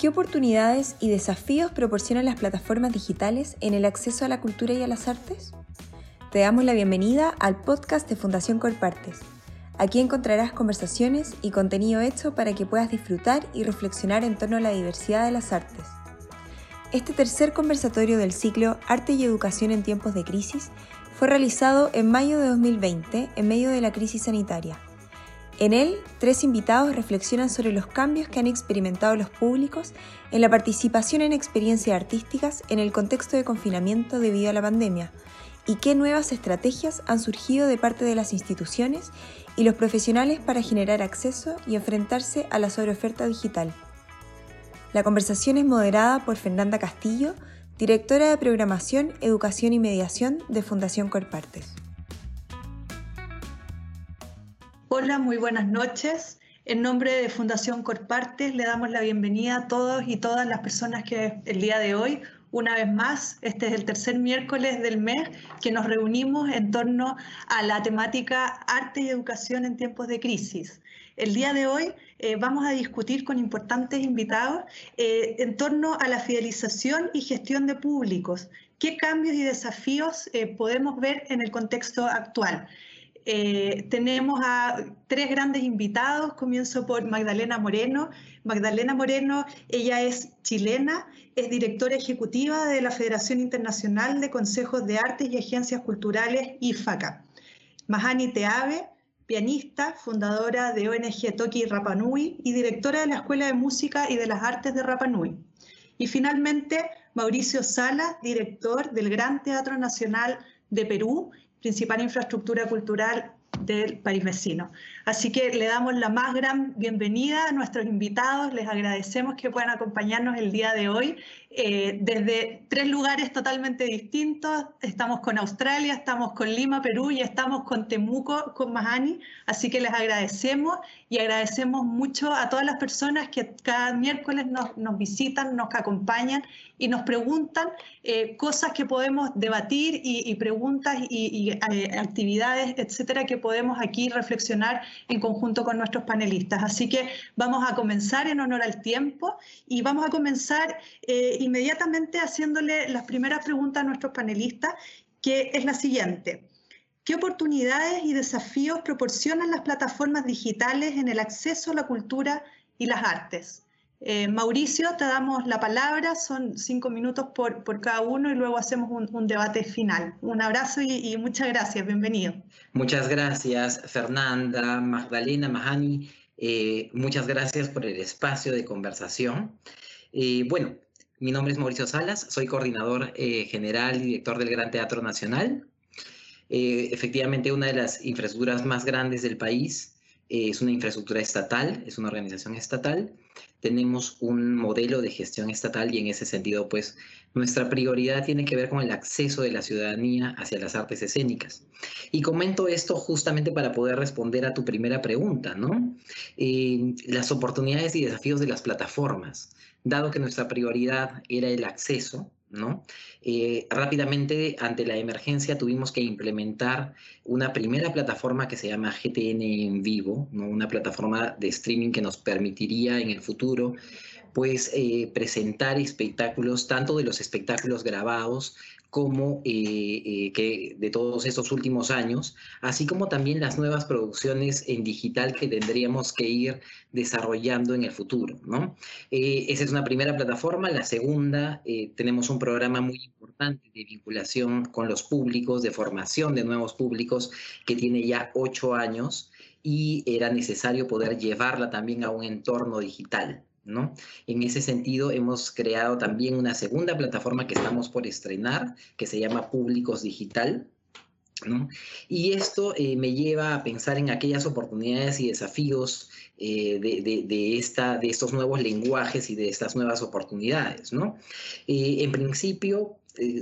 ¿Qué 0.00 0.08
oportunidades 0.08 0.96
y 0.98 1.10
desafíos 1.10 1.72
proporcionan 1.72 2.24
las 2.24 2.36
plataformas 2.36 2.90
digitales 2.90 3.58
en 3.60 3.74
el 3.74 3.84
acceso 3.84 4.24
a 4.24 4.28
la 4.28 4.40
cultura 4.40 4.72
y 4.72 4.82
a 4.82 4.86
las 4.86 5.08
artes? 5.08 5.52
Te 6.32 6.38
damos 6.38 6.64
la 6.64 6.72
bienvenida 6.72 7.34
al 7.38 7.60
podcast 7.60 8.08
de 8.08 8.16
Fundación 8.16 8.58
Corpartes. 8.58 9.18
Aquí 9.76 10.00
encontrarás 10.00 10.52
conversaciones 10.52 11.34
y 11.42 11.50
contenido 11.50 12.00
hecho 12.00 12.34
para 12.34 12.54
que 12.54 12.64
puedas 12.64 12.90
disfrutar 12.90 13.46
y 13.52 13.62
reflexionar 13.62 14.24
en 14.24 14.36
torno 14.36 14.56
a 14.56 14.60
la 14.60 14.70
diversidad 14.70 15.26
de 15.26 15.32
las 15.32 15.52
artes. 15.52 15.84
Este 16.92 17.12
tercer 17.12 17.52
conversatorio 17.52 18.16
del 18.16 18.32
ciclo 18.32 18.78
Arte 18.88 19.12
y 19.12 19.24
Educación 19.24 19.70
en 19.70 19.82
tiempos 19.82 20.14
de 20.14 20.24
crisis 20.24 20.70
fue 21.14 21.28
realizado 21.28 21.90
en 21.92 22.10
mayo 22.10 22.40
de 22.40 22.48
2020 22.48 23.28
en 23.36 23.48
medio 23.48 23.68
de 23.68 23.82
la 23.82 23.92
crisis 23.92 24.22
sanitaria 24.22 24.78
en 25.60 25.74
él, 25.74 25.96
tres 26.18 26.42
invitados 26.42 26.96
reflexionan 26.96 27.50
sobre 27.50 27.70
los 27.70 27.86
cambios 27.86 28.28
que 28.28 28.40
han 28.40 28.46
experimentado 28.46 29.14
los 29.14 29.28
públicos 29.28 29.92
en 30.30 30.40
la 30.40 30.48
participación 30.48 31.20
en 31.20 31.34
experiencias 31.34 31.94
artísticas 31.94 32.62
en 32.70 32.78
el 32.78 32.92
contexto 32.92 33.36
de 33.36 33.44
confinamiento 33.44 34.18
debido 34.18 34.48
a 34.48 34.54
la 34.54 34.62
pandemia 34.62 35.12
y 35.66 35.74
qué 35.74 35.94
nuevas 35.94 36.32
estrategias 36.32 37.02
han 37.06 37.20
surgido 37.20 37.66
de 37.66 37.76
parte 37.76 38.06
de 38.06 38.14
las 38.14 38.32
instituciones 38.32 39.10
y 39.54 39.64
los 39.64 39.74
profesionales 39.74 40.40
para 40.40 40.62
generar 40.62 41.02
acceso 41.02 41.56
y 41.66 41.74
enfrentarse 41.74 42.46
a 42.50 42.58
la 42.58 42.70
sobreoferta 42.70 43.26
digital. 43.26 43.74
La 44.94 45.02
conversación 45.02 45.58
es 45.58 45.66
moderada 45.66 46.24
por 46.24 46.36
Fernanda 46.36 46.78
Castillo, 46.78 47.34
directora 47.76 48.30
de 48.30 48.38
Programación, 48.38 49.12
Educación 49.20 49.74
y 49.74 49.78
Mediación 49.78 50.38
de 50.48 50.62
Fundación 50.62 51.10
Corpartes. 51.10 51.79
Hola, 54.92 55.20
muy 55.20 55.36
buenas 55.36 55.68
noches. 55.68 56.40
En 56.64 56.82
nombre 56.82 57.12
de 57.12 57.28
Fundación 57.28 57.84
Corpartes 57.84 58.56
le 58.56 58.64
damos 58.64 58.90
la 58.90 59.00
bienvenida 59.00 59.54
a 59.54 59.68
todos 59.68 60.02
y 60.04 60.16
todas 60.16 60.48
las 60.48 60.58
personas 60.58 61.04
que 61.04 61.40
el 61.44 61.60
día 61.60 61.78
de 61.78 61.94
hoy, 61.94 62.22
una 62.50 62.74
vez 62.74 62.92
más, 62.92 63.38
este 63.42 63.68
es 63.68 63.74
el 63.74 63.84
tercer 63.84 64.18
miércoles 64.18 64.82
del 64.82 64.98
mes 64.98 65.28
que 65.60 65.70
nos 65.70 65.86
reunimos 65.86 66.50
en 66.50 66.72
torno 66.72 67.16
a 67.46 67.62
la 67.62 67.80
temática 67.84 68.46
arte 68.66 69.02
y 69.02 69.10
educación 69.10 69.64
en 69.64 69.76
tiempos 69.76 70.08
de 70.08 70.18
crisis. 70.18 70.80
El 71.16 71.34
día 71.34 71.52
de 71.52 71.68
hoy 71.68 71.92
eh, 72.18 72.34
vamos 72.34 72.66
a 72.66 72.72
discutir 72.72 73.22
con 73.22 73.38
importantes 73.38 74.02
invitados 74.02 74.64
eh, 74.96 75.36
en 75.38 75.56
torno 75.56 75.98
a 76.00 76.08
la 76.08 76.18
fidelización 76.18 77.10
y 77.14 77.20
gestión 77.20 77.68
de 77.68 77.76
públicos. 77.76 78.48
¿Qué 78.80 78.96
cambios 78.96 79.36
y 79.36 79.44
desafíos 79.44 80.28
eh, 80.32 80.48
podemos 80.48 80.98
ver 80.98 81.26
en 81.28 81.42
el 81.42 81.52
contexto 81.52 82.06
actual? 82.06 82.66
Eh, 83.26 83.86
tenemos 83.90 84.40
a 84.42 84.84
tres 85.06 85.30
grandes 85.30 85.62
invitados. 85.62 86.34
Comienzo 86.34 86.86
por 86.86 87.04
Magdalena 87.04 87.58
Moreno. 87.58 88.10
Magdalena 88.44 88.94
Moreno, 88.94 89.44
ella 89.68 90.00
es 90.00 90.30
chilena, 90.42 91.06
es 91.36 91.50
directora 91.50 91.96
ejecutiva 91.96 92.66
de 92.66 92.80
la 92.80 92.90
Federación 92.90 93.40
Internacional 93.40 94.20
de 94.20 94.30
Consejos 94.30 94.86
de 94.86 94.98
Artes 94.98 95.28
y 95.30 95.38
Agencias 95.38 95.82
Culturales, 95.82 96.56
IFACA. 96.60 97.24
Mahani 97.86 98.32
Teave, 98.32 98.88
pianista, 99.26 99.92
fundadora 99.92 100.72
de 100.72 100.88
ONG 100.88 101.36
Toki 101.36 101.64
Rapanui 101.64 102.40
y 102.42 102.52
directora 102.52 103.00
de 103.00 103.06
la 103.08 103.16
Escuela 103.16 103.46
de 103.46 103.52
Música 103.52 104.10
y 104.10 104.16
de 104.16 104.26
las 104.26 104.42
Artes 104.42 104.74
de 104.74 104.82
Rapanui. 104.82 105.36
Y 105.98 106.06
finalmente, 106.06 106.90
Mauricio 107.14 107.62
Sala, 107.62 108.18
director 108.22 108.90
del 108.92 109.10
Gran 109.10 109.42
Teatro 109.42 109.76
Nacional 109.76 110.38
de 110.70 110.86
Perú 110.86 111.30
principal 111.60 112.00
infraestructura 112.00 112.66
cultural 112.68 113.39
del 113.60 113.98
país 113.98 114.24
vecino. 114.24 114.70
Así 115.04 115.32
que 115.32 115.50
le 115.50 115.66
damos 115.66 115.94
la 115.94 116.08
más 116.08 116.34
gran 116.34 116.74
bienvenida 116.76 117.48
a 117.48 117.52
nuestros 117.52 117.84
invitados, 117.84 118.54
les 118.54 118.68
agradecemos 118.68 119.34
que 119.34 119.50
puedan 119.50 119.70
acompañarnos 119.70 120.38
el 120.38 120.52
día 120.52 120.72
de 120.72 120.88
hoy 120.88 121.16
eh, 121.52 121.98
desde 122.00 122.64
tres 122.68 122.86
lugares 122.86 123.32
totalmente 123.32 123.82
distintos. 123.84 124.66
Estamos 124.82 125.18
con 125.18 125.36
Australia, 125.36 125.94
estamos 125.94 126.32
con 126.34 126.48
Lima, 126.48 126.80
Perú 126.80 127.10
y 127.10 127.22
estamos 127.22 127.64
con 127.64 127.88
Temuco, 127.88 128.54
con 128.54 128.72
Mahani. 128.72 129.18
Así 129.46 129.68
que 129.68 129.80
les 129.80 129.92
agradecemos 129.92 130.78
y 131.08 131.18
agradecemos 131.18 131.84
mucho 131.84 132.32
a 132.32 132.48
todas 132.50 132.64
las 132.64 132.76
personas 132.76 133.30
que 133.30 133.56
cada 133.64 133.94
miércoles 133.94 134.46
nos, 134.46 134.96
visitan, 134.96 135.56
nos 135.56 135.74
acompañan 135.74 136.44
y 136.78 136.86
nos 136.86 137.02
preguntan 137.02 137.66
eh, 138.04 138.36
cosas 138.36 138.72
que 138.72 138.86
podemos 138.86 139.30
debatir 139.34 140.00
y, 140.04 140.32
preguntas 140.36 140.98
y, 141.10 141.50
eh, 141.50 141.98
actividades, 141.98 142.74
etcétera, 142.76 143.26
que 143.26 143.38
podemos 143.40 143.78
aquí 143.80 144.08
reflexionar 144.08 144.82
en 145.08 145.18
conjunto 145.18 145.64
con 145.64 145.78
nuestros 145.78 146.04
panelistas. 146.04 146.62
Así 146.62 146.88
que 146.88 147.08
vamos 147.34 147.68
a 147.68 147.74
comenzar 147.74 148.28
en 148.28 148.40
honor 148.40 148.62
al 148.62 148.80
tiempo 148.82 149.36
y 149.66 149.82
vamos 149.82 150.06
a 150.06 150.10
comenzar 150.10 150.78
inmediatamente 151.06 152.18
haciéndole 152.18 152.88
las 152.88 153.04
primeras 153.04 153.44
preguntas 153.44 153.82
a 153.82 153.86
nuestros 153.86 154.12
panelistas, 154.12 154.74
que 155.20 155.50
es 155.52 155.64
la 155.64 155.74
siguiente. 155.74 156.44
¿Qué 157.04 157.14
oportunidades 157.14 158.04
y 158.04 158.12
desafíos 158.12 158.80
proporcionan 158.84 159.50
las 159.50 159.62
plataformas 159.62 160.26
digitales 160.26 160.96
en 160.96 161.08
el 161.08 161.18
acceso 161.18 161.72
a 161.72 161.74
la 161.74 161.86
cultura 161.86 162.44
y 162.78 162.86
las 162.86 163.02
artes? 163.02 163.64
Eh, 164.02 164.28
Mauricio, 164.28 164.88
te 164.96 165.04
damos 165.04 165.46
la 165.46 165.60
palabra, 165.60 166.14
son 166.14 166.56
cinco 166.56 166.88
minutos 166.88 167.26
por, 167.34 167.64
por 167.64 167.82
cada 167.82 168.00
uno 168.00 168.30
y 168.30 168.34
luego 168.34 168.56
hacemos 168.56 168.90
un, 168.90 169.26
debate 169.26 169.62
final. 169.62 170.14
Un 170.22 170.40
abrazo 170.40 170.80
y, 170.80 171.14
muchas 171.18 171.48
gracias, 171.48 171.86
bienvenido. 171.86 172.32
Muchas 172.72 173.08
gracias, 173.08 173.82
Fernanda, 173.84 174.80
Magdalena, 174.80 175.50
Mahani, 175.50 176.08
eh, 176.38 176.88
muchas 176.94 177.26
gracias 177.26 177.68
por 177.68 177.84
el 177.84 178.00
espacio 178.00 178.52
de 178.52 178.64
conversación. 178.64 179.58
Eh, 180.14 180.44
bueno, 180.48 180.76
mi 181.18 181.30
nombre 181.30 181.52
es 181.52 181.58
Mauricio 181.58 181.86
Salas, 181.86 182.26
soy 182.30 182.46
coordinador 182.46 183.12
eh, 183.16 183.44
general 183.44 183.96
y 183.96 184.06
director 184.06 184.38
del 184.38 184.48
Gran 184.48 184.70
Teatro 184.70 185.02
Nacional. 185.02 185.66
Efectivamente, 186.48 187.52
una 187.52 187.66
de 187.66 187.74
las 187.74 188.04
infraestructuras 188.04 188.64
más 188.64 188.84
grandes 188.84 189.22
del 189.22 189.36
país 189.36 189.94
es 190.28 190.60
una 190.60 190.72
infraestructura 190.72 191.20
estatal, 191.20 191.84
es 191.86 191.98
una 191.98 192.08
organización 192.08 192.56
estatal. 192.56 193.12
Tenemos 193.60 194.16
un 194.20 194.54
modelo 194.56 195.00
de 195.02 195.10
gestión 195.10 195.50
estatal 195.50 195.94
y 195.94 195.98
en 195.98 196.06
ese 196.08 196.24
sentido, 196.24 196.68
pues, 196.68 196.96
nuestra 197.34 197.68
prioridad 197.68 198.24
tiene 198.24 198.44
que 198.44 198.56
ver 198.56 198.68
con 198.68 198.80
el 198.80 198.90
acceso 198.90 199.42
de 199.42 199.52
la 199.52 199.62
ciudadanía 199.62 200.34
hacia 200.38 200.58
las 200.58 200.74
artes 200.74 201.02
escénicas. 201.02 201.64
Y 202.10 202.22
comento 202.22 202.68
esto 202.68 202.96
justamente 202.96 203.52
para 203.52 203.72
poder 203.72 203.96
responder 203.96 204.44
a 204.46 204.54
tu 204.54 204.64
primera 204.64 205.02
pregunta, 205.02 205.54
¿no? 205.54 205.94
las 207.06 207.30
oportunidades 207.30 207.94
y 207.94 208.04
desafíos 208.04 208.40
de 208.40 208.46
las 208.46 208.62
plataformas 208.62 209.50
dado 209.84 210.10
que 210.10 210.18
nuestra 210.18 210.48
prioridad 210.48 211.22
era 211.28 211.48
el 211.48 211.64
acceso, 211.64 212.30
¿no? 212.50 212.84
Eh, 213.22 213.66
rápidamente, 213.70 214.56
ante 214.58 214.86
la 214.86 214.96
emergencia, 214.96 215.56
tuvimos 215.58 215.92
que 215.92 216.00
implementar 216.00 216.94
una 217.24 217.52
primera 217.52 217.92
plataforma 217.92 218.48
que 218.48 218.56
se 218.56 218.68
llama 218.68 218.92
GTN 218.92 219.42
en 219.42 219.82
vivo, 219.82 220.28
¿no? 220.32 220.48
una 220.48 220.68
plataforma 220.68 221.36
de 221.38 221.48
streaming 221.48 221.92
que 221.92 222.02
nos 222.02 222.16
permitiría 222.16 223.00
en 223.00 223.10
el 223.10 223.20
futuro 223.20 223.74
pues 224.32 224.70
eh, 224.74 225.10
presentar 225.12 225.78
espectáculos, 225.78 226.68
tanto 226.68 226.96
de 226.96 227.04
los 227.04 227.20
espectáculos 227.20 227.82
grabados 227.82 228.56
como 228.90 229.40
eh, 229.44 230.02
eh, 230.04 230.32
que 230.32 230.76
de 230.78 230.90
todos 230.90 231.24
estos 231.26 231.52
últimos 231.52 231.90
años, 231.90 232.36
así 232.60 232.86
como 232.86 233.08
también 233.08 233.40
las 233.40 233.58
nuevas 233.58 233.84
producciones 233.84 234.64
en 234.68 234.84
digital 234.84 235.34
que 235.34 235.48
tendríamos 235.48 236.12
que 236.12 236.28
ir 236.28 236.60
desarrollando 236.92 237.74
en 237.74 237.84
el 237.84 237.92
futuro. 237.92 238.36
¿no? 238.44 238.76
esa 239.10 239.64
es 239.64 239.70
una 239.70 239.84
primera 239.84 240.16
plataforma. 240.16 240.70
La 240.70 240.84
segunda, 240.84 241.62
tenemos 241.94 242.30
un 242.30 242.38
programa 242.38 242.80
muy 242.80 243.02
importante 243.04 243.70
de 243.74 243.84
vinculación 243.84 244.64
con 244.66 244.88
los 244.88 245.04
públicos, 245.04 245.62
de 245.62 245.70
formación 245.70 246.34
de 246.34 246.44
nuevos 246.44 246.74
públicos, 246.74 247.30
que 247.64 247.76
tiene 247.76 248.06
ya 248.06 248.30
ocho 248.34 248.74
años 248.74 249.30
y 249.62 250.02
era 250.06 250.30
necesario 250.30 250.86
poder 250.86 251.18
llevarla 251.18 251.70
también 251.70 252.04
a 252.04 252.10
un 252.10 252.24
entorno 252.24 252.78
digital. 252.78 253.44
¿No? 253.64 253.94
En 254.26 254.42
ese 254.42 254.62
sentido, 254.62 255.10
hemos 255.10 255.50
creado 255.50 255.98
también 255.98 256.36
una 256.36 256.54
segunda 256.54 256.96
plataforma 256.96 257.46
que 257.46 257.54
estamos 257.54 257.88
por 257.88 258.06
estrenar, 258.06 258.74
que 258.96 259.06
se 259.06 259.18
llama 259.18 259.50
Públicos 259.50 260.02
Digital. 260.02 260.66
Y 262.08 262.32
esto 262.32 262.74
eh, 262.76 262.96
me 262.96 263.14
lleva 263.14 263.54
a 263.54 263.64
pensar 263.64 263.96
en 263.96 264.10
aquellas 264.10 264.44
oportunidades 264.44 265.20
y 265.20 265.28
desafíos 265.28 266.10
eh, 266.36 266.78
de, 266.78 267.58
esta, 267.58 267.96
de 267.96 268.08
estos 268.08 268.34
nuevos 268.34 268.60
lenguajes 268.60 269.30
y 269.30 269.36
de 269.36 269.48
estas 269.48 269.74
nuevas 269.74 270.02
oportunidades. 270.02 270.92
Eh, 271.66 271.96
en 272.00 272.12
principio, 272.12 272.96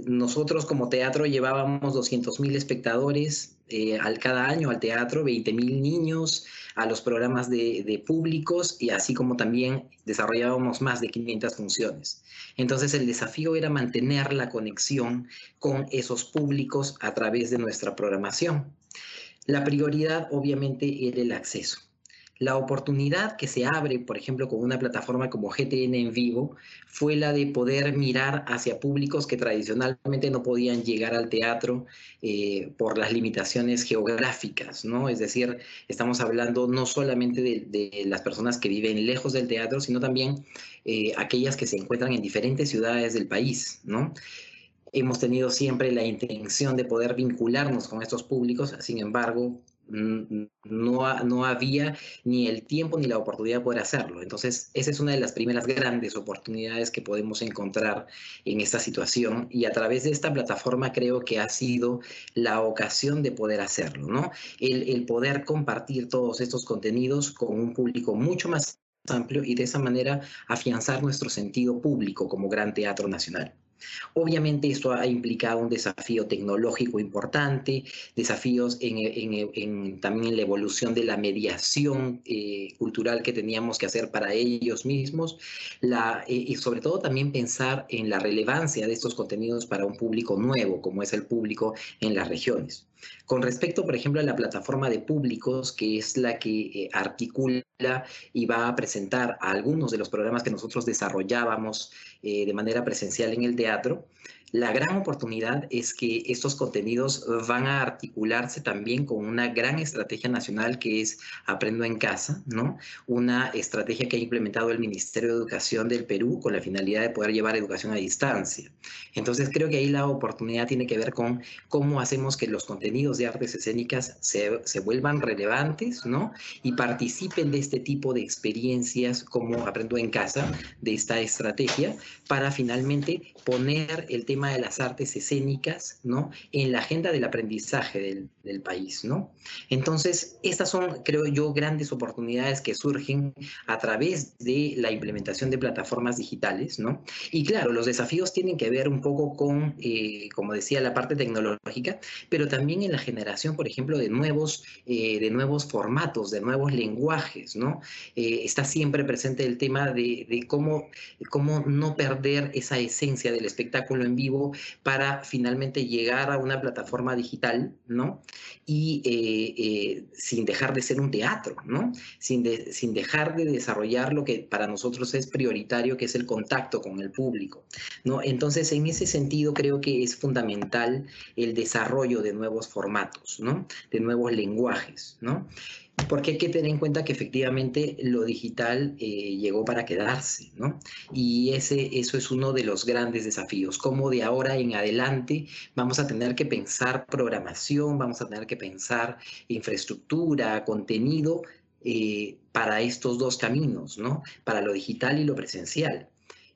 nosotros 0.07 0.65
como 0.65 0.89
teatro 0.89 1.27
llevábamos 1.27 1.95
200.000 1.95 2.55
espectadores 2.55 3.58
al 4.01 4.19
cada 4.19 4.47
año 4.47 4.71
al 4.71 4.81
teatro, 4.81 5.25
20.000 5.25 5.81
niños, 5.81 6.47
a 6.79 6.87
los 6.87 7.01
programas 7.01 7.51
de, 7.51 8.03
públicos 8.07 8.77
y 8.79 8.91
así 8.91 9.13
como 9.13 9.37
también 9.37 9.89
desarrollábamos 10.05 10.81
más 10.81 11.01
de 11.01 11.09
500 11.09 11.57
funciones. 11.57 12.23
Entonces 12.57 12.95
el 12.95 13.05
desafío 13.05 13.57
era 13.57 13.69
mantener 13.69 14.33
la 14.33 14.49
conexión 14.49 15.29
con 15.59 15.87
esos 15.91 16.25
públicos 16.25 16.95
a 17.01 17.15
través 17.15 17.51
de 17.51 17.59
nuestra 17.59 17.97
programación. 17.97 18.73
La 19.47 19.65
prioridad 19.65 20.29
obviamente 20.31 21.09
era 21.09 21.21
el 21.21 21.33
acceso. 21.33 21.88
La 22.39 22.57
oportunidad 22.57 23.37
que 23.37 23.49
se 23.49 23.65
abre, 23.65 23.99
por 23.99 24.17
ejemplo, 24.17 24.49
con 24.49 24.61
una 24.61 24.79
plataforma 24.79 25.29
como 25.29 25.49
GTN 25.49 25.95
en 25.95 26.13
vivo, 26.13 26.57
fue 26.87 27.17
la 27.17 27.33
de 27.33 27.47
poder 27.47 27.97
mirar 27.97 28.45
hacia 28.47 28.79
públicos 28.79 29.27
que 29.27 29.37
tradicionalmente 29.37 30.31
no 30.31 30.43
podían 30.45 30.85
llegar 30.85 31.15
al 31.15 31.29
teatro 31.29 31.87
eh, 32.23 32.73
por 32.77 32.97
las 32.97 33.13
limitaciones 33.13 33.83
geográficas, 33.83 34.85
¿no? 34.85 35.09
Es 35.09 35.19
decir, 35.19 35.59
estamos 35.89 36.21
hablando 36.21 36.69
no 36.69 36.87
solamente 36.87 37.43
de, 37.43 38.05
las 38.07 38.23
personas 38.23 38.59
que 38.59 38.69
viven 38.69 39.05
lejos 39.05 39.33
del 39.33 39.49
teatro, 39.49 39.81
sino 39.81 39.99
también 39.99 40.45
eh, 40.85 41.13
aquellas 41.17 41.57
que 41.57 41.67
se 41.67 41.77
encuentran 41.77 42.13
en 42.13 42.23
diferentes 42.23 42.69
ciudades 42.69 43.15
del 43.15 43.27
país, 43.27 43.81
¿no? 43.85 44.15
Hemos 44.93 45.19
tenido 45.19 45.51
siempre 45.51 45.93
la 45.93 46.05
intención 46.05 46.77
de 46.77 46.85
poder 46.85 47.15
vincularnos 47.15 47.89
con 47.89 48.01
estos 48.01 48.23
públicos, 48.23 48.75
sin 48.81 48.99
embargo, 48.99 49.61
no, 49.89 51.25
no 51.25 51.45
había 51.45 51.97
ni 52.25 52.49
el 52.49 52.63
tiempo 52.65 52.99
ni 52.99 53.07
la 53.07 53.19
oportunidad 53.19 53.59
de 53.59 53.65
poder 53.65 53.81
hacerlo. 53.81 54.23
Entonces, 54.23 54.71
esa 54.75 54.91
es 54.91 55.01
una 55.01 55.13
de 55.13 55.21
las 55.21 55.33
primeras 55.33 55.67
grandes 55.67 56.17
oportunidades 56.17 56.91
que 56.91 57.03
podemos 57.03 57.43
encontrar 57.43 58.07
en 58.45 58.61
esta 58.61 58.79
situación 58.79 59.49
y 59.51 59.65
a 59.65 59.73
través 59.73 60.05
de 60.05 60.11
esta 60.11 60.33
plataforma 60.33 60.93
creo 60.93 61.21
que 61.21 61.41
ha 61.41 61.49
sido 61.49 62.01
la 62.35 62.63
ocasión 62.63 63.23
de 63.23 63.33
poder 63.33 63.61
hacerlo, 63.61 64.09
¿no? 64.09 64.31
El, 64.61 64.89
el 64.89 65.07
poder 65.07 65.45
compartir 65.45 66.09
todos 66.09 66.41
estos 66.41 66.65
contenidos 66.65 67.31
con 67.33 67.59
un 67.59 67.75
público 67.75 68.15
mucho 68.15 68.49
más 68.49 68.81
amplio 69.09 69.43
y 69.45 69.55
de 69.55 69.65
esa 69.65 69.79
manera 69.79 70.21
afianzar 70.49 71.03
nuestro 71.03 71.31
sentido 71.31 71.81
público 71.81 72.29
como 72.29 72.49
gran 72.49 72.75
teatro 72.75 73.09
nacional. 73.09 73.55
Obviamente 74.15 74.69
esto 74.69 74.93
ha 74.93 75.07
implicado 75.07 75.61
un 75.61 75.69
desafío 75.69 76.27
tecnológico 76.27 76.99
importante, 77.01 77.85
desafíos 78.17 78.79
en, 78.81 80.01
también 80.01 80.37
la 80.37 80.43
evolución 80.43 80.95
de 80.95 81.05
la 81.05 81.17
mediación 81.17 82.21
eh, 82.25 82.75
cultural 82.79 83.23
que 83.23 83.33
teníamos 83.33 83.79
que 83.79 83.87
hacer 83.87 84.11
para 84.11 84.33
ellos 84.33 84.85
mismos, 84.85 85.39
eh, 85.83 86.23
y 86.29 86.57
sobre 86.57 86.81
todo 86.81 86.99
también 86.99 87.33
pensar 87.33 87.87
en 87.89 88.11
la 88.11 88.19
relevancia 88.19 88.87
de 88.87 88.93
estos 88.93 89.15
contenidos 89.15 89.67
para 89.67 89.87
un 89.87 89.97
público 89.97 90.37
nuevo, 90.37 90.81
como 90.83 91.03
es 91.03 91.13
el 91.13 91.27
público 91.27 91.75
en 92.01 92.15
las 92.15 92.29
regiones. 92.29 92.88
Con 93.27 93.43
respecto, 93.43 93.85
por 93.85 93.95
ejemplo, 93.95 94.21
a 94.21 94.25
la 94.25 94.37
plataforma 94.37 94.89
de 94.91 95.01
públicos, 95.01 95.73
que 95.73 95.99
es 95.99 96.17
la 96.17 96.39
que 96.39 96.61
eh, 96.61 96.91
articula 96.93 97.63
y 98.33 98.47
va 98.47 98.69
a 98.69 98.75
presentar 98.75 99.39
algunos 99.41 99.91
de 99.91 99.99
los 99.99 100.09
programas 100.09 100.43
que 100.43 100.51
nosotros 100.51 100.85
desarrollábamos 100.85 101.93
de 102.21 102.53
manera 102.53 102.85
presencial 102.85 103.33
en 103.33 103.45
el 103.45 103.55
teatro, 103.55 104.05
la 104.53 104.73
gran 104.73 104.97
oportunidad 104.97 105.67
es 105.71 105.93
que 105.93 106.23
estos 106.27 106.55
contenidos 106.55 107.27
van 107.47 107.67
a 107.67 107.83
articularse 107.83 108.61
también 108.61 109.05
con 109.05 109.25
una 109.27 109.49
gran 109.49 109.79
estrategia 109.79 110.31
nacional 110.31 110.79
que 110.79 111.03
es 111.03 111.19
Aprendo 111.45 111.85
en 111.85 111.99
Casa, 111.99 112.43
¿no? 112.47 112.79
Una 113.07 113.49
estrategia 113.49 114.09
que 114.09 114.17
ha 114.17 114.21
implementado 114.21 114.71
el 114.71 114.79
Ministerio 114.79 115.31
de 115.31 115.35
Educación 115.37 115.89
del 115.89 116.05
Perú 116.05 116.41
con 116.41 116.55
la 116.55 116.61
finalidad 116.61 117.03
de 117.03 117.11
poder 117.11 117.33
llevar 117.33 117.57
educación 117.57 117.93
a 117.93 117.97
distancia. 117.97 118.71
Entonces 119.15 119.51
creo 119.53 119.69
que 119.69 119.79
ahí 119.79 119.89
la 119.89 120.07
oportunidad 120.07 120.67
tiene 120.67 120.87
que 120.87 120.97
ver 120.97 121.13
con 121.13 121.43
cómo 121.69 122.01
hacemos 122.01 122.37
que 122.37 122.47
los 122.47 122.65
contenidos 122.65 123.19
de 123.19 123.27
artes 123.27 123.55
escénicas 123.55 124.17
se, 124.21 124.61
se 124.65 124.81
vuelvan 124.81 125.21
relevantes, 125.21 126.07
¿no? 126.07 126.33
Y 126.63 126.73
participen 126.73 127.51
de 127.51 127.59
este 127.59 127.81
tipo 127.81 128.15
de 128.15 128.23
experiencias 128.23 129.25
como 129.25 129.67
Aprendo 129.67 129.99
en 129.99 130.11
Casa, 130.11 130.51
de 130.81 130.95
esta 130.95 131.21
estrategia, 131.21 131.97
para 132.29 132.51
finalmente 132.51 133.35
poner 133.49 134.05
el 134.11 134.27
tema 134.27 134.53
de 134.53 134.59
las 134.59 134.79
artes 134.79 135.17
escénicas, 135.17 136.01
¿no? 136.03 136.31
En 136.53 136.71
la 136.71 136.81
agenda 136.81 137.13
del 137.13 137.25
aprendizaje 137.25 137.99
del, 137.99 138.29
del, 138.43 138.61
país, 138.61 139.05
¿no? 139.05 139.33
Entonces, 139.71 140.39
estas 140.43 140.69
son, 140.69 141.03
creo 141.03 141.25
yo, 141.25 141.55
grandes 141.55 141.91
oportunidades 141.91 142.61
que 142.61 142.75
surgen 142.75 143.33
a 143.67 143.79
través 143.79 144.37
de 144.37 144.75
la 144.77 144.91
implementación 144.91 145.49
de 145.49 145.57
plataformas 145.57 146.19
digitales, 146.19 146.79
¿no? 146.79 147.03
Y 147.31 147.47
claro, 147.47 147.73
los 147.73 147.87
desafíos 147.87 148.35
tienen 148.35 148.59
que 148.59 148.69
ver 148.69 148.87
un 148.87 149.01
poco 149.01 149.35
con, 149.35 149.77
eh, 149.81 150.29
como 150.35 150.53
decía, 150.53 150.83
la 150.83 150.93
parte 150.93 151.17
tecnológica, 151.17 152.01
pero 152.29 152.49
también 152.49 152.83
en 152.83 152.93
la 152.93 152.99
generación, 152.99 153.57
por 153.57 153.67
ejemplo, 153.67 153.97
de 153.97 154.11
nuevos, 154.11 154.63
eh, 154.85 155.19
de 155.21 155.31
nuevos 155.31 155.65
formatos, 155.65 156.31
de 156.31 156.43
nuevos 156.43 156.71
lenguajes, 156.75 157.57
¿no? 157.57 157.81
Eh, 158.15 158.43
está 158.45 158.65
siempre 158.65 159.05
presente 159.05 159.47
el 159.47 159.57
tema 159.57 159.91
de, 159.93 160.27
de 160.29 160.47
cómo, 160.47 160.91
cómo 161.31 161.61
no 161.61 161.97
perder 161.97 162.51
esa 162.53 162.79
esencia 162.79 163.33
del 163.39 163.47
espectáculo 163.47 164.05
en 164.05 164.17
vivo 164.17 164.53
para 164.83 165.25
finalmente 165.25 165.87
llegar 165.87 166.31
a 166.31 166.39
una 166.39 166.61
plataforma 166.61 167.17
digital, 167.17 167.73
¿no? 167.87 168.21
Y 168.67 169.03
eh, 169.05 169.55
eh, 169.59 170.05
sin 170.13 170.45
dejar 170.45 170.75
de 170.75 170.83
ser 170.83 171.01
un 171.01 171.11
teatro, 171.11 171.57
¿no? 171.65 171.93
Sin, 172.19 172.45
sin 172.73 172.93
dejar 172.95 173.37
de 173.37 173.45
desarrollar 173.45 174.13
lo 174.13 174.25
que 174.25 174.41
para 174.41 174.67
nosotros 174.67 175.15
es 175.15 175.27
prioritario, 175.27 175.97
que 175.97 176.05
es 176.05 176.15
el 176.15 176.27
contacto 176.27 176.81
con 176.81 177.01
el 177.01 177.11
público, 177.11 177.65
¿no? 178.05 178.23
Entonces, 178.23 178.73
en 178.73 178.87
ese 178.87 179.07
sentido, 179.07 179.55
creo 179.55 179.81
que 179.81 180.03
es 180.03 180.17
fundamental 180.17 181.07
el 181.37 181.55
desarrollo 181.55 182.23
de 182.23 182.33
nuevos 182.33 182.69
formatos, 182.69 183.41
¿no? 183.41 183.67
De 183.91 184.01
nuevos 184.01 184.33
lenguajes, 184.33 185.17
¿no? 185.21 185.49
Porque 186.09 186.33
hay 186.33 186.39
que 186.39 186.49
tener 186.49 186.71
en 186.71 186.79
cuenta 186.79 187.05
que 187.05 187.13
efectivamente 187.13 187.97
lo 188.01 188.25
digital 188.25 188.95
eh, 188.99 189.37
llegó 189.37 189.65
para 189.65 189.85
quedarse, 189.85 190.53
¿no? 190.57 190.79
Y 191.13 191.53
ese, 191.55 191.99
eso 191.99 192.17
es 192.17 192.31
uno 192.31 192.53
de 192.53 192.65
los 192.65 192.85
grandes 192.85 193.25
desafíos, 193.25 193.79
cómo 193.79 194.11
de 194.11 194.23
ahora 194.23 194.57
en 194.57 194.75
adelante 194.75 195.47
vamos 195.75 195.99
a 195.99 196.07
tener 196.07 196.35
que 196.35 196.47
pensar 196.47 197.07
programación, 197.07 197.99
vamos 197.99 198.21
a 198.21 198.29
tener 198.29 198.47
que 198.47 198.57
pensar 198.57 199.19
infraestructura, 199.49 200.65
contenido 200.65 201.43
eh, 201.83 202.39
para 202.53 202.81
estos 202.81 203.19
dos 203.19 203.37
caminos, 203.37 203.99
¿no? 203.99 204.23
Para 204.45 204.61
lo 204.61 204.73
digital 204.73 205.19
y 205.19 205.25
lo 205.25 205.35
presencial. 205.35 206.09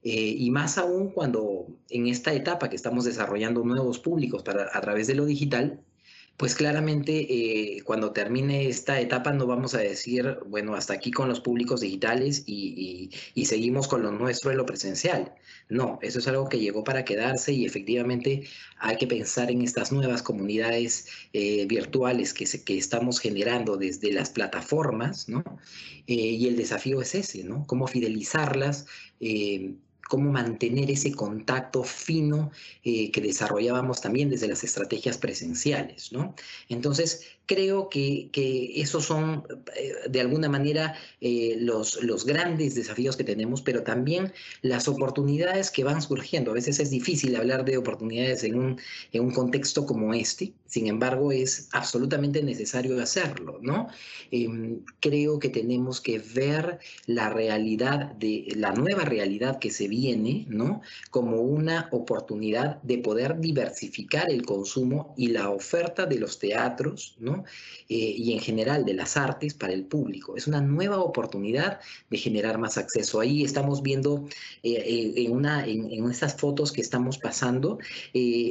Eh, 0.05 0.35
y 0.37 0.51
más 0.51 0.79
aún 0.79 1.11
cuando 1.11 1.69
en 1.89 2.09
esta 2.09 2.33
etapa 2.35 2.69
que 2.69 2.75
estamos 2.77 3.05
desarrollando 3.05 3.63
nuevos 3.63 4.01
públicos 4.01 4.43
para, 4.43 4.69
a 4.73 4.81
través 4.81 5.07
de 5.07 5.15
lo 5.15 5.25
digital, 5.25 5.81
pues 6.37 6.55
claramente 6.55 7.27
eh, 7.77 7.83
cuando 7.85 8.13
termine 8.13 8.69
esta 8.69 9.01
etapa 9.01 9.33
no 9.33 9.47
vamos 9.47 9.75
a 9.75 9.79
decir, 9.79 10.39
bueno, 10.47 10.75
hasta 10.75 10.95
aquí 10.95 11.11
con 11.11 11.29
los 11.29 11.41
públicos 11.41 11.81
digitales 11.81 12.43
y, 12.47 13.11
seguimos 13.45 13.87
con 13.87 14.03
lo 14.03 14.11
nuestro 14.11 14.51
en 14.51 14.57
lo 14.57 14.67
presencial. 14.67 15.35
No, 15.69 15.99
eso 16.03 16.19
es 16.19 16.29
algo 16.29 16.49
que 16.49 16.59
llegó 16.59 16.85
para 16.85 17.05
quedarse 17.05 17.53
y 17.53 17.65
efectivamente 17.65 18.45
hay 18.79 18.97
que 18.97 19.07
pensar 19.07 19.51
en 19.51 19.63
estas 19.63 19.93
nuevas 19.93 20.23
comunidades 20.23 21.07
eh, 21.33 21.67
virtuales 21.67 22.35
que, 22.35 22.47
que 22.65 22.79
estamos 22.79 23.21
generando 23.21 23.77
desde 23.77 24.13
las 24.13 24.31
plataformas, 24.31 25.29
¿no? 25.29 25.45
Eh, 26.07 26.15
y 26.15 26.49
el 26.49 26.57
desafío 26.57 27.01
es 27.03 27.15
ese, 27.15 27.45
¿no? 27.45 27.67
Cómo 27.67 27.87
fidelizarlas 27.87 28.87
cómo 30.09 30.31
mantener 30.31 30.91
ese 30.91 31.13
contacto 31.13 31.83
fino 31.85 32.51
eh, 32.85 33.11
que 33.11 33.21
desarrollábamos 33.21 34.01
también 34.01 34.31
desde 34.31 34.49
las 34.49 34.65
estrategias 34.65 35.19
presenciales, 35.19 36.13
¿no? 36.13 36.35
Entonces, 36.69 37.27
creo 37.47 37.89
que, 37.89 38.31
que 38.33 38.81
esos 38.81 39.05
son 39.05 39.45
eh, 39.77 39.95
de 40.09 40.21
alguna 40.21 40.49
manera 40.49 40.95
eh, 41.21 41.57
los, 41.59 42.03
los 42.03 42.25
grandes 42.25 42.75
desafíos 42.75 43.17
que 43.17 43.25
tenemos, 43.25 43.63
pero 43.63 43.83
también 43.83 44.33
las 44.63 44.89
oportunidades 44.89 45.71
que 45.71 45.85
van 45.85 46.03
surgiendo. 46.03 46.51
A 46.51 46.55
veces 46.55 46.81
es 46.81 46.91
difícil 46.91 47.37
hablar 47.37 47.65
de 47.65 47.77
oportunidades 47.77 48.45
en 48.45 48.59
un, 48.59 48.81
en 49.13 49.23
un 49.23 49.33
contexto 49.33 49.87
como 49.87 50.15
este, 50.15 50.53
sin 50.67 50.87
embargo 50.87 51.33
es 51.33 51.69
absolutamente 51.73 52.43
necesario 52.43 53.01
hacerlo, 53.03 53.59
¿no? 53.61 53.89
Em, 54.31 54.81
creo 55.01 55.39
que 55.39 55.49
tenemos 55.49 56.01
que 56.01 56.19
ver 56.19 56.79
la 57.07 57.29
realidad, 57.29 58.13
de 58.13 58.47
la 58.57 58.73
nueva 58.73 59.05
realidad 59.05 59.59
que 59.59 59.71
se 59.71 59.89
viene, 59.89 60.47
¿no? 60.49 60.81
Como 61.11 61.41
una 61.41 61.89
oportunidad 61.93 62.81
de 62.83 62.99
poder 62.99 63.39
diversificar 63.39 64.31
el 64.31 64.45
consumo 64.47 65.15
y 65.17 65.29
la 65.29 65.51
oferta 65.51 66.07
de 66.07 66.19
los 66.19 66.39
teatros, 66.39 67.17
¿no? 67.19 67.32
Eh, 67.93 68.15
y 68.17 68.33
en 68.33 68.41
general 68.41 68.87
de 68.87 68.95
las 68.95 69.19
artes 69.19 69.53
para 69.53 69.75
el 69.75 69.85
público. 69.85 70.35
Es 70.35 70.47
una 70.47 70.63
nueva 70.63 70.99
oportunidad 71.01 71.79
de 72.09 72.17
generar 72.17 72.57
más 72.57 72.79
acceso. 72.79 73.21
Ahí 73.21 73.45
estamos 73.45 73.83
viendo 73.83 74.29
eh, 74.63 74.73
eh, 74.73 75.13
en, 75.17 75.33
una, 75.33 75.67
en, 75.67 76.11
estas 76.11 76.35
fotos 76.35 76.73
que 76.73 76.81
estamos 76.81 77.19
pasando, 77.19 77.79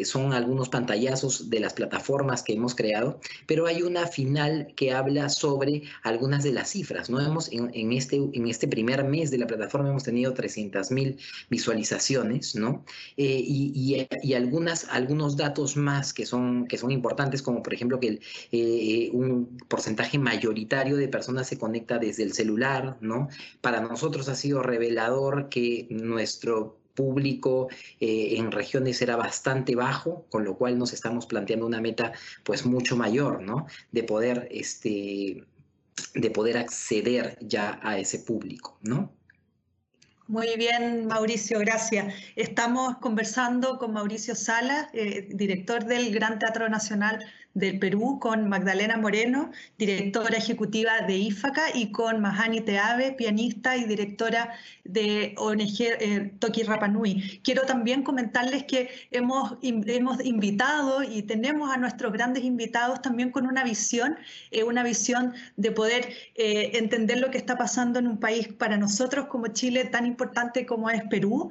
son 0.03 0.33
algunos 0.33 0.69
pantallazos 0.69 1.49
de 1.49 1.59
las 1.59 1.73
plataformas 1.73 2.43
que 2.43 2.53
hemos 2.53 2.75
creado, 2.75 3.19
pero 3.47 3.65
hay 3.65 3.81
una 3.81 4.05
final 4.05 4.73
que 4.75 4.91
habla 4.91 5.29
sobre 5.29 5.83
algunas 6.03 6.43
de 6.43 6.51
las 6.53 6.69
cifras. 6.69 7.09
¿no? 7.09 7.19
Hemos, 7.19 7.51
en, 7.51 7.91
este, 7.93 8.17
en 8.17 8.47
este 8.47 8.67
primer 8.67 9.03
mes 9.03 9.31
de 9.31 9.39
la 9.39 9.47
plataforma 9.47 9.89
hemos 9.89 10.03
tenido 10.03 10.33
300 10.33 10.91
mil 10.91 11.17
visualizaciones, 11.49 12.55
¿no? 12.55 12.85
y, 13.17 14.07
y, 14.23 14.33
algunas, 14.33 14.85
algunos 14.89 15.35
datos 15.35 15.77
más 15.77 16.13
que 16.13 16.25
son, 16.25 16.67
que 16.67 16.77
son 16.77 16.91
importantes, 16.91 17.41
como 17.41 17.63
por 17.63 17.73
ejemplo 17.73 17.99
que 17.99 18.07
el, 18.07 18.21
eh, 18.71 19.09
un 19.11 19.57
porcentaje 19.67 20.17
mayoritario 20.17 20.97
de 20.97 21.07
personas 21.07 21.47
se 21.47 21.57
conecta 21.57 21.97
desde 21.99 22.23
el 22.23 22.33
celular, 22.33 22.97
¿no? 23.01 23.29
Para 23.61 23.81
nosotros 23.81 24.29
ha 24.29 24.35
sido 24.35 24.63
revelador 24.63 25.49
que 25.49 25.87
nuestro 25.89 26.77
público 26.93 27.69
eh, 27.99 28.35
en 28.37 28.51
regiones 28.51 29.01
era 29.01 29.15
bastante 29.15 29.75
bajo, 29.75 30.25
con 30.29 30.43
lo 30.43 30.57
cual 30.57 30.77
nos 30.77 30.93
estamos 30.93 31.25
planteando 31.25 31.65
una 31.65 31.81
meta 31.81 32.11
pues 32.43 32.65
mucho 32.65 32.97
mayor, 32.97 33.41
¿no? 33.41 33.67
De 33.91 34.03
poder 34.03 34.47
este, 34.51 35.43
de 36.13 36.31
poder 36.31 36.57
acceder 36.57 37.37
ya 37.41 37.79
a 37.83 37.97
ese 37.97 38.19
público, 38.19 38.77
¿no? 38.81 39.13
Muy 40.27 40.55
bien, 40.55 41.07
Mauricio, 41.07 41.59
gracias. 41.59 42.13
Estamos 42.37 42.97
conversando 42.99 43.77
con 43.77 43.91
Mauricio 43.91 44.33
Sala, 44.33 44.89
eh, 44.93 45.27
director 45.29 45.83
del 45.83 46.13
Gran 46.13 46.39
Teatro 46.39 46.69
Nacional 46.69 47.19
del 47.53 47.79
Perú, 47.79 48.19
con 48.19 48.47
Magdalena 48.47 48.97
Moreno, 48.97 49.51
directora 49.77 50.37
ejecutiva 50.37 51.01
de 51.01 51.17
IFACA, 51.17 51.75
y 51.75 51.91
con 51.91 52.21
Mahani 52.21 52.61
Teave, 52.61 53.11
pianista 53.11 53.75
y 53.75 53.83
directora 53.85 54.53
de 54.83 55.35
ONG 55.37 55.81
eh, 55.81 56.31
Toki 56.39 56.63
Rapanui. 56.63 57.41
Quiero 57.43 57.63
también 57.63 58.03
comentarles 58.03 58.63
que 58.63 58.89
hemos, 59.11 59.57
hemos 59.61 60.23
invitado 60.23 61.03
y 61.03 61.23
tenemos 61.23 61.73
a 61.73 61.77
nuestros 61.77 62.13
grandes 62.13 62.43
invitados 62.43 63.01
también 63.01 63.31
con 63.31 63.45
una 63.45 63.63
visión, 63.63 64.17
eh, 64.51 64.63
una 64.63 64.83
visión 64.83 65.33
de 65.57 65.71
poder 65.71 66.09
eh, 66.35 66.71
entender 66.75 67.19
lo 67.19 67.31
que 67.31 67.37
está 67.37 67.57
pasando 67.57 67.99
en 67.99 68.07
un 68.07 68.17
país 68.17 68.47
para 68.47 68.77
nosotros 68.77 69.27
como 69.27 69.47
Chile 69.47 69.85
tan 69.85 70.05
importante 70.05 70.65
como 70.65 70.89
es 70.89 71.03
Perú, 71.09 71.49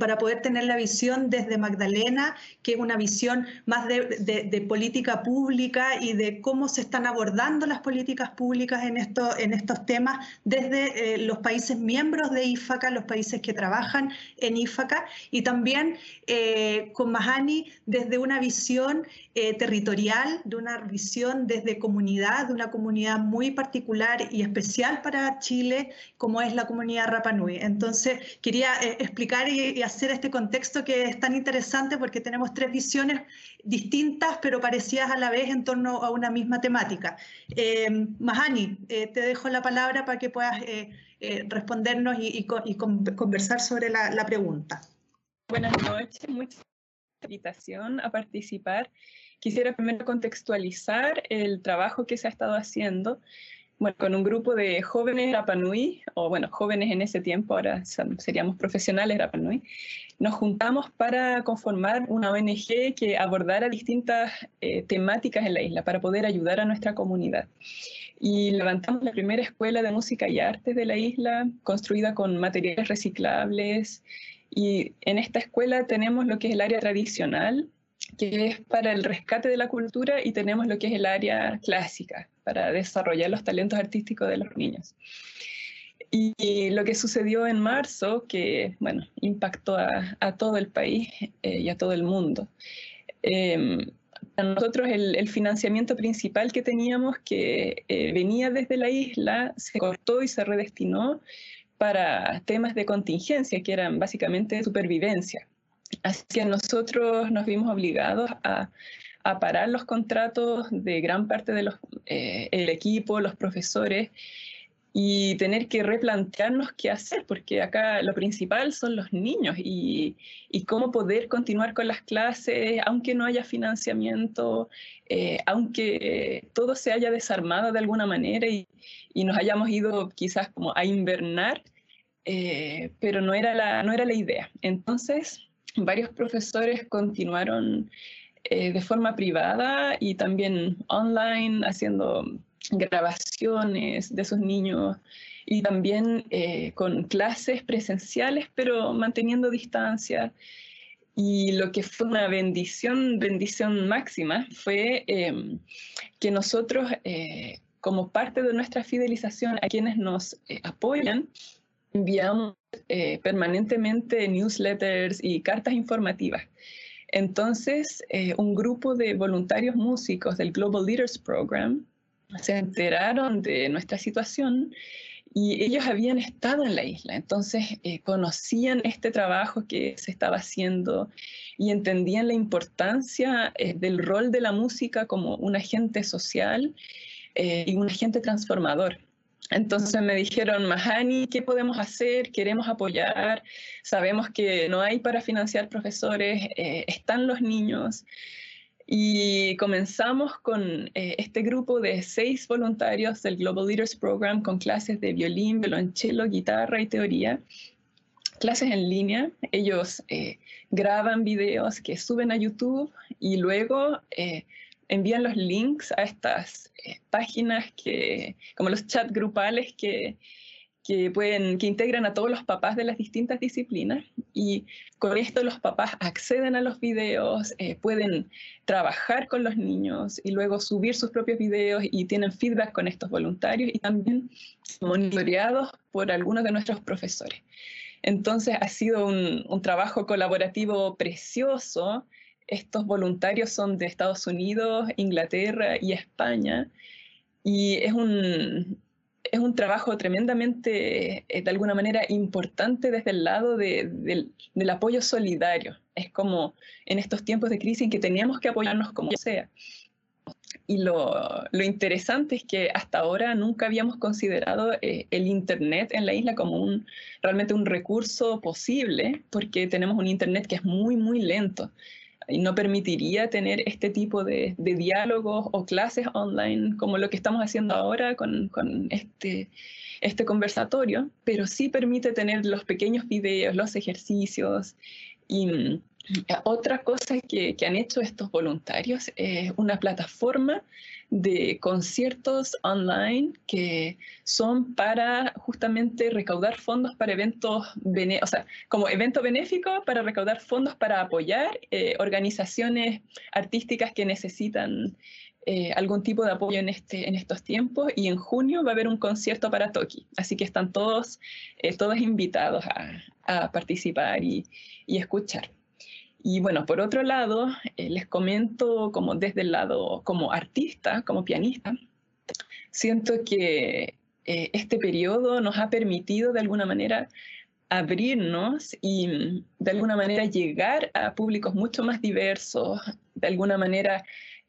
para 0.00 0.18
poder 0.18 0.42
tener 0.42 0.64
la 0.64 0.76
visión 0.76 1.30
desde 1.30 1.58
Magdalena, 1.58 2.34
que 2.62 2.72
es 2.72 2.78
una 2.78 2.96
visión 2.96 3.46
más 3.66 3.86
de 3.86 4.64
política 4.68 5.22
pública 5.22 5.35
pública 5.36 6.00
y 6.00 6.14
de 6.14 6.40
cómo 6.40 6.66
se 6.66 6.80
están 6.80 7.04
abordando 7.04 7.66
las 7.66 7.80
políticas 7.80 8.30
públicas 8.30 8.84
en, 8.84 8.96
esto, 8.96 9.36
en 9.36 9.52
estos 9.52 9.84
temas 9.84 10.26
desde 10.44 10.82
eh, 10.86 11.18
los 11.18 11.38
países 11.38 11.76
miembros 11.76 12.30
de 12.30 12.44
IFACA, 12.44 12.88
los 12.88 13.04
países 13.04 13.42
que 13.42 13.52
trabajan 13.52 14.12
en 14.38 14.56
IFACA, 14.56 15.04
y 15.30 15.42
también 15.42 15.98
eh, 16.26 16.90
con 16.94 17.12
Mahani 17.12 17.70
desde 17.84 18.16
una 18.16 18.40
visión 18.40 19.06
eh, 19.34 19.52
territorial, 19.58 20.40
de 20.44 20.56
una 20.56 20.78
visión 20.78 21.46
desde 21.46 21.78
comunidad, 21.78 22.46
de 22.46 22.54
una 22.54 22.70
comunidad 22.70 23.18
muy 23.18 23.50
particular 23.50 24.28
y 24.30 24.40
especial 24.40 25.02
para 25.02 25.38
Chile, 25.38 25.90
como 26.16 26.40
es 26.40 26.54
la 26.54 26.66
comunidad 26.66 27.08
Rapanui. 27.08 27.56
Entonces, 27.56 28.38
quería 28.40 28.70
explicar 28.80 29.50
y, 29.50 29.78
y 29.78 29.82
hacer 29.82 30.10
este 30.12 30.30
contexto 30.30 30.82
que 30.82 31.04
es 31.04 31.20
tan 31.20 31.36
interesante 31.36 31.98
porque 31.98 32.22
tenemos 32.22 32.54
tres 32.54 32.72
visiones 32.72 33.20
distintas 33.66 34.38
pero 34.40 34.60
parecidas 34.60 35.10
a 35.10 35.16
la 35.16 35.30
vez 35.30 35.50
en 35.50 35.64
torno 35.64 36.02
a 36.02 36.10
una 36.10 36.30
misma 36.30 36.60
temática. 36.60 37.16
Eh, 37.56 37.90
Mahani, 38.18 38.78
eh, 38.88 39.08
te 39.08 39.20
dejo 39.20 39.48
la 39.48 39.62
palabra 39.62 40.04
para 40.04 40.18
que 40.18 40.30
puedas 40.30 40.62
eh, 40.62 40.90
eh, 41.20 41.44
respondernos 41.48 42.16
y, 42.20 42.44
conversar 42.46 43.60
sobre 43.60 43.90
la, 43.90 44.26
pregunta. 44.26 44.80
Buenas 45.48 45.72
noches, 45.82 46.28
muchas 46.28 46.62
invitación 47.22 48.00
a 48.00 48.10
participar. 48.10 48.90
Quisiera 49.40 49.74
primero 49.74 50.04
contextualizar 50.04 51.22
el 51.28 51.62
trabajo 51.62 52.06
que 52.06 52.16
se 52.16 52.28
ha 52.28 52.30
estado 52.30 52.54
haciendo 52.54 53.20
bueno, 53.78 53.96
con 53.98 54.14
un 54.14 54.24
grupo 54.24 54.54
de 54.54 54.80
jóvenes 54.82 55.32
Rapanui, 55.32 56.02
o 56.14 56.28
bueno, 56.28 56.48
jóvenes 56.50 56.90
en 56.90 57.02
ese 57.02 57.20
tiempo, 57.20 57.54
ahora 57.54 57.82
seríamos 57.84 58.56
profesionales 58.56 59.18
Rapanui, 59.18 59.62
nos 60.18 60.34
juntamos 60.34 60.90
para 60.96 61.42
conformar 61.44 62.06
una 62.08 62.30
ONG 62.30 62.94
que 62.96 63.18
abordara 63.18 63.68
distintas 63.68 64.32
eh, 64.62 64.82
temáticas 64.82 65.44
en 65.44 65.54
la 65.54 65.62
isla 65.62 65.84
para 65.84 66.00
poder 66.00 66.24
ayudar 66.24 66.60
a 66.60 66.64
nuestra 66.64 66.94
comunidad. 66.94 67.48
Y 68.18 68.52
levantamos 68.52 69.02
la 69.02 69.12
primera 69.12 69.42
escuela 69.42 69.82
de 69.82 69.92
música 69.92 70.26
y 70.26 70.40
artes 70.40 70.74
de 70.74 70.86
la 70.86 70.96
isla, 70.96 71.48
construida 71.62 72.14
con 72.14 72.38
materiales 72.38 72.88
reciclables. 72.88 74.02
Y 74.48 74.94
en 75.02 75.18
esta 75.18 75.38
escuela 75.38 75.86
tenemos 75.86 76.26
lo 76.26 76.38
que 76.38 76.48
es 76.48 76.54
el 76.54 76.62
área 76.62 76.80
tradicional, 76.80 77.68
que 78.16 78.46
es 78.46 78.60
para 78.60 78.92
el 78.92 79.04
rescate 79.04 79.50
de 79.50 79.58
la 79.58 79.68
cultura, 79.68 80.24
y 80.24 80.32
tenemos 80.32 80.66
lo 80.66 80.78
que 80.78 80.86
es 80.86 80.94
el 80.94 81.04
área 81.04 81.60
clásica, 81.62 82.30
para 82.46 82.70
desarrollar 82.70 83.28
los 83.28 83.42
talentos 83.42 83.76
artísticos 83.76 84.28
de 84.28 84.36
los 84.36 84.56
niños. 84.56 84.94
Y 86.12 86.70
lo 86.70 86.84
que 86.84 86.94
sucedió 86.94 87.44
en 87.48 87.58
marzo, 87.58 88.24
que 88.28 88.76
bueno, 88.78 89.04
impactó 89.20 89.76
a, 89.76 90.36
todo 90.38 90.56
el 90.56 90.68
país 90.68 91.08
eh, 91.42 91.58
y 91.58 91.68
a 91.68 91.76
todo 91.76 91.92
el 91.92 92.04
mundo. 92.04 92.46
Eh, 93.24 93.90
para 94.36 94.54
nosotros 94.54 94.88
el, 94.88 95.28
financiamiento 95.28 95.96
principal 95.96 96.52
que 96.52 96.62
teníamos, 96.62 97.18
que 97.24 97.84
eh, 97.88 98.12
venía 98.12 98.50
desde 98.50 98.76
la 98.76 98.90
isla, 98.90 99.52
se 99.56 99.80
cortó 99.80 100.22
y 100.22 100.28
se 100.28 100.44
redestinó 100.44 101.20
para 101.78 102.40
temas 102.44 102.76
de 102.76 102.86
contingencia, 102.86 103.60
que 103.60 103.72
eran 103.72 103.98
básicamente 103.98 104.62
supervivencia. 104.62 105.48
Así 106.04 106.22
que 106.28 106.44
nosotros 106.44 107.32
nos 107.32 107.44
vimos 107.44 107.72
obligados 107.72 108.30
a, 108.44 108.70
a 109.30 109.40
parar 109.40 109.68
los 109.68 109.84
contratos 109.84 110.68
de 110.70 111.00
gran 111.00 111.28
parte 111.28 111.52
del 111.52 111.70
eh, 112.06 112.48
equipo, 112.52 113.20
los 113.20 113.34
profesores, 113.36 114.10
y 114.98 115.34
tener 115.36 115.68
que 115.68 115.82
replantearnos 115.82 116.72
qué 116.72 116.90
hacer, 116.90 117.26
porque 117.26 117.60
acá 117.60 118.00
lo 118.00 118.14
principal 118.14 118.72
son 118.72 118.96
los 118.96 119.12
niños 119.12 119.56
y, 119.58 120.16
y 120.48 120.64
cómo 120.64 120.90
poder 120.90 121.28
continuar 121.28 121.74
con 121.74 121.86
las 121.86 122.00
clases, 122.00 122.80
aunque 122.86 123.14
no 123.14 123.26
haya 123.26 123.44
financiamiento, 123.44 124.70
eh, 125.10 125.38
aunque 125.44 126.48
todo 126.54 126.74
se 126.74 126.92
haya 126.92 127.10
desarmado 127.10 127.72
de 127.72 127.78
alguna 127.78 128.06
manera 128.06 128.46
y, 128.46 128.66
y 129.12 129.24
nos 129.24 129.36
hayamos 129.36 129.68
ido 129.68 130.08
quizás 130.08 130.48
como 130.48 130.74
a 130.74 130.86
invernar, 130.86 131.62
eh, 132.24 132.90
pero 132.98 133.20
no 133.20 133.34
era, 133.34 133.52
la, 133.54 133.82
no 133.82 133.92
era 133.92 134.06
la 134.06 134.14
idea. 134.14 134.50
Entonces, 134.62 135.46
varios 135.76 136.08
profesores 136.08 136.86
continuaron 136.88 137.90
eh, 138.50 138.72
de 138.72 138.80
forma 138.80 139.16
privada 139.16 139.96
y 140.00 140.14
también 140.14 140.76
online 140.88 141.66
haciendo 141.66 142.24
grabaciones 142.70 144.14
de 144.14 144.22
esos 144.22 144.38
niños 144.38 144.96
y 145.46 145.62
también 145.62 146.24
eh, 146.30 146.72
con 146.72 147.04
clases 147.04 147.62
presenciales, 147.62 148.48
pero 148.54 148.92
manteniendo 148.92 149.48
distancia. 149.48 150.32
Y 151.14 151.52
lo 151.52 151.72
que 151.72 151.82
fue 151.82 152.08
una 152.08 152.28
bendición, 152.28 153.18
bendición 153.18 153.88
máxima, 153.88 154.46
fue 154.52 155.04
em, 155.06 155.60
que 156.18 156.30
nosotros, 156.30 156.90
eh, 157.04 157.60
como 157.80 158.10
parte 158.10 158.42
de 158.42 158.52
nuestra 158.52 158.82
fidelización 158.84 159.58
a 159.62 159.68
quienes 159.68 159.96
nos 159.96 160.34
eh, 160.48 160.60
apoyan, 160.64 161.28
enviamos 161.94 162.56
permanentemente 163.22 164.28
newsletters 164.28 165.18
y 165.22 165.40
cartas 165.40 165.72
informativas. 165.72 166.42
Entonces, 167.08 168.02
un 168.36 168.54
grupo 168.54 168.94
de 168.94 169.14
voluntarios 169.14 169.76
músicos 169.76 170.36
del 170.36 170.52
Global 170.52 170.84
Leaders 170.84 171.18
Program 171.18 171.86
se 172.42 172.58
enteraron 172.58 173.42
de 173.42 173.68
nuestra 173.68 173.98
situación 173.98 174.72
y 175.38 175.62
ellos 175.62 175.86
habían 175.86 176.16
estado 176.16 176.64
en 176.64 176.74
la 176.74 176.82
isla, 176.82 177.14
entonces 177.14 177.78
eh, 177.82 178.00
conocían 178.00 178.80
este 178.84 179.10
trabajo 179.10 179.66
que 179.68 179.94
se 179.98 180.10
estaba 180.10 180.38
haciendo 180.38 181.10
y 181.58 181.72
entendían 181.72 182.28
la 182.28 182.32
importancia 182.32 183.52
eh, 183.56 183.74
del 183.74 183.98
rol 183.98 184.30
de 184.30 184.40
la 184.40 184.52
música 184.52 185.04
como 185.04 185.36
un 185.36 185.54
agente 185.54 186.04
social 186.04 186.74
eh, 187.34 187.64
y 187.66 187.76
un 187.76 187.86
agente 187.86 188.20
transformador. 188.20 188.98
Entonces 189.50 190.02
me 190.02 190.14
dijeron, 190.14 190.66
Mahani, 190.66 191.28
¿qué 191.28 191.40
podemos 191.40 191.78
hacer? 191.78 192.32
Queremos 192.32 192.68
apoyar, 192.68 193.42
sabemos 193.82 194.30
que 194.30 194.68
no 194.68 194.80
hay 194.80 194.98
para 194.98 195.20
financiar 195.20 195.68
profesores, 195.68 196.48
están 196.56 197.26
los 197.28 197.40
niños. 197.40 198.04
Y 198.86 199.56
comenzamos 199.56 200.38
con 200.38 200.92
eh, 200.94 201.16
este 201.18 201.42
grupo 201.42 201.80
de 201.80 202.02
seis 202.02 202.46
voluntarios 202.46 203.20
del 203.20 203.36
Global 203.36 203.66
Leaders 203.66 203.96
Program 203.96 204.42
con 204.42 204.58
clases 204.58 205.00
de 205.00 205.12
violín, 205.12 205.60
violonchelo, 205.60 206.28
guitarra 206.28 206.80
y 206.80 206.86
teoría, 206.86 207.40
clases 208.38 208.70
en 208.70 208.88
línea. 208.88 209.32
Ellos 209.50 210.04
eh, 210.06 210.38
graban 210.70 211.24
videos 211.24 211.80
que 211.80 211.96
suben 211.96 212.30
a 212.30 212.36
YouTube 212.36 212.92
y 213.18 213.38
luego 213.38 214.00
eh, 214.16 214.44
envían 214.88 215.22
los 215.22 215.36
links 215.36 215.92
a 215.92 216.02
estas 216.02 216.72
páginas 217.10 217.72
que, 217.76 218.36
como 218.56 218.70
los 218.70 218.86
chats 218.86 219.12
grupales 219.12 219.74
que 219.76 220.16
que, 220.86 221.10
pueden, 221.10 221.58
que 221.58 221.66
integran 221.66 222.06
a 222.06 222.14
todos 222.14 222.30
los 222.30 222.44
papás 222.44 222.76
de 222.76 222.84
las 222.84 222.96
distintas 222.96 223.40
disciplinas 223.40 224.04
y 224.32 224.66
con 224.98 225.18
esto 225.18 225.42
los 225.42 225.58
papás 225.58 225.92
acceden 225.98 226.54
a 226.54 226.60
los 226.60 226.78
videos, 226.78 227.54
eh, 227.58 227.74
pueden 227.74 228.30
trabajar 228.66 229.26
con 229.26 229.42
los 229.42 229.56
niños 229.56 230.20
y 230.22 230.30
luego 230.30 230.60
subir 230.60 230.94
sus 230.94 231.10
propios 231.10 231.38
videos 231.38 231.82
y 231.90 232.04
tienen 232.04 232.32
feedback 232.32 232.72
con 232.72 232.86
estos 232.86 233.10
voluntarios 233.10 233.70
y 233.74 233.78
también 233.80 234.30
monitoreados 234.80 235.72
por 235.90 236.12
algunos 236.12 236.44
de 236.44 236.52
nuestros 236.52 236.80
profesores. 236.80 237.42
Entonces 238.02 238.56
ha 238.60 238.68
sido 238.68 239.06
un, 239.06 239.44
un 239.48 239.62
trabajo 239.62 240.06
colaborativo 240.06 240.96
precioso. 240.96 242.06
Estos 242.46 242.86
voluntarios 242.86 243.50
son 243.50 243.78
de 243.78 243.86
Estados 243.86 244.26
Unidos, 244.26 244.88
Inglaterra 244.96 245.76
y 245.80 245.92
España. 245.92 246.70
Y 247.42 247.76
es 247.76 247.92
un, 247.92 248.80
es 249.32 249.40
un 249.40 249.54
trabajo 249.54 249.96
tremendamente, 249.96 251.24
eh, 251.28 251.42
de 251.42 251.50
alguna 251.50 251.74
manera, 251.74 252.02
importante 252.08 252.90
desde 252.90 253.10
el 253.10 253.24
lado 253.24 253.56
del, 253.56 254.32
apoyo 254.70 255.02
solidario. 255.02 255.76
Es 255.94 256.10
como 256.10 256.54
en 256.86 256.98
estos 256.98 257.24
tiempos 257.24 257.50
de 257.50 257.58
crisis 257.58 257.82
en 257.82 257.90
que 257.90 257.98
teníamos 257.98 258.40
que 258.40 258.48
apoyarnos 258.48 258.92
como 258.92 259.10
sea. 259.12 259.48
y 260.66 260.78
lo, 260.78 261.44
lo, 261.52 261.64
interesante 261.64 262.36
es 262.36 262.44
que 262.44 262.70
hasta 262.74 262.98
ahora 262.98 263.34
nunca 263.34 263.66
habíamos 263.66 263.96
considerado 263.96 264.72
eh, 264.82 265.06
el 265.10 265.26
Internet 265.26 265.90
en 265.92 266.06
la 266.06 266.14
isla 266.14 266.34
como 266.34 266.60
un, 266.60 266.86
realmente 267.22 267.54
un 267.54 267.66
recurso 267.66 268.40
posible, 268.40 269.24
porque 269.30 269.66
tenemos 269.66 269.96
un 269.96 270.06
Internet 270.06 270.46
que 270.46 270.56
es 270.56 270.64
muy, 270.64 270.96
muy 270.96 271.20
lento 271.20 271.70
no 272.28 272.54
permitiría 272.54 273.30
tener 273.30 273.62
este 273.66 273.90
tipo 273.90 274.24
de, 274.24 274.54
de 274.58 274.74
diálogos 274.74 275.48
o 275.52 275.64
clases 275.64 276.06
online 276.14 276.76
como 276.76 276.98
lo 276.98 277.08
que 277.08 277.16
estamos 277.16 277.40
haciendo 277.40 277.74
ahora 277.74 278.16
con, 278.16 278.48
con 278.48 278.88
este, 278.90 279.48
este 280.00 280.24
conversatorio, 280.24 281.08
pero 281.24 281.46
sí 281.46 281.68
permite 281.68 282.12
tener 282.12 282.44
los 282.44 282.64
pequeños 282.64 283.06
videos, 283.08 283.54
los 283.54 283.76
ejercicios 283.76 284.74
y 285.28 285.80
otra 286.44 286.82
cosa 286.82 287.16
que, 287.20 287.56
han 287.66 287.76
hecho 287.76 288.00
estos 288.00 288.30
voluntarios 288.30 289.10
es 289.16 289.52
una 289.56 289.78
plataforma 289.78 290.62
de 291.10 291.58
conciertos 291.60 292.56
online 292.62 293.32
que 293.46 293.98
son 294.24 294.74
para 294.74 295.32
justamente 295.36 296.10
recaudar 296.10 296.56
fondos 296.58 296.94
para 296.96 297.12
eventos, 297.12 297.68
o 298.22 298.26
sea, 298.26 298.46
como 298.68 298.88
evento 298.88 299.22
benéfico 299.22 299.70
para 299.84 300.02
recaudar 300.02 300.40
fondos 300.40 300.74
para 300.74 301.00
apoyar 301.00 301.58
eh, 301.70 301.94
organizaciones 301.98 303.02
artísticas 303.32 303.92
que 303.92 304.04
necesitan 304.04 304.96
eh, 305.46 305.72
algún 305.74 306.02
tipo 306.02 306.24
de 306.24 306.32
apoyo 306.32 306.58
en, 306.58 306.68
este, 306.68 307.08
en 307.08 307.14
estos 307.14 307.42
tiempos 307.44 307.92
y 307.94 308.08
en 308.08 308.16
junio 308.16 308.64
va 308.64 308.70
a 308.70 308.74
haber 308.74 308.88
un 308.88 308.96
concierto 308.96 309.48
para 309.48 309.70
Toki, 309.70 310.06
así 310.16 310.36
que 310.36 310.42
están 310.42 310.72
todos, 310.72 311.20
eh, 311.58 311.76
todos 311.76 311.98
invitados 311.98 312.64
a, 312.66 313.50
participar 313.50 314.22
y 314.22 314.44
escuchar. 314.86 315.50
Y 316.28 316.40
bueno, 316.40 316.66
por 316.66 316.80
otro 316.80 317.04
lado, 317.04 317.50
eh, 317.76 317.88
les 317.88 318.08
comento 318.08 318.90
como 318.90 319.14
desde 319.14 319.42
el 319.42 319.52
lado 319.52 320.02
como 320.02 320.32
artista, 320.32 321.02
como 321.02 321.24
pianista, 321.24 321.72
siento 322.72 323.22
que 323.24 323.94
eh, 324.24 324.50
este 324.52 324.76
periodo 324.78 325.40
nos 325.40 325.56
ha 325.56 325.70
permitido 325.70 326.32
de 326.32 326.40
alguna 326.40 326.66
manera 326.66 327.08
abrirnos 327.68 328.76
y 328.80 329.06
mm, 329.06 329.44
de 329.60 329.70
alguna 329.70 329.94
manera 329.94 330.24
llegar 330.24 330.90
a 330.94 331.14
públicos 331.14 331.54
mucho 331.54 331.84
más 331.84 332.02
diversos, 332.02 332.80
de 333.14 333.28
alguna 333.28 333.56
manera 333.56 334.02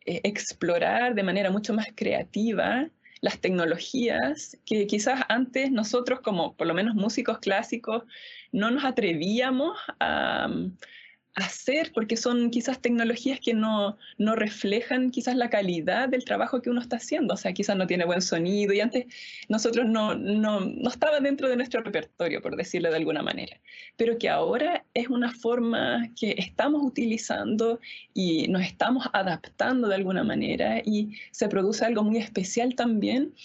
eh, 0.04 0.22
explorar 0.24 1.14
de 1.14 1.22
manera 1.22 1.52
mucho 1.52 1.76
más 1.76 1.90
creativa 1.94 2.90
las 3.22 3.40
tecnologías 3.40 4.58
que 4.66 4.88
quizás 4.88 5.22
antes 5.30 5.72
nosotros 5.72 6.22
como 6.22 6.56
por 6.56 6.66
lo 6.66 6.74
menos 6.74 6.96
músicos 6.96 7.38
clásicos 7.38 8.04
no 8.52 8.72
nos 8.72 8.84
atrevíamos 8.84 9.78
a, 10.00 10.48
mm, 10.48 10.72
hacer, 11.38 11.92
porque 11.94 12.18
son 12.18 12.50
quizás 12.50 12.82
tecnologías 12.82 13.40
que 13.40 13.54
no, 13.54 13.96
no, 14.18 14.36
reflejan 14.36 15.12
quizás 15.12 15.36
la 15.36 15.52
calidad 15.52 16.10
del 16.10 16.26
trabajo 16.26 16.64
que 16.64 16.72
uno 16.72 16.82
está 16.82 16.96
haciendo, 16.96 17.36
o 17.36 17.38
sea, 17.38 17.54
quizás 17.54 17.78
no 17.78 17.86
tiene 17.86 18.06
buen 18.06 18.24
sonido 18.24 18.74
y 18.74 18.82
antes 18.82 19.06
nosotros 19.48 19.86
no, 19.86 20.16
no, 20.16 20.62
no 20.62 20.90
estaba 20.90 21.20
dentro 21.20 21.48
de 21.48 21.56
nuestro 21.56 21.82
repertorio, 21.82 22.42
por 22.42 22.56
decirlo 22.56 22.90
de 22.90 22.96
alguna 22.98 23.22
manera, 23.22 23.56
pero 23.98 24.18
que 24.18 24.30
ahora 24.30 24.84
es 24.96 25.10
una 25.10 25.32
forma 25.32 26.10
que 26.20 26.34
estamos 26.40 26.82
utilizando 26.84 27.80
y 28.16 28.48
nos 28.48 28.64
estamos 28.64 29.06
adaptando 29.14 29.88
de 29.88 29.96
alguna 29.96 30.24
manera 30.24 30.82
y 30.84 31.18
se 31.30 31.48
produce 31.48 31.86
algo 31.86 32.04
muy 32.04 32.18
especial 32.18 32.74
también 32.74 33.36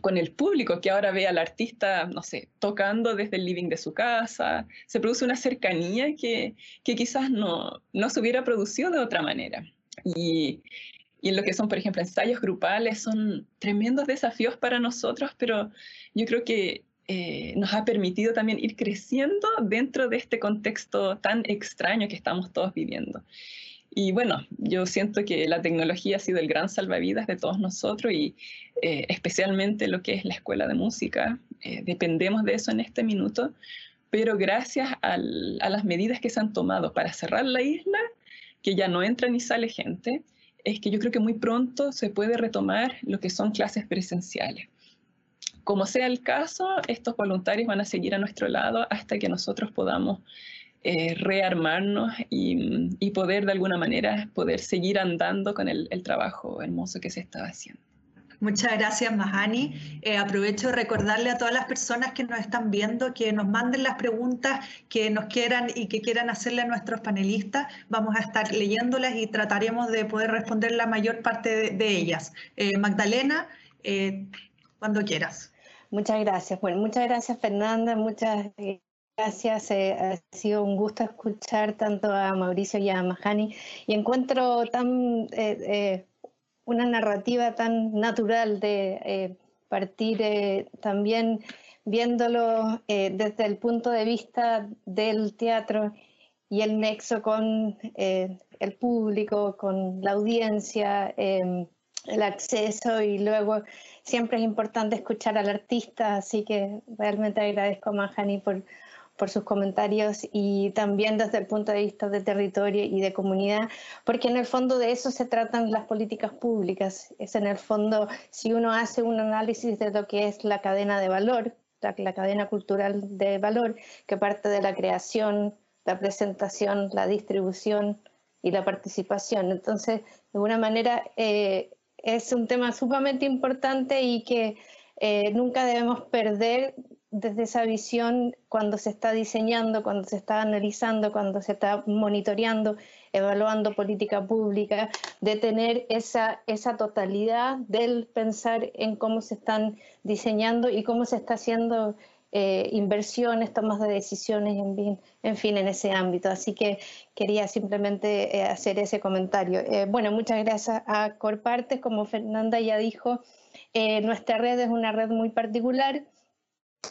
con 0.00 0.16
el 0.16 0.32
público 0.32 0.80
que 0.80 0.90
ahora 0.90 1.12
ve 1.12 1.26
al 1.26 1.38
artista, 1.38 2.06
no 2.06 2.22
sé, 2.22 2.48
tocando 2.58 3.14
desde 3.14 3.36
el 3.36 3.44
living 3.44 3.68
de 3.68 3.76
su 3.76 3.94
casa. 3.94 4.66
Se 4.86 5.00
produce 5.00 5.24
una 5.24 5.36
cercanía 5.36 6.16
que, 6.16 6.54
que 6.84 6.94
quizás 6.94 7.30
no, 7.30 7.82
no 7.92 8.10
se 8.10 8.20
hubiera 8.20 8.44
producido 8.44 8.90
de 8.90 8.98
otra 8.98 9.22
manera. 9.22 9.64
Y, 10.04 10.62
y 11.20 11.28
en 11.30 11.36
lo 11.36 11.42
que 11.42 11.54
son, 11.54 11.68
por 11.68 11.78
ejemplo, 11.78 12.02
ensayos 12.02 12.40
grupales, 12.40 13.02
son 13.02 13.46
tremendos 13.58 14.06
desafíos 14.06 14.56
para 14.56 14.78
nosotros, 14.80 15.32
pero 15.38 15.70
yo 16.14 16.26
creo 16.26 16.44
que 16.44 16.84
eh, 17.08 17.54
nos 17.56 17.72
ha 17.72 17.84
permitido 17.84 18.32
también 18.32 18.58
ir 18.58 18.74
creciendo 18.74 19.46
dentro 19.62 20.08
de 20.08 20.16
este 20.16 20.40
contexto 20.40 21.18
tan 21.18 21.42
extraño 21.46 22.08
que 22.08 22.16
estamos 22.16 22.52
todos 22.52 22.74
viviendo. 22.74 23.22
Y 23.90 24.12
bueno, 24.12 24.46
yo 24.58 24.84
siento 24.86 25.24
que 25.24 25.48
la 25.48 25.62
tecnología 25.62 26.16
ha 26.16 26.20
sido 26.20 26.38
el 26.38 26.48
gran 26.48 26.68
salvavidas 26.68 27.26
de 27.26 27.36
todos 27.36 27.58
nosotros 27.58 28.12
y 28.12 28.34
eh, 28.82 29.06
especialmente 29.08 29.88
lo 29.88 30.02
que 30.02 30.14
es 30.14 30.24
la 30.24 30.34
escuela 30.34 30.66
de 30.66 30.74
música. 30.74 31.38
Eh, 31.62 31.82
dependemos 31.82 32.44
de 32.44 32.54
eso 32.54 32.70
en 32.70 32.80
este 32.80 33.02
minuto, 33.02 33.54
pero 34.10 34.36
gracias 34.36 34.90
a 35.02 35.16
las 35.16 35.84
medidas 35.84 36.20
que 36.20 36.30
se 36.30 36.40
han 36.40 36.52
tomado 36.52 36.92
para 36.92 37.12
cerrar 37.12 37.44
la 37.44 37.62
isla, 37.62 37.98
que 38.62 38.74
ya 38.74 38.88
no 38.88 39.02
entra 39.02 39.28
ni 39.28 39.40
sale 39.40 39.68
gente, 39.68 40.22
es 40.64 40.80
que 40.80 40.90
yo 40.90 40.98
creo 40.98 41.12
que 41.12 41.20
muy 41.20 41.34
pronto 41.34 41.92
se 41.92 42.10
puede 42.10 42.36
retomar 42.36 42.96
lo 43.02 43.20
que 43.20 43.30
son 43.30 43.52
clases 43.52 43.86
presenciales. 43.86 44.68
Como 45.64 45.86
sea 45.86 46.06
el 46.06 46.22
caso, 46.22 46.68
estos 46.86 47.16
voluntarios 47.16 47.66
van 47.66 47.80
a 47.80 47.84
seguir 47.84 48.14
a 48.14 48.18
nuestro 48.18 48.48
lado 48.48 48.86
hasta 48.90 49.18
que 49.18 49.28
nosotros 49.28 49.72
podamos 49.72 50.20
eh, 50.82 51.14
rearmarnos 51.14 52.12
y, 52.30 53.10
poder 53.10 53.46
de 53.46 53.52
alguna 53.52 53.78
manera 53.78 54.28
poder 54.34 54.60
seguir 54.60 54.98
andando 54.98 55.54
con 55.54 55.68
el, 55.68 55.88
trabajo 56.04 56.62
hermoso 56.62 57.00
que 57.00 57.10
se 57.10 57.20
estaba 57.20 57.46
haciendo. 57.46 57.80
Muchas 58.38 58.78
gracias, 58.78 59.16
Mahani. 59.16 60.00
Eh, 60.02 60.18
aprovecho 60.18 60.68
de 60.68 60.74
recordarle 60.74 61.30
a 61.30 61.38
todas 61.38 61.54
las 61.54 61.64
personas 61.64 62.12
que 62.12 62.22
nos 62.22 62.38
están 62.38 62.70
viendo 62.70 63.14
que 63.14 63.32
nos 63.32 63.48
manden 63.48 63.82
las 63.82 63.94
preguntas 63.94 64.64
que 64.88 65.10
nos 65.10 65.24
quieran 65.26 65.68
y 65.74 65.86
que 65.88 66.02
quieran 66.02 66.28
hacerle 66.28 66.62
a 66.62 66.66
nuestros 66.66 67.00
panelistas. 67.00 67.66
Vamos 67.88 68.14
a 68.14 68.20
estar 68.20 68.52
leyéndolas 68.52 69.16
y 69.16 69.26
trataremos 69.26 69.90
de 69.90 70.04
poder 70.04 70.30
responder 70.30 70.72
la 70.72 70.86
mayor 70.86 71.22
parte 71.22 71.70
de, 71.70 71.88
ellas. 71.88 72.32
Eh, 72.56 72.76
Magdalena, 72.78 73.48
cuando 74.78 75.02
quieras. 75.02 75.52
Muchas 75.90 76.20
gracias. 76.20 76.60
Bueno, 76.60 76.76
muchas 76.76 77.04
gracias, 77.04 77.38
Fernanda. 77.40 77.96
Muchas 77.96 78.52
Gracias, 79.18 79.70
eh, 79.70 79.92
ha 79.94 80.36
sido 80.36 80.62
un 80.62 80.76
gusto 80.76 81.02
escuchar 81.02 81.72
tanto 81.78 82.12
a 82.12 82.34
Mauricio 82.34 82.78
y 82.78 82.90
a 82.90 83.02
Mahani. 83.02 83.56
Y 83.86 83.94
encuentro 83.94 84.66
tan 84.66 85.26
eh, 85.32 85.56
eh, 85.66 86.06
una 86.66 86.84
narrativa 86.84 87.54
tan 87.54 87.94
natural 87.94 88.60
de 88.60 89.38
partir 89.68 90.68
también 90.80 91.42
viéndolo 91.86 92.82
desde 92.86 93.46
el 93.46 93.56
punto 93.56 93.90
de 93.90 94.04
vista 94.04 94.68
del 94.84 95.34
teatro 95.34 95.94
y 96.50 96.60
el 96.60 96.78
nexo 96.78 97.22
con 97.22 97.78
el 97.94 98.72
público, 98.78 99.56
con 99.56 100.02
la 100.02 100.12
audiencia, 100.12 101.14
el 101.16 102.22
acceso 102.22 103.00
y 103.00 103.18
luego 103.18 103.62
siempre 104.02 104.38
es 104.38 104.44
importante 104.44 104.96
escuchar 104.96 105.38
al 105.38 105.48
artista, 105.48 106.16
así 106.16 106.44
que 106.44 106.82
realmente 106.98 107.40
agradezco 107.40 107.90
a 107.90 107.94
Mahani 107.94 108.38
por 108.38 108.62
por 109.16 109.30
sus 109.30 109.44
comentarios 109.44 110.26
y 110.32 110.70
también 110.70 111.18
desde 111.18 111.38
el 111.38 111.46
punto 111.46 111.72
de 111.72 111.82
vista 111.82 112.08
de 112.08 112.20
territorio 112.20 112.84
y 112.84 113.00
de 113.00 113.12
comunidad, 113.12 113.68
porque 114.04 114.28
en 114.28 114.36
el 114.36 114.46
fondo 114.46 114.78
de 114.78 114.92
eso 114.92 115.10
se 115.10 115.24
tratan 115.24 115.70
las 115.70 115.84
políticas 115.86 116.32
públicas. 116.32 117.14
Es 117.18 117.34
en 117.34 117.46
el 117.46 117.56
fondo, 117.56 118.08
si 118.30 118.52
uno 118.52 118.72
hace 118.72 119.02
un 119.02 119.18
análisis 119.18 119.78
de 119.78 119.90
lo 119.90 120.06
que 120.06 120.28
es 120.28 120.44
la 120.44 120.60
cadena 120.60 121.00
de 121.00 121.08
valor, 121.08 121.54
la, 121.80 122.12
cadena 122.14 122.48
cultural 122.48 123.18
de 123.18 123.38
valor, 123.38 123.76
que 124.06 124.16
parte 124.16 124.48
de 124.48 124.62
la 124.62 124.74
creación, 124.74 125.54
la 125.84 125.98
presentación, 125.98 126.90
la 126.92 127.06
distribución 127.06 128.00
y 128.42 128.50
la 128.50 128.64
participación. 128.64 129.50
Entonces, 129.50 130.02
de 130.02 130.30
alguna 130.34 130.58
manera, 130.58 131.02
eh, 131.16 131.70
es 131.98 132.32
un 132.32 132.46
tema 132.46 132.72
sumamente 132.72 133.24
importante 133.24 134.02
y 134.02 134.24
que 134.24 134.56
eh, 135.00 135.30
nunca 135.32 135.64
debemos 135.64 136.02
perder 136.04 136.74
desde 137.18 137.44
esa 137.44 137.64
visión 137.64 138.36
cuando 138.50 138.76
se 138.76 138.90
está 138.90 139.12
diseñando, 139.12 139.82
cuando 139.82 140.06
se 140.06 140.16
está 140.16 140.42
analizando, 140.42 141.12
cuando 141.12 141.40
se 141.40 141.52
está 141.52 141.82
monitoreando, 141.86 142.76
evaluando 143.12 143.74
política 143.74 144.26
pública, 144.26 144.90
de 145.22 145.36
tener 145.36 145.86
esa, 145.88 146.42
esa 146.46 146.76
totalidad 146.76 147.56
del 147.68 148.06
pensar 148.06 148.70
en 148.74 148.96
cómo 148.96 149.22
se 149.22 149.34
están 149.34 149.78
diseñando 150.02 150.68
y 150.68 150.82
cómo 150.82 151.06
se 151.06 151.16
está 151.16 151.34
haciendo 151.34 151.96
eh, 152.32 152.68
inversiones, 152.72 153.54
tomas 153.54 153.80
de 153.80 153.88
decisiones, 153.88 154.58
en 155.22 155.36
fin, 155.38 155.56
en 155.56 155.68
ese 155.68 155.92
ámbito. 155.92 156.28
Así 156.28 156.52
que 156.52 156.78
quería 157.14 157.48
simplemente 157.48 158.36
eh, 158.36 158.42
hacer 158.42 158.78
ese 158.78 159.00
comentario. 159.00 159.60
Eh, 159.60 159.86
bueno, 159.88 160.12
muchas 160.12 160.44
gracias 160.44 160.82
a 160.86 161.14
Corpartes, 161.16 161.80
como 161.80 162.04
Fernanda 162.04 162.60
ya 162.60 162.76
dijo, 162.76 163.22
nuestra 164.02 164.38
red 164.38 164.58
es 164.58 164.68
una 164.68 164.92
red 164.92 165.08
muy 165.08 165.30
particular 165.30 166.02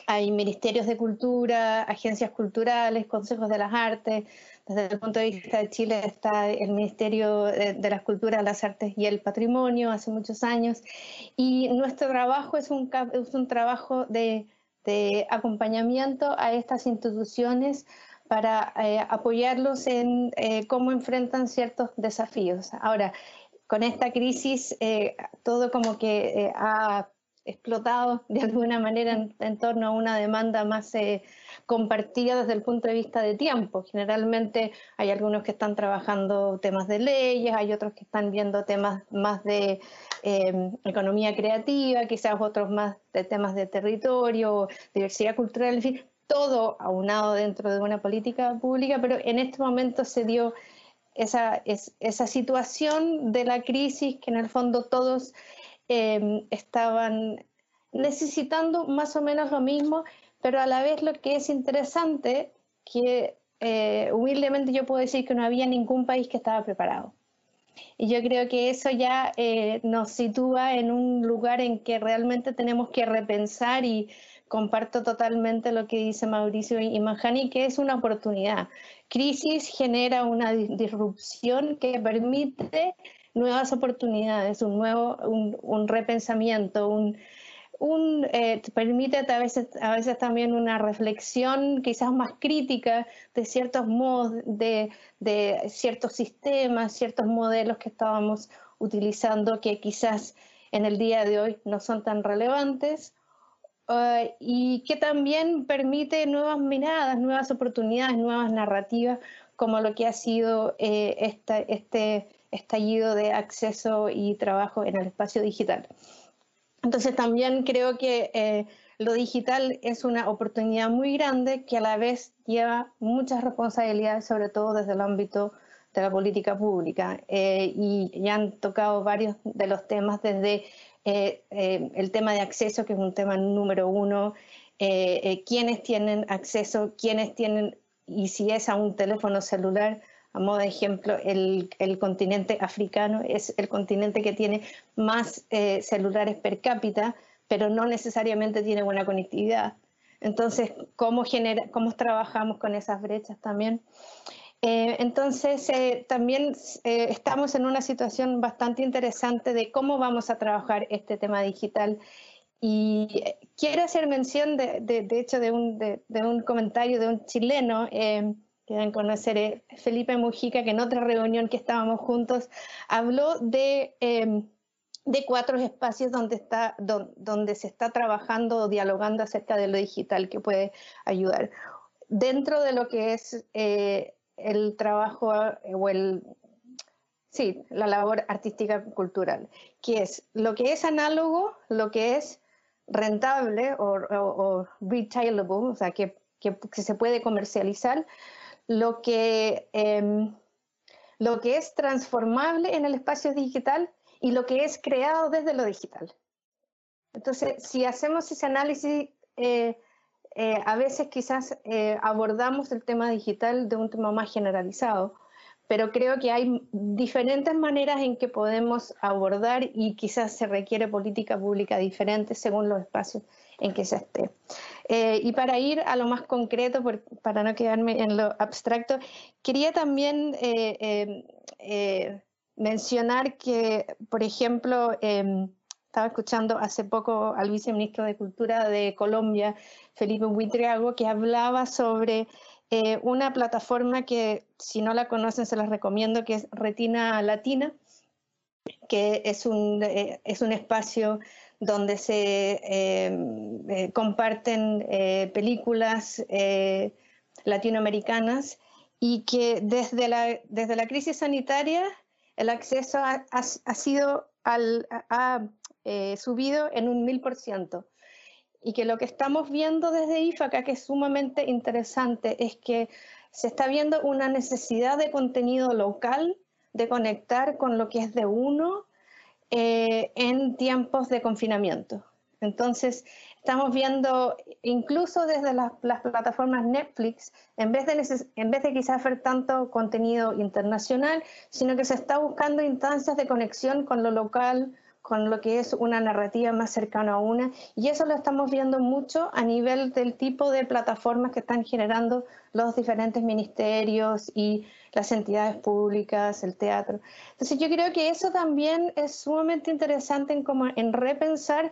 hay 0.07 0.31
ministerios 0.31 0.85
de 0.87 0.97
cultura, 0.97 1.83
agencias 1.83 2.31
culturales, 2.31 3.07
consejos 3.07 3.49
de 3.49 3.57
las 3.57 3.73
artes. 3.73 4.25
Desde 4.67 4.87
el 4.93 4.99
punto 4.99 5.19
de 5.19 5.31
vista 5.31 5.59
de 5.59 5.69
Chile 5.69 6.01
está 6.05 6.49
el 6.49 6.71
Ministerio 6.71 7.43
de, 7.45 7.89
las 7.89 8.01
Culturas, 8.01 8.43
las 8.43 8.63
Artes 8.63 8.93
y 8.97 9.05
el 9.05 9.21
Patrimonio 9.21 9.91
hace 9.91 10.11
muchos 10.11 10.43
años. 10.43 10.81
Y 11.35 11.69
nuestro 11.69 12.07
trabajo 12.07 12.57
es 12.57 12.71
un, 12.71 12.89
es 13.13 13.33
un 13.33 13.47
trabajo 13.47 14.05
de, 14.05 14.47
acompañamiento 15.31 16.35
a 16.37 16.53
estas 16.53 16.85
instituciones 16.85 17.87
para 18.27 18.71
eh, 18.77 18.99
apoyarlos 19.09 19.87
en 19.87 20.31
eh, 20.35 20.67
cómo 20.67 20.91
enfrentan 20.91 21.47
ciertos 21.47 21.89
desafíos. 21.97 22.71
Ahora, 22.81 23.11
con 23.65 23.81
esta 23.81 24.11
crisis 24.11 24.75
eh, 24.79 25.15
todo 25.41 25.71
como 25.71 25.97
que 25.97 26.51
ha 26.55 27.09
explotado 27.45 28.23
de 28.27 28.41
alguna 28.41 28.79
manera 28.79 29.27
en, 29.39 29.57
torno 29.57 29.87
a 29.87 29.91
una 29.91 30.17
demanda 30.17 30.65
más 30.65 30.93
eh, 30.95 31.23
compartida 31.65 32.35
desde 32.35 32.53
el 32.53 32.63
punto 32.63 32.87
de 32.87 32.95
vista 32.95 33.21
de 33.21 33.35
tiempo. 33.35 33.83
Generalmente 33.83 34.71
hay 34.97 35.11
algunos 35.11 35.43
que 35.43 35.51
están 35.51 35.75
trabajando 35.75 36.59
temas 36.59 36.87
de 36.87 36.99
leyes, 36.99 37.53
hay 37.55 37.71
otros 37.71 37.93
que 37.93 38.03
están 38.03 38.31
viendo 38.31 38.65
temas 38.65 39.03
más 39.11 39.43
de 39.43 39.79
em, 40.23 40.75
economía 40.83 41.35
creativa, 41.35 42.05
quizás 42.05 42.35
otros 42.39 42.69
más 42.69 42.97
de 43.13 43.23
temas 43.23 43.55
de 43.55 43.67
territorio, 43.67 44.67
diversidad 44.93 45.35
cultural, 45.35 45.75
en 45.75 45.81
fin, 45.81 46.01
todo 46.27 46.77
aunado 46.79 47.33
dentro 47.33 47.71
de 47.71 47.79
una 47.79 48.01
política 48.01 48.57
pública, 48.59 48.99
pero 48.99 49.17
en 49.23 49.39
este 49.39 49.59
momento 49.59 50.03
se 50.03 50.25
dio 50.25 50.53
esa, 51.13 51.61
esa 51.65 52.27
situación 52.27 53.31
de 53.31 53.45
la 53.45 53.61
crisis 53.61 54.17
que 54.19 54.31
en 54.31 54.37
el 54.37 54.49
fondo 54.49 54.83
todos 54.83 55.33
Em, 55.87 56.47
estaban 56.49 57.45
necesitando 57.91 58.85
más 58.85 59.15
o 59.15 59.21
menos 59.21 59.51
lo 59.51 59.61
mismo, 59.61 60.03
pero 60.41 60.59
a 60.59 60.65
la 60.65 60.81
vez 60.83 61.03
lo 61.03 61.13
que 61.13 61.35
es 61.35 61.49
interesante, 61.49 62.51
que 62.83 63.37
eh, 63.59 64.11
humildemente 64.11 64.73
yo 64.73 64.85
puedo 64.85 64.99
decir 64.99 65.25
que 65.25 65.35
no 65.35 65.43
había 65.43 65.65
ningún 65.65 66.05
país 66.05 66.27
que 66.27 66.37
estaba 66.37 66.65
preparado. 66.65 67.13
Y 67.97 68.09
yo 68.09 68.21
creo 68.21 68.49
que 68.49 68.69
eso 68.69 68.89
ya 68.89 69.31
eh, 69.37 69.79
nos 69.83 70.11
sitúa 70.11 70.75
en 70.75 70.91
un 70.91 71.21
lugar 71.21 71.61
en 71.61 71.79
que 71.79 71.99
realmente 71.99 72.53
tenemos 72.53 72.89
que 72.89 73.05
repensar 73.05 73.85
y 73.85 74.09
comparto 74.47 75.03
totalmente 75.03 75.71
lo 75.71 75.87
que 75.87 75.97
dice 75.97 76.27
Mauricio 76.27 76.79
y 76.79 76.99
Manjani, 76.99 77.49
que 77.49 77.65
es 77.65 77.77
una 77.77 77.95
oportunidad. 77.95 78.69
Crisis 79.09 79.67
genera 79.67 80.25
una 80.25 80.51
disrupción 80.53 81.77
que 81.77 81.99
permite 81.99 82.95
nuevas 83.35 83.71
oportunidades, 83.73 84.61
un 84.61 84.77
nuevo, 84.77 85.17
un, 85.61 85.87
repensamiento, 85.87 86.87
un, 86.87 87.17
un 87.79 88.25
eh, 88.31 88.61
permite 88.73 89.17
a 89.17 89.39
veces, 89.39 89.67
a 89.81 89.95
veces 89.95 90.17
también 90.17 90.53
una 90.53 90.77
reflexión 90.77 91.81
quizás 91.83 92.11
más 92.11 92.31
crítica 92.39 93.05
de 93.35 93.45
ciertos 93.45 93.87
modos, 93.87 94.33
de, 94.45 94.89
de 95.19 95.61
ciertos 95.67 96.13
sistemas, 96.13 96.93
ciertos 96.93 97.27
modelos 97.27 97.77
que 97.77 97.89
estábamos 97.89 98.49
utilizando 98.79 99.61
que 99.61 99.79
quizás 99.79 100.35
en 100.71 100.85
el 100.85 100.97
día 100.97 101.25
de 101.25 101.39
hoy 101.39 101.57
no 101.65 101.79
son 101.79 102.03
tan 102.03 102.23
relevantes. 102.23 103.13
Uh, 103.87 104.33
y 104.39 104.83
que 104.87 104.95
también 104.95 105.65
permite 105.65 106.25
nuevas 106.25 106.57
miradas, 106.57 107.19
nuevas 107.19 107.51
oportunidades, 107.51 108.17
nuevas 108.17 108.51
narrativas, 108.51 109.19
como 109.55 109.79
lo 109.79 109.93
que 109.93 110.07
ha 110.07 110.13
sido 110.13 110.75
eh, 110.79 111.15
esta, 111.19 111.59
este 111.59 112.27
estallido 112.55 113.15
de 113.15 113.31
acceso 113.33 114.09
y 114.09 114.35
trabajo 114.35 114.83
en 114.83 114.95
el 114.97 115.07
espacio 115.07 115.41
digital. 115.41 115.87
Entonces 116.85 117.15
también 117.15 117.63
creo 117.63 117.97
que 117.97 118.29
eh, 118.35 118.67
lo 118.99 119.13
digital 119.13 119.79
es 119.81 120.05
una 120.05 120.29
oportunidad 120.29 120.89
muy 120.89 121.17
grande 121.17 121.65
que 121.65 121.77
a 121.77 121.81
la 121.81 121.97
vez 121.97 122.33
lleva 122.45 122.93
muchas 122.99 123.43
responsabilidades, 123.43 124.25
sobre 124.25 124.49
todo 124.49 124.73
desde 124.73 124.93
el 124.93 125.01
ámbito 125.01 125.53
de 125.95 126.01
la 126.01 126.11
política 126.11 126.55
pública. 126.55 127.19
Eh, 127.27 127.73
y 127.75 128.11
ya 128.21 128.35
han 128.35 128.51
tocado 128.59 129.03
varios 129.03 129.35
de 129.43 129.65
los 129.65 129.87
temas, 129.87 130.21
desde 130.21 130.65
eh, 131.05 131.41
el 131.49 132.11
tema 132.11 132.33
de 132.33 132.41
acceso, 132.41 132.85
que 132.85 132.93
es 132.93 132.99
un 132.99 133.15
tema 133.15 133.35
número 133.35 133.87
uno, 133.87 134.35
quiénes 134.77 135.81
tienen 135.81 136.25
acceso, 136.29 136.93
quiénes 136.97 137.33
tienen, 137.33 137.77
y 138.05 138.27
si 138.27 138.51
es 138.51 138.69
a 138.69 138.75
un 138.75 138.95
teléfono 138.95 139.41
celular, 139.41 140.01
a 140.35 140.39
modo 140.39 140.57
de 140.57 140.67
ejemplo, 140.67 141.17
el, 141.23 141.69
continente 141.97 142.57
africano 142.59 143.21
es 143.25 143.53
el 143.55 143.69
continente 143.69 144.21
que 144.21 144.33
tiene 144.33 144.63
más 144.97 145.45
eh, 145.49 145.81
celulares 145.81 146.35
per 146.35 146.59
cápita, 146.59 147.15
pero 147.47 147.69
no 147.69 147.85
necesariamente 147.85 148.61
tiene 148.61 148.83
buena 148.83 149.05
conectividad. 149.05 149.75
Entonces, 150.19 150.73
¿cómo, 150.97 151.23
genera, 151.23 151.69
cómo 151.71 151.93
trabajamos 151.93 152.57
con 152.57 152.75
esas 152.75 153.01
brechas 153.01 153.37
también? 153.39 153.81
Eh, 154.61 154.97
entonces, 154.99 155.69
eh, 155.69 156.05
también 156.09 156.53
estamos 156.83 157.55
en 157.55 157.65
una 157.65 157.81
situación 157.81 158.41
bastante 158.41 158.81
interesante 158.83 159.53
de 159.53 159.71
cómo 159.71 159.99
vamos 159.99 160.29
a 160.29 160.37
trabajar 160.37 160.85
este 160.89 161.15
tema 161.15 161.43
digital. 161.43 161.97
Y 162.59 163.23
quiero 163.55 163.83
hacer 163.83 164.07
mención, 164.07 164.57
de, 164.57 164.81
de, 164.81 165.19
hecho, 165.19 165.39
de 165.39 165.51
un, 165.51 165.77
de, 165.79 166.01
un, 166.09 166.41
comentario 166.41 166.99
de 166.99 167.07
un 167.07 167.25
chileno 167.25 167.87
que 168.65 168.73
deben 168.73 168.91
conocer 168.91 169.37
eh, 169.37 169.63
Felipe 169.77 170.17
Mujica, 170.17 170.63
que 170.63 170.71
en 170.71 170.79
otra 170.79 171.01
reunión 171.01 171.49
que 171.49 171.57
estábamos 171.57 171.99
juntos 171.99 172.49
habló 172.87 173.39
de, 173.39 173.95
em, 173.99 174.47
de 175.05 175.25
cuatro 175.25 175.57
espacios 175.57 176.11
donde, 176.11 176.35
está, 176.35 176.75
donde 176.79 177.55
se 177.55 177.67
está 177.67 177.91
trabajando 177.91 178.57
o 178.57 178.67
dialogando 178.67 179.23
acerca 179.23 179.55
de 179.55 179.67
lo 179.67 179.77
digital 179.77 180.29
que 180.29 180.39
puede 180.39 180.71
ayudar. 181.05 181.51
Dentro 182.09 182.61
de 182.61 182.73
lo 182.73 182.87
que 182.87 183.13
es 183.13 183.45
eh, 183.53 184.15
el 184.37 184.75
trabajo 184.77 185.33
eh, 185.33 185.75
o 185.75 185.89
el, 185.89 186.23
sí, 187.29 187.65
la 187.69 187.87
labor 187.87 188.25
artística 188.27 188.83
cultural, 188.83 189.47
que 189.81 190.01
es 190.01 190.23
lo 190.33 190.55
que 190.55 190.73
es 190.73 190.85
análogo, 190.85 191.55
lo 191.69 191.91
que 191.91 192.15
es 192.15 192.39
rentable 192.87 193.75
o, 193.77 193.99
o, 194.09 194.67
retailable, 194.81 195.69
o 195.69 195.75
sea, 195.75 195.91
que, 195.91 196.17
que, 196.39 196.57
que 196.71 196.81
se 196.81 196.95
puede 196.95 197.21
comercializar, 197.21 198.05
lo 198.67 199.01
que, 199.01 199.69
em, 199.73 200.35
lo 201.19 201.39
que 201.39 201.57
es 201.57 201.75
transformable 201.75 202.75
en 202.75 202.85
el 202.85 202.95
espacio 202.95 203.33
digital 203.33 203.89
y 204.19 204.31
lo 204.31 204.45
que 204.45 204.63
es 204.63 204.79
creado 204.81 205.29
desde 205.29 205.53
lo 205.53 205.65
digital. 205.65 206.13
Entonces, 207.13 207.63
si 207.63 207.85
hacemos 207.85 208.31
ese 208.31 208.45
análisis, 208.45 209.09
eh, 209.37 209.77
eh, 210.35 210.61
a 210.65 210.75
veces 210.75 211.07
quizás 211.07 211.57
eh, 211.63 211.97
abordamos 212.01 212.71
el 212.71 212.83
tema 212.83 213.09
digital 213.09 213.69
de 213.69 213.75
un 213.77 213.89
tema 213.89 214.11
más 214.11 214.33
generalizado, 214.33 215.15
pero 215.67 215.91
creo 215.91 216.19
que 216.19 216.31
hay 216.31 216.67
diferentes 216.71 217.55
maneras 217.55 218.01
en 218.01 218.17
que 218.17 218.27
podemos 218.27 218.93
abordar 218.99 219.69
y 219.73 219.95
quizás 219.95 220.35
se 220.37 220.45
requiere 220.45 220.87
política 220.87 221.39
pública 221.39 221.77
diferente 221.77 222.35
según 222.35 222.69
los 222.69 222.81
espacios 222.81 223.23
en 223.59 223.73
que 223.73 223.85
se 223.85 223.97
esté. 223.97 224.31
Eh, 224.87 225.19
y 225.23 225.31
para 225.31 225.57
ir 225.59 225.81
a 225.81 225.95
lo 225.95 226.05
más 226.05 226.21
concreto, 226.23 226.83
para 227.21 227.43
no 227.43 227.55
quedarme 227.55 228.01
en 228.01 228.17
lo 228.17 228.35
abstracto, 228.39 228.99
quería 229.41 229.71
también 229.71 230.35
eh, 230.41 230.77
em, 230.79 231.23
eh, 231.59 232.21
mencionar 232.55 233.37
que, 233.37 233.85
por 234.09 234.23
ejemplo, 234.23 234.97
em, 235.01 235.49
estaba 235.87 236.07
escuchando 236.07 236.57
hace 236.57 236.83
poco 236.83 237.33
al 237.35 237.49
viceministro 237.49 238.03
de 238.03 238.17
Cultura 238.17 238.69
de 238.69 238.95
Colombia, 238.95 239.55
Felipe 239.95 240.25
Huitriago, 240.25 240.95
que 240.95 241.07
hablaba 241.07 241.65
sobre 241.65 242.27
una 243.03 243.31
plataforma 243.31 244.01
que, 244.01 244.45
si 244.59 244.81
no 244.81 244.93
la 244.93 245.07
conocen, 245.07 245.45
se 245.45 245.55
las 245.55 245.69
recomiendo, 245.69 246.25
que 246.25 246.33
es 246.33 246.47
Retina 246.51 247.21
Latina, 247.21 247.71
que 248.89 249.21
es 249.23 249.45
un, 249.45 249.81
es 249.81 250.41
un 250.41 250.51
espacio 250.51 251.19
donde 251.59 251.97
se 251.97 252.59
em, 252.63 253.69
eh, 253.69 253.91
comparten 253.93 254.85
eh, 254.89 255.31
películas 255.33 256.23
eh, 256.29 256.93
latinoamericanas 257.43 258.59
y 258.99 259.23
que 259.23 259.59
desde 259.61 260.07
la, 260.07 260.39
desde 260.45 260.75
la 260.75 260.87
crisis 260.87 261.17
sanitaria 261.17 261.83
el 262.35 262.49
acceso 262.49 262.97
ha, 262.99 263.43
sido 263.73 264.27
al, 264.43 264.87
ha 264.89 265.47
subido 266.17 266.69
en 266.73 266.89
un 266.89 267.05
mil 267.05 267.21
por 267.21 267.35
ciento. 267.35 267.85
Y 268.61 268.73
que 268.73 268.83
lo 268.83 268.97
que 268.97 269.05
estamos 269.05 269.49
viendo 269.51 269.91
desde 269.91 270.19
IFACA, 270.19 270.63
que 270.63 270.71
es 270.71 270.83
sumamente 270.83 271.45
interesante, 271.45 272.43
es 272.43 272.57
que 272.57 272.89
se 273.31 273.47
está 273.47 273.67
viendo 273.67 274.01
una 274.01 274.27
necesidad 274.27 274.97
de 274.97 275.11
contenido 275.11 275.73
local, 275.73 276.35
de 276.73 276.89
conectar 276.89 277.57
con 277.57 277.77
lo 277.77 277.87
que 277.87 277.99
es 277.99 278.13
de 278.13 278.25
uno, 278.25 278.85
eh, 279.51 280.11
en 280.15 280.55
tiempos 280.57 281.09
de 281.09 281.21
confinamiento. 281.21 282.03
Entonces, 282.41 283.05
estamos 283.37 283.73
viendo, 283.73 284.35
incluso 284.61 285.25
desde 285.25 285.53
las, 285.53 285.71
plataformas 286.01 286.65
Netflix, 286.65 287.31
en 287.57 287.71
vez, 287.71 287.85
de 287.85 288.25
en 288.35 288.51
vez 288.51 288.63
de 288.63 288.73
quizás 288.73 288.97
hacer 288.97 289.21
tanto 289.21 289.69
contenido 289.71 290.33
internacional, 290.33 291.23
sino 291.49 291.75
que 291.75 291.85
se 291.85 291.95
está 291.95 292.17
buscando 292.17 292.61
instancias 292.61 293.17
de 293.17 293.27
conexión 293.27 293.85
con 293.85 294.03
lo 294.03 294.11
local, 294.11 294.75
con 295.01 295.29
lo 295.29 295.39
que 295.39 295.59
es 295.59 295.73
una 295.73 295.99
narrativa 295.99 296.51
más 296.51 296.71
cercana 296.71 297.13
a 297.13 297.17
una, 297.19 297.51
y 297.75 297.89
eso 297.89 298.05
lo 298.05 298.15
estamos 298.15 298.49
viendo 298.49 298.79
mucho 298.79 299.29
a 299.33 299.43
nivel 299.43 299.91
del 299.91 300.15
tipo 300.15 300.49
de 300.49 300.65
plataformas 300.65 301.31
que 301.31 301.41
están 301.41 301.63
generando 301.63 302.25
los 302.53 302.75
diferentes 302.75 303.21
ministerios 303.21 304.31
y 304.33 304.65
las 304.95 305.11
entidades 305.11 305.57
públicas, 305.57 306.43
el 306.43 306.55
teatro. 306.55 307.01
Entonces 307.31 307.59
yo 307.59 307.67
creo 307.69 307.93
que 307.93 308.09
eso 308.09 308.31
también 308.31 308.93
es 308.95 309.15
sumamente 309.15 309.69
interesante 309.69 310.33
en, 310.33 310.43
como, 310.43 310.67
en 310.75 310.93
repensar 310.93 311.71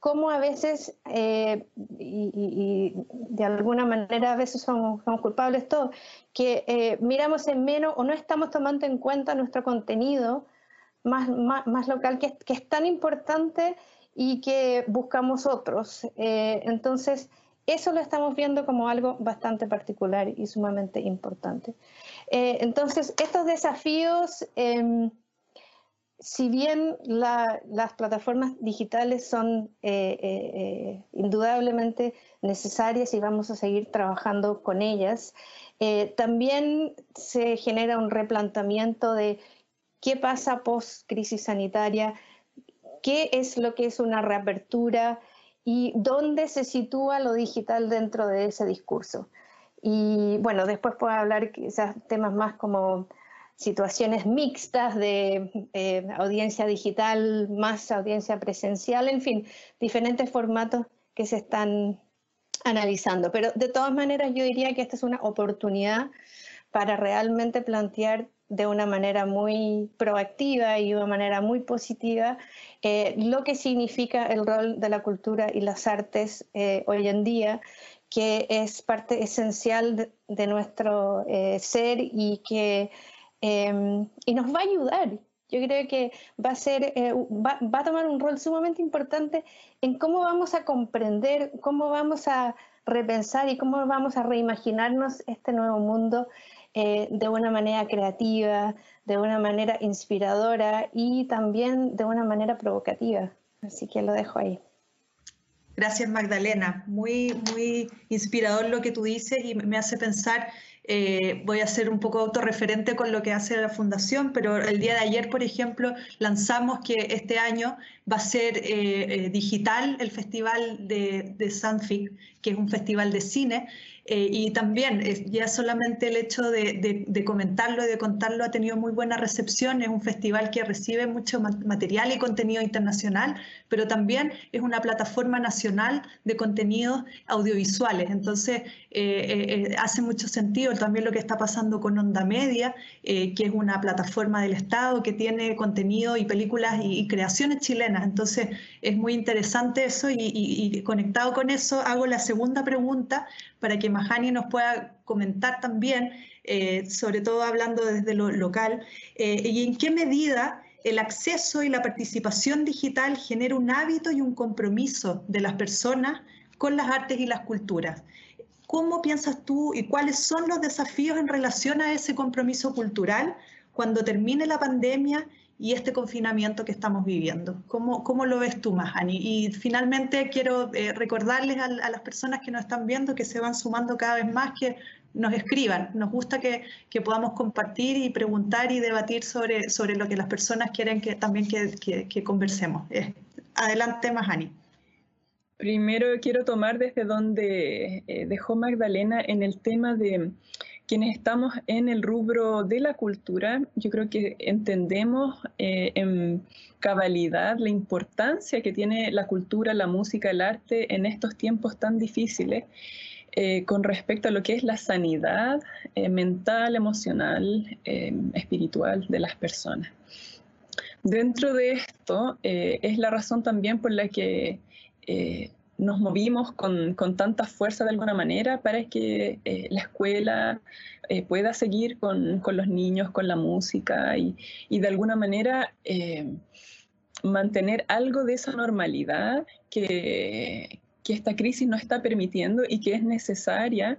cómo 0.00 0.30
a 0.30 0.38
veces, 0.38 0.96
eh, 1.04 1.64
y, 1.98 2.92
de 2.96 3.44
alguna 3.44 3.84
manera 3.84 4.32
a 4.32 4.36
veces 4.36 4.62
somos, 4.62 5.02
culpables 5.20 5.68
todos, 5.68 5.94
que 6.32 6.64
eh, 6.66 6.98
miramos 7.00 7.46
en 7.46 7.64
menos 7.64 7.94
o 7.96 8.02
no 8.02 8.12
estamos 8.12 8.50
tomando 8.50 8.84
en 8.84 8.98
cuenta 8.98 9.36
nuestro 9.36 9.62
contenido 9.62 10.46
más, 11.04 11.28
más, 11.28 11.86
local 11.86 12.18
que, 12.18 12.36
que, 12.38 12.54
es 12.54 12.68
tan 12.68 12.84
importante 12.86 13.76
y 14.14 14.40
que 14.40 14.84
buscamos 14.88 15.46
otros. 15.46 16.04
Eh, 16.16 16.62
entonces, 16.64 17.30
eso 17.66 17.92
lo 17.92 18.00
estamos 18.00 18.34
viendo 18.34 18.66
como 18.66 18.88
algo 18.88 19.16
bastante 19.20 19.66
particular 19.66 20.28
y 20.28 20.46
sumamente 20.46 21.00
importante. 21.00 21.74
Eh, 22.30 22.58
entonces, 22.60 23.14
estos 23.22 23.46
desafíos, 23.46 24.46
em, 24.56 25.10
si 26.18 26.48
bien 26.48 26.96
las 27.04 27.92
plataformas 27.94 28.52
digitales 28.60 29.28
son 29.28 29.70
eh, 29.82 31.02
indudablemente 31.12 32.14
necesarias 32.42 33.12
y 33.12 33.20
vamos 33.20 33.50
a 33.50 33.56
seguir 33.56 33.90
trabajando 33.90 34.62
con 34.62 34.82
ellas, 34.82 35.34
también 36.16 36.94
se 37.16 37.56
genera 37.56 37.98
un 37.98 38.08
replanteamiento 38.08 39.14
de 39.14 39.40
qué 40.00 40.16
pasa 40.16 40.62
post 40.62 41.08
crisis 41.08 41.44
sanitaria, 41.44 42.14
qué 43.02 43.30
es 43.32 43.56
lo 43.56 43.74
que 43.74 43.86
es 43.86 44.00
una 44.00 44.22
reapertura 44.22 45.20
y 45.64 45.92
dónde 45.96 46.48
se 46.48 46.64
sitúa 46.64 47.20
lo 47.20 47.32
digital 47.34 47.88
dentro 47.88 48.26
de 48.26 48.46
ese 48.46 48.66
discurso. 48.66 49.28
Y 49.80 50.38
bueno, 50.38 50.66
después 50.66 50.94
puedo 50.98 51.12
hablar 51.12 51.52
quizás 51.52 51.96
temas 52.08 52.32
más 52.32 52.54
como 52.54 53.08
situaciones 53.56 54.26
mixtas 54.26 54.96
de 54.96 55.68
eh, 55.72 56.06
audiencia 56.18 56.66
digital 56.66 57.48
más 57.48 57.90
audiencia 57.90 58.40
presencial, 58.40 59.08
en 59.08 59.20
fin, 59.20 59.46
diferentes 59.80 60.30
formatos 60.30 60.86
que 61.14 61.26
se 61.26 61.36
están 61.36 62.00
analizando. 62.64 63.30
Pero 63.30 63.52
de 63.54 63.68
todas 63.68 63.92
maneras 63.92 64.32
yo 64.34 64.44
diría 64.44 64.74
que 64.74 64.82
esta 64.82 64.96
es 64.96 65.02
una 65.02 65.20
oportunidad 65.22 66.10
para 66.70 66.96
realmente 66.96 67.62
plantear 67.62 68.28
de 68.52 68.66
una 68.66 68.84
manera 68.84 69.24
muy 69.24 69.90
proactiva 69.96 70.78
y 70.78 70.90
de 70.90 70.96
una 70.96 71.06
manera 71.06 71.40
muy 71.40 71.60
positiva 71.60 72.36
eh, 72.82 73.14
lo 73.16 73.44
que 73.44 73.54
significa 73.54 74.26
el 74.26 74.46
rol 74.46 74.78
de 74.78 74.90
la 74.90 75.02
cultura 75.02 75.46
y 75.52 75.62
las 75.62 75.86
artes 75.86 76.44
eh, 76.52 76.84
hoy 76.86 77.08
en 77.08 77.24
día, 77.24 77.62
que 78.10 78.46
es 78.50 78.82
parte 78.82 79.22
esencial 79.24 80.12
de, 80.28 80.46
nuestro 80.46 81.24
eh, 81.28 81.58
ser 81.60 81.96
y 82.00 82.42
que 82.46 82.90
em, 83.40 84.10
y 84.26 84.34
nos 84.34 84.54
va 84.54 84.58
a 84.58 84.64
ayudar. 84.64 85.18
Yo 85.48 85.62
creo 85.66 85.88
que 85.88 86.12
va 86.44 86.50
a, 86.50 86.54
ser, 86.54 86.92
va, 86.94 87.58
va 87.62 87.78
a 87.78 87.84
tomar 87.84 88.06
un 88.06 88.20
rol 88.20 88.38
sumamente 88.38 88.82
importante 88.82 89.44
en 89.80 89.98
cómo 89.98 90.20
vamos 90.20 90.52
a 90.52 90.66
comprender, 90.66 91.52
cómo 91.60 91.88
vamos 91.88 92.28
a 92.28 92.54
repensar 92.84 93.48
y 93.48 93.56
cómo 93.56 93.86
vamos 93.86 94.16
a 94.18 94.24
reimaginarnos 94.24 95.22
este 95.26 95.52
nuevo 95.52 95.78
mundo 95.78 96.28
eh, 96.74 97.08
de 97.10 97.28
una 97.28 97.50
manera 97.50 97.86
creativa, 97.86 98.74
de 99.04 99.18
una 99.18 99.38
manera 99.38 99.76
inspiradora 99.80 100.88
y 100.92 101.24
también 101.24 101.96
de 101.96 102.04
una 102.04 102.24
manera 102.24 102.58
provocativa. 102.58 103.30
Así 103.60 103.86
que 103.86 104.02
lo 104.02 104.12
dejo 104.12 104.38
ahí. 104.38 104.60
Gracias 105.76 106.08
Magdalena, 106.08 106.84
muy, 106.86 107.34
muy 107.52 107.88
inspirador 108.08 108.68
lo 108.68 108.82
que 108.82 108.92
tú 108.92 109.04
dices 109.04 109.44
y 109.44 109.54
me 109.54 109.78
hace 109.78 109.96
pensar 109.96 110.48
eh, 110.84 111.42
voy 111.44 111.60
a 111.60 111.66
ser 111.66 111.88
un 111.88 112.00
poco 112.00 112.18
autorreferente 112.18 112.96
con 112.96 113.12
lo 113.12 113.22
que 113.22 113.32
hace 113.32 113.56
la 113.56 113.68
Fundación, 113.68 114.32
pero 114.32 114.56
el 114.56 114.80
día 114.80 114.94
de 114.94 115.00
ayer, 115.00 115.30
por 115.30 115.42
ejemplo, 115.42 115.94
lanzamos 116.18 116.80
que 116.80 117.06
este 117.10 117.38
año 117.38 117.76
va 118.10 118.16
a 118.16 118.20
ser 118.20 118.60
eh, 118.64 119.30
digital 119.32 119.96
el 120.00 120.10
Festival 120.10 120.88
de, 120.88 121.34
de 121.36 121.50
Sanfic, 121.50 122.12
que 122.42 122.50
es 122.50 122.58
un 122.58 122.68
festival 122.68 123.12
de 123.12 123.20
cine, 123.20 123.68
eh, 124.04 124.28
y 124.32 124.50
también 124.50 125.00
ya 125.30 125.46
solamente 125.46 126.08
el 126.08 126.16
hecho 126.16 126.50
de, 126.50 127.24
comentarlo 127.24 127.84
y 127.84 127.86
de 127.86 127.98
contarlo 127.98 128.42
ha 128.42 128.50
tenido 128.50 128.76
muy 128.76 128.90
buena 128.90 129.16
recepción. 129.16 129.80
Es 129.80 129.88
un 129.88 130.00
festival 130.00 130.50
que 130.50 130.64
recibe 130.64 131.06
mucho 131.06 131.40
material 131.40 132.10
y 132.12 132.18
contenido 132.18 132.62
internacional, 132.62 133.36
pero 133.68 133.86
también 133.86 134.32
es 134.50 134.60
una 134.60 134.80
plataforma 134.80 135.38
nacional 135.38 136.02
de 136.24 136.36
contenidos 136.36 137.04
audiovisuales. 137.26 138.10
Entonces, 138.10 138.62
eh, 138.90 139.68
eh, 139.70 139.76
hace 139.78 140.02
mucho 140.02 140.26
sentido 140.26 140.74
también 140.74 141.04
lo 141.04 141.12
que 141.12 141.20
está 141.20 141.38
pasando 141.38 141.80
con 141.80 141.96
Onda 141.96 142.24
Media, 142.24 142.74
que 143.04 143.34
es 143.36 143.50
una 143.52 143.80
plataforma 143.80 144.42
del 144.42 144.52
Estado 144.52 145.02
que 145.02 145.12
tiene 145.12 145.54
contenido 145.54 146.16
y 146.16 146.24
películas 146.24 146.80
y, 146.82 147.06
creaciones 147.06 147.60
chilenas. 147.60 148.04
Entonces, 148.04 148.48
es 148.82 148.96
muy 148.96 149.14
interesante 149.14 149.84
eso 149.84 150.08
y 150.10 150.82
conectado 150.82 151.32
con 151.32 151.50
eso 151.50 151.80
hago 151.80 152.06
la 152.06 152.18
segunda 152.18 152.64
pregunta 152.64 153.28
para 153.60 153.78
que 153.78 153.88
Mahani 153.88 154.32
nos 154.32 154.46
pueda 154.50 154.96
comentar 155.04 155.60
también, 155.60 156.10
eh, 156.42 156.90
sobre 156.90 157.20
todo 157.20 157.44
hablando 157.44 157.84
desde 157.84 158.12
lo 158.14 158.30
local, 158.30 158.84
eh, 159.14 159.40
y 159.48 159.64
en 159.64 159.76
qué 159.76 159.92
medida 159.92 160.62
el 160.82 160.98
acceso 160.98 161.62
y 161.62 161.68
la 161.68 161.80
participación 161.80 162.64
digital 162.64 163.16
genera 163.16 163.54
un 163.54 163.70
hábito 163.70 164.10
y 164.10 164.20
un 164.20 164.34
compromiso 164.34 165.24
de 165.28 165.40
las 165.40 165.54
personas 165.54 166.22
con 166.58 166.76
las 166.76 166.90
artes 166.90 167.20
y 167.20 167.26
las 167.26 167.40
culturas. 167.42 168.02
¿Cómo 168.66 169.00
piensas 169.00 169.44
tú 169.44 169.74
y 169.74 169.86
cuáles 169.86 170.18
son 170.18 170.48
los 170.48 170.60
desafíos 170.60 171.18
en 171.18 171.28
relación 171.28 171.80
a 171.80 171.92
ese 171.92 172.16
compromiso 172.16 172.74
cultural 172.74 173.36
cuando 173.72 174.02
termine 174.02 174.46
la 174.46 174.58
pandemia 174.58 175.28
y 175.62 175.74
este 175.74 175.92
confinamiento 175.92 176.64
que 176.64 176.72
estamos 176.72 177.04
viviendo. 177.04 177.62
¿Cómo, 177.68 178.02
cómo 178.02 178.26
lo 178.26 178.40
ves 178.40 178.60
tú, 178.60 178.72
Mahani? 178.72 179.16
Y 179.16 179.52
finalmente 179.52 180.28
quiero 180.28 180.74
eh, 180.74 180.92
recordarles 180.92 181.56
a, 181.58 181.68
las 181.68 182.00
personas 182.00 182.40
que 182.40 182.50
nos 182.50 182.62
están 182.62 182.84
viendo 182.84 183.14
que 183.14 183.24
se 183.24 183.38
van 183.38 183.54
sumando 183.54 183.96
cada 183.96 184.16
vez 184.16 184.34
más 184.34 184.58
que 184.58 184.76
nos 185.14 185.32
escriban. 185.32 185.90
Nos 185.94 186.10
gusta 186.10 186.40
que, 186.40 186.64
que 186.90 187.00
podamos 187.00 187.34
compartir 187.34 187.96
y 187.96 188.10
preguntar 188.10 188.72
y 188.72 188.80
debatir 188.80 189.22
sobre, 189.22 189.70
sobre 189.70 189.94
lo 189.94 190.08
que 190.08 190.16
las 190.16 190.26
personas 190.26 190.72
quieren 190.72 191.00
que 191.00 191.14
también 191.14 191.46
que, 191.46 192.08
que, 192.08 192.24
conversemos. 192.24 192.90
Eh, 192.90 193.14
adelante, 193.54 194.10
Mahani. 194.10 194.50
Primero 195.58 196.08
quiero 196.20 196.44
tomar 196.44 196.78
desde 196.78 197.04
donde 197.04 198.02
eh, 198.08 198.26
dejó 198.26 198.56
Magdalena 198.56 199.20
en 199.24 199.44
el 199.44 199.60
tema 199.60 199.94
de 199.94 200.32
quienes 200.92 201.16
estamos 201.16 201.54
en 201.68 201.88
el 201.88 202.02
rubro 202.02 202.64
de 202.64 202.78
la 202.78 202.92
cultura, 202.92 203.62
yo 203.76 203.88
creo 203.88 204.10
que 204.10 204.36
entendemos 204.38 205.38
eh, 205.56 205.90
en 205.94 206.42
cabalidad 206.80 207.56
la 207.58 207.70
importancia 207.70 208.60
que 208.60 208.74
tiene 208.74 209.10
la 209.10 209.26
cultura, 209.26 209.72
la 209.72 209.86
música, 209.86 210.28
el 210.28 210.42
arte 210.42 210.94
en 210.94 211.06
estos 211.06 211.34
tiempos 211.34 211.78
tan 211.78 211.98
difíciles 211.98 212.64
eh, 213.34 213.64
con 213.64 213.84
respecto 213.84 214.28
a 214.28 214.32
lo 214.32 214.42
que 214.42 214.52
es 214.52 214.64
la 214.64 214.76
sanidad 214.76 215.62
eh, 215.94 216.10
mental, 216.10 216.76
emocional, 216.76 217.78
espiritual 218.34 219.06
de 219.08 219.18
las 219.18 219.34
personas. 219.34 219.90
Dentro 221.02 221.54
de 221.54 221.72
esto 221.72 222.36
es 222.42 222.98
la 222.98 223.08
razón 223.08 223.42
también 223.42 223.78
por 223.78 223.92
la 223.92 224.08
que 224.08 224.60
nos 225.82 225.98
movimos 225.98 226.52
con, 226.52 226.94
con, 226.94 227.16
tanta 227.16 227.44
fuerza 227.44 227.84
de 227.84 227.90
alguna 227.90 228.14
manera 228.14 228.62
para 228.62 228.84
que 228.84 229.40
eh, 229.44 229.66
la 229.70 229.80
escuela 229.80 230.60
eh, 231.08 231.22
pueda 231.22 231.52
seguir 231.54 231.98
con, 231.98 232.38
con, 232.38 232.56
los 232.56 232.68
niños, 232.68 233.10
con 233.10 233.26
la 233.26 233.36
música 233.36 234.16
y, 234.16 234.36
y 234.68 234.78
de 234.78 234.88
alguna 234.88 235.16
manera 235.16 235.74
eh, 235.84 236.26
mantener 237.24 237.84
algo 237.88 238.24
de 238.24 238.34
esa 238.34 238.52
normalidad 238.52 239.44
que, 239.70 240.80
que 241.02 241.12
esta 241.12 241.34
crisis 241.34 241.66
no 241.66 241.76
está 241.76 242.00
permitiendo 242.00 242.62
y 242.68 242.80
que 242.80 242.94
es 242.94 243.02
necesaria 243.02 243.98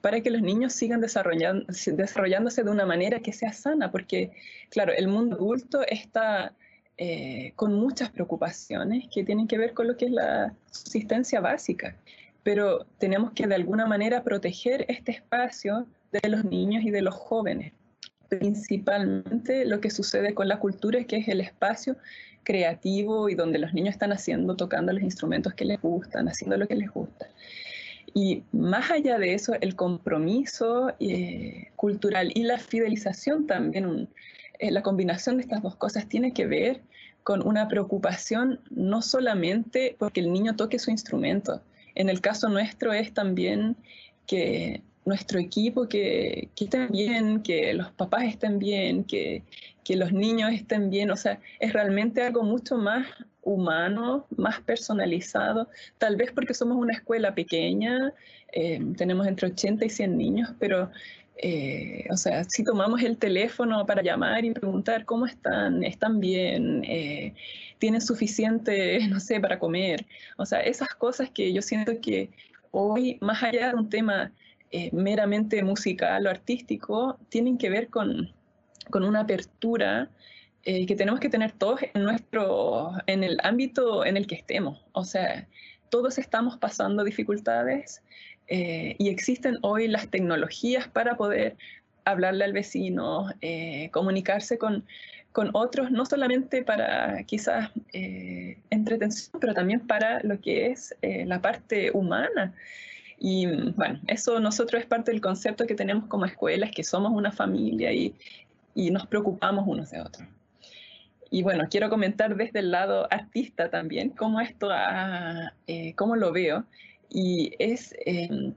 para 0.00 0.20
que 0.20 0.30
los 0.30 0.42
niños 0.42 0.72
sigan 0.72 1.00
desarrollándose 1.00 2.62
de 2.62 2.70
una 2.70 2.86
manera 2.86 3.20
que 3.20 3.32
sea 3.32 3.52
sana, 3.52 3.90
porque 3.90 4.30
claro, 4.68 4.92
el 4.92 5.08
mundo 5.08 5.36
adulto 5.36 5.82
está 5.86 6.52
eh, 6.96 7.52
con 7.56 7.74
muchas 7.74 8.10
preocupaciones 8.10 9.06
que 9.12 9.24
tienen 9.24 9.48
que 9.48 9.58
ver 9.58 9.74
con 9.74 9.88
lo 9.88 9.96
que 9.96 10.06
es 10.06 10.12
la 10.12 10.54
subsistencia 10.70 11.40
básica. 11.40 11.96
Pero 12.42 12.86
tenemos 12.98 13.32
que 13.32 13.46
de 13.46 13.54
alguna 13.54 13.86
manera 13.86 14.22
proteger 14.22 14.84
este 14.88 15.12
espacio 15.12 15.86
de 16.12 16.28
los 16.28 16.44
niños 16.44 16.84
y 16.84 16.90
de 16.90 17.02
los 17.02 17.14
jóvenes. 17.14 17.72
Principalmente 18.28 19.64
lo 19.64 19.80
que 19.80 19.90
sucede 19.90 20.34
con 20.34 20.48
la 20.48 20.58
cultura 20.58 20.98
es 20.98 21.06
que 21.06 21.16
es 21.16 21.28
el 21.28 21.40
espacio 21.40 21.96
creativo 22.44 23.28
y 23.28 23.34
donde 23.34 23.58
los 23.58 23.74
niños 23.74 23.94
están 23.94 24.12
haciendo, 24.12 24.54
tocando 24.54 24.92
los 24.92 25.02
instrumentos 25.02 25.54
que 25.54 25.64
les 25.64 25.80
gustan, 25.80 26.28
haciendo 26.28 26.56
lo 26.56 26.68
que 26.68 26.76
les 26.76 26.90
gusta. 26.90 27.26
Y 28.12 28.44
más 28.52 28.92
allá 28.92 29.18
de 29.18 29.34
eso, 29.34 29.54
el 29.60 29.74
compromiso 29.74 30.92
eh, 31.00 31.72
cultural 31.74 32.30
y 32.34 32.44
la 32.44 32.58
fidelización 32.58 33.46
también, 33.48 34.08
eh, 34.58 34.70
la 34.70 34.82
combinación 34.82 35.36
de 35.36 35.42
estas 35.42 35.62
dos 35.62 35.76
cosas 35.76 36.08
tiene 36.08 36.32
que 36.32 36.46
ver 36.46 36.80
con 37.22 37.46
una 37.46 37.68
preocupación 37.68 38.60
no 38.70 39.02
solamente 39.02 39.96
porque 39.98 40.20
el 40.20 40.32
niño 40.32 40.56
toque 40.56 40.78
su 40.78 40.90
instrumento, 40.90 41.62
en 41.94 42.08
el 42.08 42.20
caso 42.20 42.48
nuestro 42.48 42.92
es 42.92 43.12
también 43.12 43.76
que 44.26 44.82
nuestro 45.04 45.38
equipo 45.38 45.88
que, 45.88 46.48
que 46.56 46.86
bien, 46.90 47.42
que 47.42 47.74
los 47.74 47.90
papás 47.92 48.24
estén 48.24 48.58
bien, 48.58 49.04
que, 49.04 49.42
que 49.84 49.96
los 49.96 50.12
niños 50.12 50.52
estén 50.52 50.90
bien, 50.90 51.10
o 51.10 51.16
sea, 51.16 51.40
es 51.60 51.72
realmente 51.72 52.22
algo 52.22 52.42
mucho 52.42 52.76
más 52.76 53.06
humano, 53.42 54.26
más 54.36 54.60
personalizado, 54.60 55.68
tal 55.98 56.16
vez 56.16 56.32
porque 56.32 56.54
somos 56.54 56.78
una 56.78 56.94
escuela 56.94 57.34
pequeña, 57.34 58.12
eh, 58.52 58.80
tenemos 58.96 59.26
entre 59.26 59.48
80 59.48 59.84
y 59.84 59.90
100 59.90 60.16
niños, 60.16 60.50
pero 60.58 60.90
eh, 61.36 62.06
o 62.10 62.16
sea, 62.16 62.44
si 62.44 62.62
tomamos 62.62 63.02
el 63.02 63.18
teléfono 63.18 63.84
para 63.86 64.02
llamar 64.02 64.44
y 64.44 64.52
preguntar 64.52 65.04
cómo 65.04 65.26
están, 65.26 65.82
están 65.82 66.20
bien, 66.20 66.84
eh, 66.84 67.34
tienen 67.78 68.00
suficiente, 68.00 68.98
no 69.08 69.20
sé, 69.20 69.40
para 69.40 69.58
comer, 69.58 70.06
o 70.36 70.46
sea, 70.46 70.60
esas 70.60 70.94
cosas 70.94 71.30
que 71.30 71.52
yo 71.52 71.62
siento 71.62 72.00
que 72.00 72.30
hoy, 72.70 73.18
más 73.20 73.42
allá 73.42 73.70
de 73.70 73.74
un 73.74 73.88
tema 73.88 74.32
eh, 74.70 74.90
meramente 74.92 75.62
musical 75.62 76.26
o 76.26 76.30
artístico, 76.30 77.18
tienen 77.28 77.58
que 77.58 77.70
ver 77.70 77.88
con, 77.88 78.32
con 78.90 79.04
una 79.04 79.20
apertura 79.20 80.10
que 80.62 80.96
tenemos 80.96 81.20
que 81.20 81.28
tener 81.28 81.52
todos 81.52 81.80
en 81.92 82.04
nuestro, 82.04 82.92
en 83.06 83.22
el 83.22 83.36
ámbito 83.42 84.02
en 84.06 84.16
el 84.16 84.26
que 84.26 84.36
estemos. 84.36 84.82
O 84.92 85.04
sea, 85.04 85.46
todos 85.90 86.16
estamos 86.16 86.56
pasando 86.56 87.04
dificultades, 87.04 88.02
eh, 88.48 88.96
y 88.98 89.08
existen 89.08 89.58
hoy 89.62 89.88
las 89.88 90.08
tecnologías 90.08 90.88
para 90.88 91.16
poder 91.16 91.56
hablarle 92.04 92.44
al 92.44 92.52
vecino, 92.52 93.28
eh, 93.40 93.88
comunicarse 93.90 94.58
con, 94.58 94.84
con, 95.32 95.50
otros, 95.54 95.90
no 95.90 96.04
solamente 96.04 96.62
para 96.62 97.22
quizás 97.24 97.70
eh, 97.92 98.58
entretención, 98.70 99.40
pero 99.40 99.54
también 99.54 99.80
para 99.80 100.20
lo 100.22 100.40
que 100.40 100.66
es 100.66 100.94
la 101.02 101.40
parte 101.40 101.90
humana. 101.92 102.54
Y 103.18 103.46
bueno, 103.72 104.00
eso 104.06 104.38
nosotros 104.40 104.82
es 104.82 104.86
parte 104.86 105.10
del 105.10 105.20
concepto 105.22 105.66
que 105.66 105.74
tenemos 105.74 106.06
como 106.08 106.26
escuelas, 106.26 106.70
que 106.72 106.84
somos 106.84 107.12
una 107.12 107.32
familia 107.32 107.92
y, 107.92 108.14
y 108.74 108.90
nos 108.90 109.06
preocupamos 109.06 109.66
unos 109.66 109.90
de 109.90 110.00
otros. 110.00 110.28
Y 111.30 111.42
bueno, 111.42 111.64
quiero 111.70 111.88
comentar 111.88 112.36
desde 112.36 112.58
el 112.58 112.70
lado 112.70 113.08
artista 113.10 113.70
también 113.70 114.10
cómo 114.10 114.40
esto, 114.40 114.68
cómo 115.96 116.16
lo 116.16 116.32
veo 116.32 116.66
y 117.10 117.52
es, 117.58 117.94
em, 118.04 118.54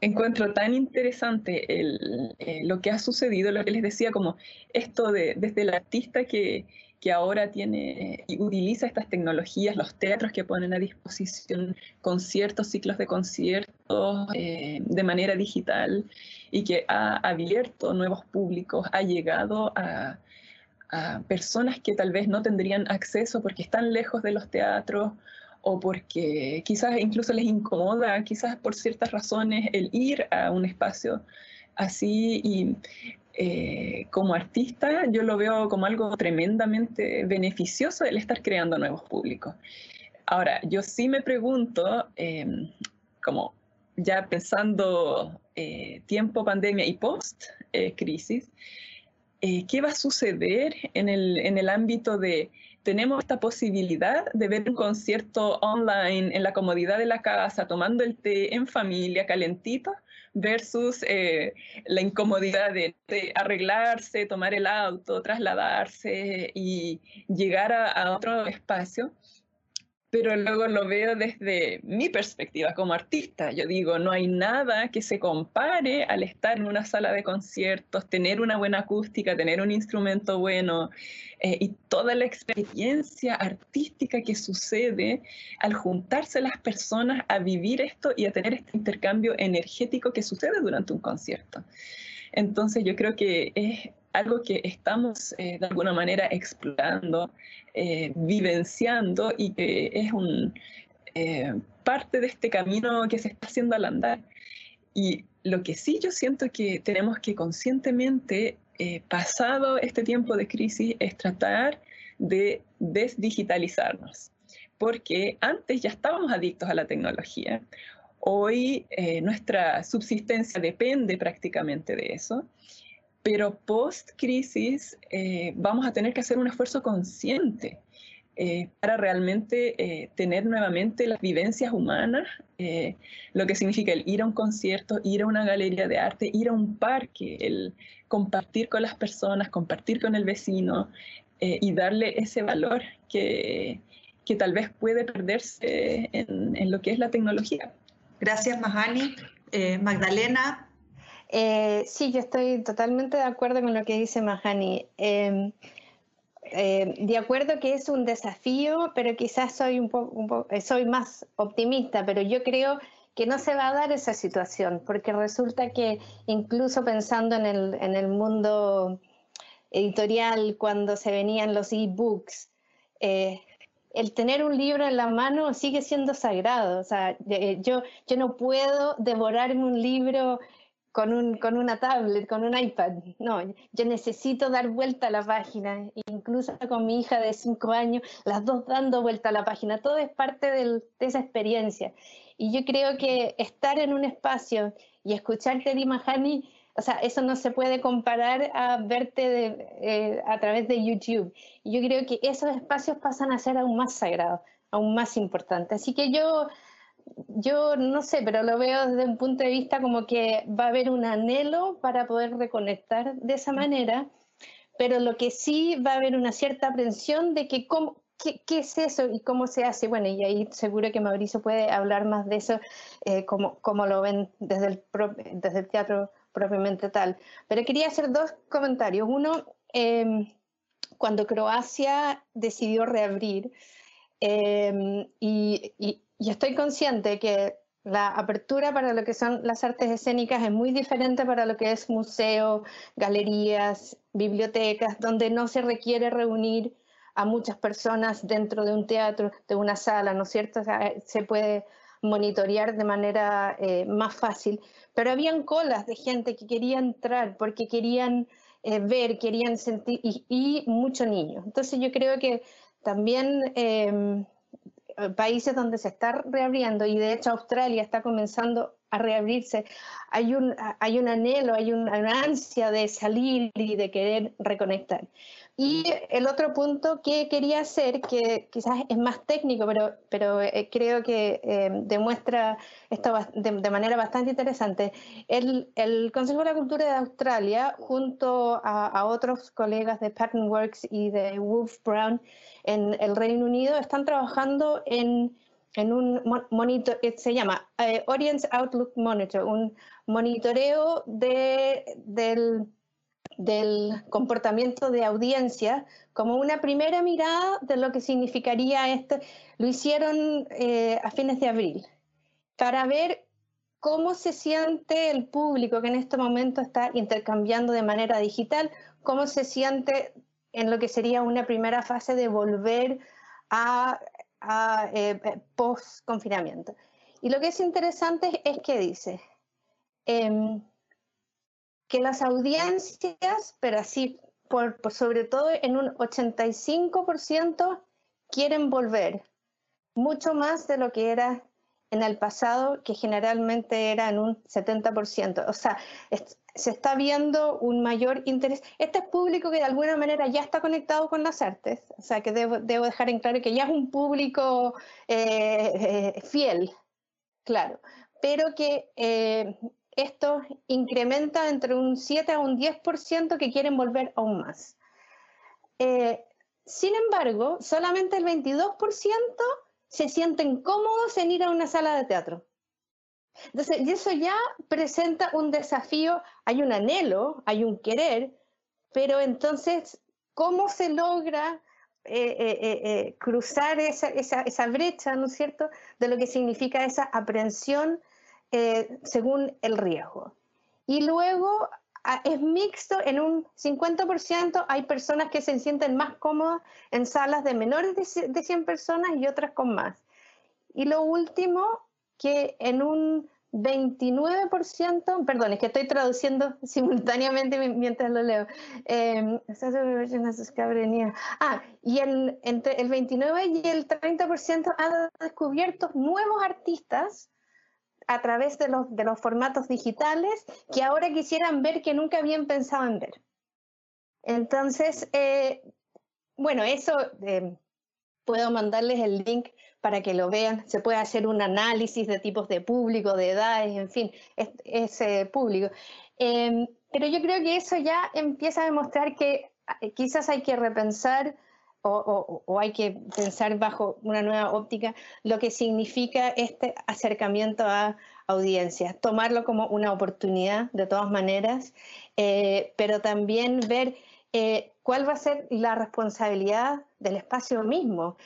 encuentro 0.00 0.52
tan 0.52 0.74
interesante 0.74 1.64
eh, 1.68 2.62
lo 2.64 2.80
que 2.80 2.90
ha 2.90 2.98
sucedido, 2.98 3.52
lo 3.52 3.64
que 3.64 3.70
les 3.70 3.82
decía, 3.82 4.10
como 4.10 4.36
esto 4.72 5.12
de, 5.12 5.34
desde 5.36 5.62
el 5.62 5.70
artista 5.70 6.24
que, 6.24 6.66
que 7.00 7.12
ahora 7.12 7.50
tiene 7.50 8.24
y 8.26 8.40
utiliza 8.40 8.86
estas 8.86 9.08
tecnologías, 9.08 9.76
los 9.76 9.94
teatros 9.94 10.32
que 10.32 10.44
ponen 10.44 10.74
a 10.74 10.78
disposición 10.78 11.76
conciertos, 12.00 12.68
ciclos 12.68 12.98
de 12.98 13.06
conciertos 13.06 14.28
eh, 14.34 14.80
de 14.84 15.02
manera 15.02 15.36
digital 15.36 16.04
y 16.50 16.64
que 16.64 16.84
ha 16.88 17.16
abierto 17.16 17.94
nuevos 17.94 18.24
públicos, 18.24 18.86
ha 18.92 19.02
llegado 19.02 19.72
a 19.76 20.18
personas 21.26 21.80
que 21.80 21.94
tal 21.94 22.12
vez 22.12 22.28
no 22.28 22.42
tendrían 22.42 22.84
acceso 22.90 23.40
porque 23.40 23.62
están 23.62 23.94
lejos 23.94 24.22
de 24.22 24.32
los 24.32 24.50
teatros 24.50 25.12
o 25.62 25.78
porque 25.80 26.62
quizás 26.64 26.98
incluso 26.98 27.32
les 27.32 27.44
incomoda, 27.44 28.22
quizás 28.24 28.56
por 28.56 28.74
ciertas 28.74 29.10
razones, 29.12 29.70
el 29.72 29.88
ir 29.92 30.26
a 30.30 30.50
un 30.50 30.64
espacio 30.64 31.22
así 31.76 32.40
y 32.44 32.76
eh, 33.34 34.06
como 34.10 34.34
artista 34.34 35.06
yo 35.10 35.22
lo 35.22 35.38
veo 35.38 35.68
como 35.68 35.86
algo 35.86 36.14
tremendamente 36.16 37.24
beneficioso 37.24 38.04
el 38.04 38.18
estar 38.18 38.42
creando 38.42 38.76
nuevos 38.76 39.02
públicos. 39.02 39.54
Ahora, 40.26 40.60
yo 40.64 40.82
sí 40.82 41.08
me 41.08 41.22
pregunto, 41.22 42.08
em, 42.16 42.70
como 43.24 43.54
ya 43.96 44.26
pensando 44.26 45.40
eh, 45.54 46.02
tiempo 46.06 46.44
pandemia 46.44 46.84
y 46.84 46.94
post 46.94 47.44
eh, 47.72 47.94
crisis, 47.96 48.50
¿qué 49.40 49.80
va 49.80 49.88
a 49.88 49.94
suceder 49.94 50.74
en 50.94 51.08
el, 51.08 51.38
en 51.38 51.58
el 51.58 51.68
ámbito 51.68 52.16
de 52.16 52.50
tenemos 52.82 53.20
esta 53.20 53.40
posibilidad 53.40 54.24
de 54.32 54.48
ver 54.48 54.68
un 54.68 54.74
concierto 54.74 55.58
online 55.60 56.34
en 56.34 56.42
la 56.42 56.52
comodidad 56.52 56.98
de 56.98 57.06
la 57.06 57.22
casa, 57.22 57.66
tomando 57.66 58.04
el 58.04 58.16
té 58.16 58.54
en 58.54 58.66
familia, 58.66 59.26
calentito, 59.26 59.92
versus 60.34 61.04
eh, 61.06 61.54
la 61.86 62.00
incomodidad 62.00 62.72
de, 62.72 62.94
arreglarse, 63.34 64.26
tomar 64.26 64.54
el 64.54 64.66
auto, 64.66 65.22
trasladarse 65.22 66.50
y 66.54 67.00
llegar 67.28 67.72
a 67.72 68.16
otro 68.16 68.46
espacio 68.46 69.12
pero 70.12 70.36
luego 70.36 70.66
lo 70.66 70.86
veo 70.86 71.16
desde 71.16 71.80
mi 71.84 72.10
perspectiva 72.10 72.74
como 72.74 72.92
artista. 72.92 73.50
Yo 73.50 73.66
digo, 73.66 73.98
no 73.98 74.10
hay 74.10 74.26
nada 74.26 74.90
que 74.90 75.00
se 75.00 75.18
compare 75.18 76.04
al 76.04 76.22
estar 76.22 76.58
en 76.58 76.66
una 76.66 76.84
sala 76.84 77.12
de 77.12 77.22
conciertos, 77.22 78.06
tener 78.10 78.42
una 78.42 78.58
buena 78.58 78.80
acústica, 78.80 79.34
tener 79.34 79.62
un 79.62 79.70
instrumento 79.70 80.38
bueno 80.38 80.90
eh, 81.40 81.56
y 81.58 81.70
toda 81.88 82.14
la 82.14 82.26
experiencia 82.26 83.36
artística 83.36 84.20
que 84.20 84.34
sucede 84.34 85.22
al 85.60 85.72
juntarse 85.72 86.42
las 86.42 86.58
personas 86.58 87.24
a 87.28 87.38
vivir 87.38 87.80
esto 87.80 88.12
y 88.14 88.26
a 88.26 88.32
tener 88.32 88.52
este 88.52 88.76
intercambio 88.76 89.34
energético 89.38 90.12
que 90.12 90.22
sucede 90.22 90.60
durante 90.60 90.92
un 90.92 90.98
concierto. 90.98 91.64
Entonces 92.32 92.84
yo 92.84 92.96
creo 92.96 93.16
que 93.16 93.52
es 93.54 93.90
algo 94.12 94.42
que 94.42 94.60
estamos 94.64 95.34
eh, 95.38 95.58
de 95.58 95.66
alguna 95.66 95.92
manera 95.92 96.26
explorando, 96.30 97.30
eh, 97.74 98.12
vivenciando 98.14 99.32
y 99.36 99.52
que 99.52 99.90
es 99.92 100.12
un, 100.12 100.54
eh, 101.14 101.54
parte 101.84 102.20
de 102.20 102.26
este 102.26 102.50
camino 102.50 103.08
que 103.08 103.18
se 103.18 103.28
está 103.28 103.46
haciendo 103.46 103.74
al 103.76 103.84
andar. 103.84 104.20
Y 104.94 105.24
lo 105.42 105.62
que 105.62 105.74
sí 105.74 105.98
yo 106.02 106.10
siento 106.10 106.50
que 106.52 106.80
tenemos 106.80 107.18
que 107.18 107.34
conscientemente, 107.34 108.58
pasado 109.08 109.78
este 109.78 110.02
tiempo 110.02 110.36
de 110.36 110.48
crisis, 110.48 110.96
es 110.98 111.16
tratar 111.16 111.80
de 112.18 112.62
desdigitalizarnos, 112.80 114.32
porque 114.76 115.38
antes 115.40 115.82
ya 115.82 115.90
estábamos 115.90 116.32
adictos 116.32 116.68
a 116.68 116.74
la 116.74 116.84
tecnología. 116.86 117.62
Hoy 118.18 118.86
nuestra 119.22 119.84
subsistencia 119.84 120.60
depende 120.60 121.16
prácticamente 121.16 121.94
de 121.94 122.06
eso 122.12 122.44
pero 123.22 123.58
post-crisis 123.66 124.98
eh, 125.10 125.52
vamos 125.56 125.86
a 125.86 125.92
tener 125.92 126.12
que 126.12 126.20
hacer 126.20 126.38
un 126.38 126.48
esfuerzo 126.48 126.82
consciente 126.82 127.78
eh, 128.34 128.68
para 128.80 128.96
realmente 128.96 129.74
eh, 129.82 130.10
tener 130.16 130.44
nuevamente 130.46 131.06
las 131.06 131.20
vivencias 131.20 131.72
humanas, 131.72 132.26
lo 133.32 133.44
que 133.44 133.56
significa 133.56 133.92
el 133.92 134.04
ir 134.06 134.22
a 134.22 134.26
un 134.26 134.32
concierto, 134.32 135.00
ir 135.02 135.22
a 135.22 135.26
una 135.26 135.44
galería 135.44 135.88
de 135.88 135.98
arte, 135.98 136.30
ir 136.32 136.48
a 136.48 136.52
un 136.52 136.76
parque, 136.76 137.36
el 137.40 137.74
compartir 138.06 138.68
con 138.68 138.82
las 138.82 138.94
personas, 138.94 139.48
compartir 139.48 140.00
con 140.00 140.14
el 140.14 140.22
vecino 140.22 140.88
y 141.40 141.72
darle 141.72 142.14
ese 142.20 142.42
valor 142.42 142.82
que, 143.08 143.80
que 144.24 144.36
tal 144.36 144.52
vez 144.52 144.70
puede 144.78 145.04
perderse 145.04 146.08
en, 146.12 146.56
en, 146.56 146.70
lo 146.70 146.80
que 146.80 146.92
es 146.92 147.00
la 147.00 147.10
tecnología. 147.10 147.72
Gracias, 148.20 148.60
Mahani. 148.60 149.16
Magdalena, 149.80 150.68
eh, 151.32 151.84
sí, 151.86 152.12
yo 152.12 152.20
estoy 152.20 152.62
totalmente 152.62 153.16
de 153.16 153.22
acuerdo 153.22 153.62
con 153.62 153.72
lo 153.72 153.86
que 153.86 153.98
dice 153.98 154.20
Mahani. 154.20 154.86
Em, 154.98 155.52
eh, 156.42 156.94
de 156.98 157.16
acuerdo 157.16 157.58
que 157.58 157.72
es 157.72 157.88
un 157.88 158.04
desafío, 158.04 158.92
pero 158.94 159.16
quizás 159.16 159.56
soy 159.56 159.80
un 159.80 159.88
poco, 159.88 160.46
eh, 160.50 160.60
soy 160.60 160.84
más 160.84 161.26
optimista, 161.36 162.04
pero 162.04 162.20
yo 162.20 162.42
creo 162.42 162.78
que 163.14 163.26
no 163.26 163.38
se 163.38 163.54
va 163.54 163.68
a 163.68 163.74
dar 163.74 163.92
esa 163.92 164.12
situación, 164.12 164.82
porque 164.84 165.12
resulta 165.12 165.70
que 165.70 166.00
incluso 166.26 166.84
pensando 166.84 167.34
en 167.36 167.46
el, 167.46 167.74
en 167.80 167.96
el 167.96 168.08
mundo 168.08 169.00
editorial, 169.70 170.56
cuando 170.58 170.96
se 170.96 171.10
venían 171.12 171.54
los 171.54 171.72
e-books, 171.72 172.50
el 173.00 174.12
tener 174.14 174.44
un 174.44 174.56
libro 174.56 174.86
en 174.86 174.96
la 174.96 175.08
mano 175.08 175.54
sigue 175.54 175.82
siendo 175.82 176.14
sagrado. 176.14 176.80
O 176.80 176.84
sea, 176.84 177.16
yo, 177.60 177.82
yo 178.06 178.16
no 178.16 178.36
puedo 178.36 178.96
devorarme 178.98 179.64
un 179.64 179.80
libro 179.82 180.40
con, 180.92 181.12
un, 181.12 181.38
con 181.38 181.56
una 181.56 181.78
tablet, 181.78 182.28
con 182.28 182.44
un 182.44 182.56
iPad. 182.56 182.92
No, 183.18 183.40
yo 183.72 183.84
necesito 183.84 184.50
dar 184.50 184.68
vuelta 184.68 185.08
a 185.08 185.10
la 185.10 185.22
página, 185.22 185.90
incluso 186.06 186.56
con 186.68 186.86
mi 186.86 187.00
hija 187.00 187.18
de 187.18 187.32
cinco 187.32 187.72
años, 187.72 188.02
las 188.24 188.44
dos 188.44 188.66
dando 188.66 189.02
vuelta 189.02 189.30
a 189.30 189.32
la 189.32 189.44
página. 189.44 189.78
Todo 189.78 189.96
es 189.96 190.10
parte 190.10 190.50
de 190.50 190.82
esa 191.00 191.20
experiencia. 191.20 191.92
Y 192.36 192.52
yo 192.52 192.64
creo 192.64 192.96
que 192.98 193.34
estar 193.38 193.78
en 193.78 193.92
un 193.92 194.04
espacio 194.04 194.74
y 195.04 195.14
escucharte 195.14 195.74
de 195.74 195.86
Mahani, 195.86 196.48
o 196.74 196.82
sea, 196.82 196.94
eso 196.94 197.20
no 197.20 197.36
se 197.36 197.50
puede 197.50 197.80
comparar 197.80 198.50
a 198.54 198.78
verte 198.78 199.68
eh, 199.80 200.22
a 200.26 200.40
través 200.40 200.68
de 200.68 200.84
YouTube. 200.84 201.34
Yo 201.64 201.80
creo 201.80 202.06
que 202.06 202.18
esos 202.22 202.54
espacios 202.54 202.98
pasan 202.98 203.32
a 203.32 203.38
ser 203.38 203.58
aún 203.58 203.76
más 203.76 203.92
sagrados, 203.92 204.40
aún 204.70 204.94
más 204.94 205.16
importantes. 205.16 205.82
Así 205.82 205.94
que 205.94 206.10
yo 206.10 206.48
yo 207.28 207.76
no 207.76 208.02
sé, 208.02 208.22
pero 208.24 208.42
lo 208.42 208.58
veo 208.58 208.86
desde 208.86 209.04
un 209.04 209.16
punto 209.16 209.44
de 209.44 209.50
vista 209.50 209.80
como 209.80 210.06
que 210.06 210.44
va 210.48 210.66
a 210.66 210.68
haber 210.68 210.90
un 210.90 211.04
anhelo 211.04 211.78
para 211.80 212.06
poder 212.06 212.36
reconectar 212.36 213.14
de 213.16 213.34
esa 213.34 213.52
manera, 213.52 214.08
pero 214.78 215.00
lo 215.00 215.16
que 215.16 215.30
sí 215.30 215.76
va 215.76 215.92
a 215.92 215.96
haber 215.96 216.16
una 216.16 216.32
cierta 216.32 216.68
aprensión 216.68 217.34
de 217.34 217.48
que 217.48 217.66
cómo, 217.66 218.02
qué, 218.22 218.42
qué, 218.46 218.60
es 218.60 218.78
eso 218.78 219.08
y 219.12 219.20
cómo 219.20 219.46
se 219.46 219.64
hace. 219.64 219.88
Bueno, 219.88 220.08
y 220.08 220.24
ahí 220.24 220.48
seguro 220.52 220.90
que 220.92 221.00
Mauricio 221.00 221.42
puede 221.42 221.70
hablar 221.70 222.04
más 222.04 222.26
de 222.26 222.36
eso, 222.36 222.60
eh, 223.04 223.24
como, 223.24 223.58
como, 223.60 223.86
lo 223.86 224.00
ven 224.00 224.30
desde 224.38 224.66
el, 224.66 224.84
desde 225.34 225.60
el 225.60 225.68
teatro 225.68 226.10
propiamente 226.32 226.88
tal. 226.88 227.16
Pero 227.48 227.64
quería 227.64 227.88
hacer 227.88 228.10
dos 228.12 228.34
comentarios. 228.48 229.08
Uno, 229.08 229.44
eh, 229.72 230.32
cuando 230.98 231.26
Croacia 231.26 232.24
decidió 232.34 232.86
reabrir, 232.86 233.52
eh, 234.20 235.08
y, 235.18 235.74
y 235.78 236.02
y 236.22 236.30
estoy 236.30 236.54
consciente 236.54 237.18
que 237.18 237.58
La 237.84 238.08
apertura 238.08 238.72
para 238.72 238.92
lo 238.92 239.02
que 239.04 239.12
son 239.12 239.40
las 239.42 239.64
artes 239.64 239.90
escénicas 239.90 240.42
es 240.44 240.52
muy 240.52 240.70
diferente 240.70 241.26
para 241.26 241.46
lo 241.46 241.56
que 241.56 241.72
es 241.72 241.90
museo, 241.90 242.62
galerías, 242.94 243.96
bibliotecas, 244.12 245.00
donde 245.00 245.30
no 245.30 245.48
se 245.48 245.62
requiere 245.62 246.08
reunir 246.08 246.76
a 247.16 247.24
muchas 247.24 247.56
personas 247.56 248.24
dentro 248.24 248.64
de 248.64 248.72
un 248.72 248.86
teatro, 248.86 249.32
de 249.48 249.56
una 249.56 249.74
sala, 249.74 250.14
¿no 250.14 250.22
es 250.22 250.30
cierto? 250.30 250.60
se 251.04 251.24
puede 251.24 251.64
monitorear 252.02 252.76
de 252.76 252.84
manera 252.84 253.56
eh, 253.58 253.84
más 253.86 254.14
fácil, 254.14 254.60
pero 254.94 255.10
habían 255.10 255.42
colas 255.42 255.84
de 255.86 255.96
gente 255.96 256.36
que 256.36 256.46
quería 256.46 256.78
entrar 256.78 257.36
porque 257.36 257.66
querían 257.66 258.28
eh, 258.62 258.78
ver, 258.78 259.18
querían 259.18 259.56
sentir, 259.58 260.00
y, 260.04 260.64
muchos 260.68 261.08
niños. 261.08 261.44
Entonces 261.46 261.80
yo 261.80 261.90
creo 261.90 262.18
que 262.20 262.42
también 262.82 263.52
em, 263.56 264.24
países 265.16 265.54
donde 265.54 265.78
se 265.78 265.88
está 265.88 266.22
reabriendo, 266.24 266.86
y 266.86 266.98
de 266.98 267.12
hecho 267.12 267.30
Australia 267.30 267.82
está 267.82 268.02
comenzando 268.02 268.76
a 268.92 268.98
reabrirse, 268.98 269.64
hay 270.10 270.34
un, 270.34 270.54
hay 270.78 270.98
un 270.98 271.08
anhelo, 271.08 271.54
hay 271.54 271.72
una 271.72 272.22
ansia 272.22 272.70
de 272.70 272.86
salir 272.86 273.50
y 273.54 273.76
de 273.76 273.90
querer 273.90 274.34
reconectar. 274.38 275.08
Y 275.56 275.84
el 276.08 276.26
otro 276.26 276.54
punto 276.54 277.02
que 277.02 277.28
quería 277.28 277.60
hacer, 277.60 278.00
que 278.00 278.48
quizás 278.50 278.84
es 278.88 278.96
más 278.96 279.24
técnico, 279.26 279.66
pero, 279.66 279.94
pero 280.08 280.40
eh, 280.40 280.68
creo 280.72 281.02
que 281.02 281.40
eh, 281.42 281.70
demuestra 281.84 282.56
esto 282.88 283.12
de, 283.34 283.70
manera 283.70 283.96
bastante 283.96 284.30
interesante, 284.30 284.92
el, 285.28 285.70
el, 285.74 286.10
Consejo 286.10 286.38
de 286.38 286.46
la 286.46 286.54
Cultura 286.54 286.84
de 286.86 286.92
Australia, 286.92 287.76
junto 287.78 288.62
a, 288.64 289.04
otros 289.04 289.50
colegas 289.50 290.00
de 290.00 290.10
Pattern 290.10 290.48
Works 290.48 290.88
y 290.90 291.10
de 291.10 291.38
Wolf 291.38 291.78
Brown 291.84 292.20
en 292.64 292.96
el 293.00 293.14
Reino 293.14 293.44
Unido, 293.44 293.76
están 293.76 294.06
trabajando 294.06 294.82
en, 294.86 295.36
en 295.74 295.92
un 295.92 296.20
monitor, 296.50 296.98
que 297.00 297.16
se 297.16 297.34
llama 297.34 297.68
eh, 297.78 298.04
Audience 298.06 298.48
Outlook 298.50 298.92
Monitor, 298.96 299.44
un 299.44 299.74
monitoreo 300.06 301.04
de, 301.06 301.84
del 302.04 302.66
del 303.36 304.04
comportamiento 304.10 304.90
de 304.90 305.04
audiencia 305.04 305.84
como 306.12 306.36
una 306.36 306.60
primera 306.60 307.02
mirada 307.02 307.58
de 307.62 307.76
lo 307.76 307.92
que 307.92 308.00
significaría 308.00 308.92
esto. 308.92 309.18
Lo 309.58 309.66
hicieron 309.66 310.46
eh, 310.50 311.00
a 311.02 311.10
fines 311.10 311.40
de 311.40 311.48
abril 311.48 311.86
para 312.56 312.86
ver 312.86 313.26
cómo 313.80 314.14
se 314.14 314.32
siente 314.32 315.10
el 315.10 315.26
público 315.26 315.80
que 315.80 315.88
en 315.88 315.96
este 315.96 316.16
momento 316.16 316.60
está 316.60 316.90
intercambiando 316.94 317.72
de 317.72 317.82
manera 317.82 318.18
digital, 318.18 318.70
cómo 319.02 319.26
se 319.26 319.44
siente 319.44 320.12
en 320.52 320.70
lo 320.70 320.78
que 320.78 320.88
sería 320.88 321.22
una 321.22 321.46
primera 321.46 321.82
fase 321.82 322.14
de 322.14 322.28
volver 322.28 322.98
a, 323.50 324.00
eh, 324.92 325.20
post-confinamiento. 325.56 326.74
Y 327.20 327.30
lo 327.30 327.40
que 327.40 327.48
es 327.48 327.60
interesante 327.60 328.42
es 328.44 328.60
que 328.60 328.78
dice, 328.78 329.20
em, 330.06 330.62
que 331.88 332.00
las 332.00 332.22
audiencias, 332.22 333.56
pero 333.60 333.78
así, 333.78 334.18
por, 334.48 334.80
sobre 334.90 335.24
todo 335.24 335.50
en 335.50 335.76
un 335.76 335.94
85%, 335.98 337.80
quieren 338.28 338.70
volver, 338.70 339.22
mucho 339.94 340.34
más 340.34 340.66
de 340.66 340.78
lo 340.78 340.90
que 340.90 341.10
era 341.10 341.44
en 341.90 342.02
el 342.02 342.18
pasado, 342.18 342.82
que 342.82 342.94
generalmente 342.94 343.92
era 343.92 344.08
en 344.08 344.18
un 344.18 344.42
70%. 344.44 345.44
O 345.46 345.52
sea, 345.52 345.76
se 346.54 346.70
está 346.70 346.94
viendo 346.94 347.58
un 347.58 347.82
mayor 347.82 348.22
interés. 348.26 348.62
Este 348.78 348.98
es 348.98 349.04
público 349.06 349.50
que 349.50 349.58
de 349.58 349.64
alguna 349.64 349.96
manera 349.96 350.26
ya 350.26 350.40
está 350.40 350.60
conectado 350.60 351.08
con 351.08 351.22
las 351.22 351.42
artes, 351.42 351.80
o 351.96 352.02
sea, 352.02 352.20
que 352.20 352.32
debo, 352.32 352.58
dejar 352.58 353.08
en 353.08 353.20
claro 353.20 353.40
que 353.40 353.54
ya 353.54 353.64
es 353.64 353.70
un 353.70 353.90
público 353.90 354.74
eh, 355.08 356.12
eh, 356.16 356.20
fiel, 356.22 356.70
claro, 357.44 357.80
pero 358.20 358.54
que 358.54 358.90
eh, 358.96 359.58
esto 359.96 360.42
incrementa 360.66 361.48
entre 361.48 361.74
un 361.74 361.96
7 361.96 362.32
a 362.32 362.38
un 362.38 362.58
10% 362.58 363.38
que 363.38 363.52
quieren 363.52 363.76
volver 363.76 364.12
aún 364.16 364.40
más. 364.40 364.76
Sin 366.64 366.94
embargo, 366.94 367.58
solamente 367.60 368.16
el 368.16 368.24
22% 368.24 368.78
se 369.88 370.08
sienten 370.08 370.62
cómodos 370.62 371.18
en 371.18 371.32
ir 371.32 371.42
a 371.42 371.50
una 371.50 371.66
sala 371.66 371.96
de 371.96 372.04
teatro. 372.04 372.46
Entonces, 373.46 373.80
y 373.80 373.90
eso 373.90 374.10
ya 374.10 374.36
presenta 374.68 375.30
un 375.32 375.50
desafío, 375.50 376.22
hay 376.44 376.62
un 376.62 376.72
anhelo, 376.72 377.42
hay 377.46 377.64
un 377.64 377.78
querer, 377.78 378.30
pero 378.92 379.20
entonces, 379.20 379.98
¿cómo 380.34 380.68
se 380.68 380.90
logra 380.90 381.60
eh, 382.04 382.36
eh, 382.38 383.16
cruzar 383.18 383.78
esa, 383.78 384.08
esa, 384.08 384.66
brecha, 384.66 385.14
¿no 385.14 385.26
es 385.26 385.34
cierto?, 385.34 385.70
de 385.98 386.08
lo 386.08 386.16
que 386.16 386.26
significa 386.26 386.84
esa 386.84 387.04
aprehensión 387.04 388.00
eh, 388.50 388.98
según 389.04 389.56
el 389.62 389.78
riesgo. 389.78 390.34
Y 390.86 391.02
luego 391.06 391.68
ah, 392.04 392.20
es 392.24 392.40
mixto, 392.40 392.98
en 393.04 393.20
un 393.20 393.46
50% 393.56 394.64
hay 394.68 394.82
personas 394.82 395.30
que 395.30 395.40
se 395.40 395.58
sienten 395.58 395.96
más 395.96 396.16
cómodas 396.16 396.60
en 396.90 397.06
salas 397.06 397.44
de 397.44 397.54
menores 397.54 397.94
de 397.94 398.42
100 398.42 398.64
personas 398.64 399.12
y 399.16 399.26
otras 399.26 399.52
con 399.52 399.74
más. 399.74 399.96
Y 400.74 400.86
lo 400.86 401.02
último, 401.02 401.80
que 402.22 402.56
en 402.60 402.82
un 402.82 403.28
29%, 403.52 405.26
perdón, 405.26 405.52
es 405.52 405.58
que 405.58 405.66
estoy 405.66 405.86
traduciendo 405.86 406.56
simultáneamente 406.62 407.58
mientras 407.68 408.10
lo 408.10 408.22
leo. 408.22 408.46
Eh, 408.86 409.40
ah, 411.40 411.62
y 411.82 411.98
el, 411.98 412.38
entre 412.42 412.80
el 412.80 412.88
29 412.88 413.46
y 413.46 413.68
el 413.68 413.86
30% 413.86 414.74
han 414.78 415.10
descubierto 415.20 415.90
nuevos 415.94 416.42
artistas 416.42 417.28
a 418.06 418.22
través 418.22 418.58
de 418.58 418.68
los, 418.68 418.86
de 418.94 419.04
los 419.04 419.20
formatos 419.20 419.68
digitales 419.68 420.44
que 420.72 420.82
ahora 420.82 421.12
quisieran 421.12 421.62
ver 421.62 421.82
que 421.82 421.94
nunca 421.94 422.18
habían 422.18 422.46
pensado 422.46 422.86
en 422.86 422.98
ver. 423.00 423.22
Entonces, 424.22 425.08
eh, 425.12 425.62
bueno, 426.36 426.62
eso 426.62 426.98
eh, 427.26 427.56
puedo 428.24 428.50
mandarles 428.50 429.00
el 429.00 429.24
link 429.24 429.48
para 429.82 430.00
que 430.00 430.14
lo 430.14 430.30
vean. 430.30 430.66
Se 430.66 430.80
puede 430.80 430.96
hacer 430.96 431.26
un 431.26 431.42
análisis 431.42 432.06
de 432.06 432.18
tipos 432.20 432.48
de 432.48 432.62
público, 432.62 433.14
de 433.14 433.30
edades, 433.30 433.76
en 433.76 433.90
fin, 433.90 434.12
ese 434.64 435.26
público. 435.26 435.70
Em, 436.18 436.66
pero 436.90 437.06
yo 437.08 437.20
creo 437.20 437.42
que 437.42 437.56
eso 437.56 437.76
ya 437.76 438.10
empieza 438.14 438.62
a 438.62 438.66
demostrar 438.66 439.16
que 439.16 439.50
eh, 439.80 439.92
quizás 439.92 440.28
hay 440.28 440.42
que 440.42 440.56
repensar 440.56 441.36
o, 441.84 442.60
hay 442.60 442.72
que 442.72 442.92
pensar 443.16 443.58
bajo 443.58 443.98
una 444.02 444.22
nueva 444.22 444.52
óptica 444.52 444.94
lo 445.24 445.40
que 445.40 445.50
significa 445.50 446.28
este 446.28 446.76
acercamiento 446.86 447.64
a 447.66 447.96
audiencias, 448.28 449.00
tomarlo 449.00 449.42
como 449.42 449.66
una 449.66 449.92
oportunidad 449.92 450.70
de 450.72 450.86
todas 450.86 451.10
maneras, 451.10 451.74
eh, 452.16 452.72
pero 452.76 453.00
también 453.00 453.58
ver 453.66 453.96
eh, 454.32 454.70
cuál 454.84 455.08
va 455.08 455.14
a 455.14 455.16
ser 455.16 455.48
la 455.50 455.74
responsabilidad 455.74 456.82
del 457.00 457.16
espacio 457.16 457.64
mismo, 457.64 458.16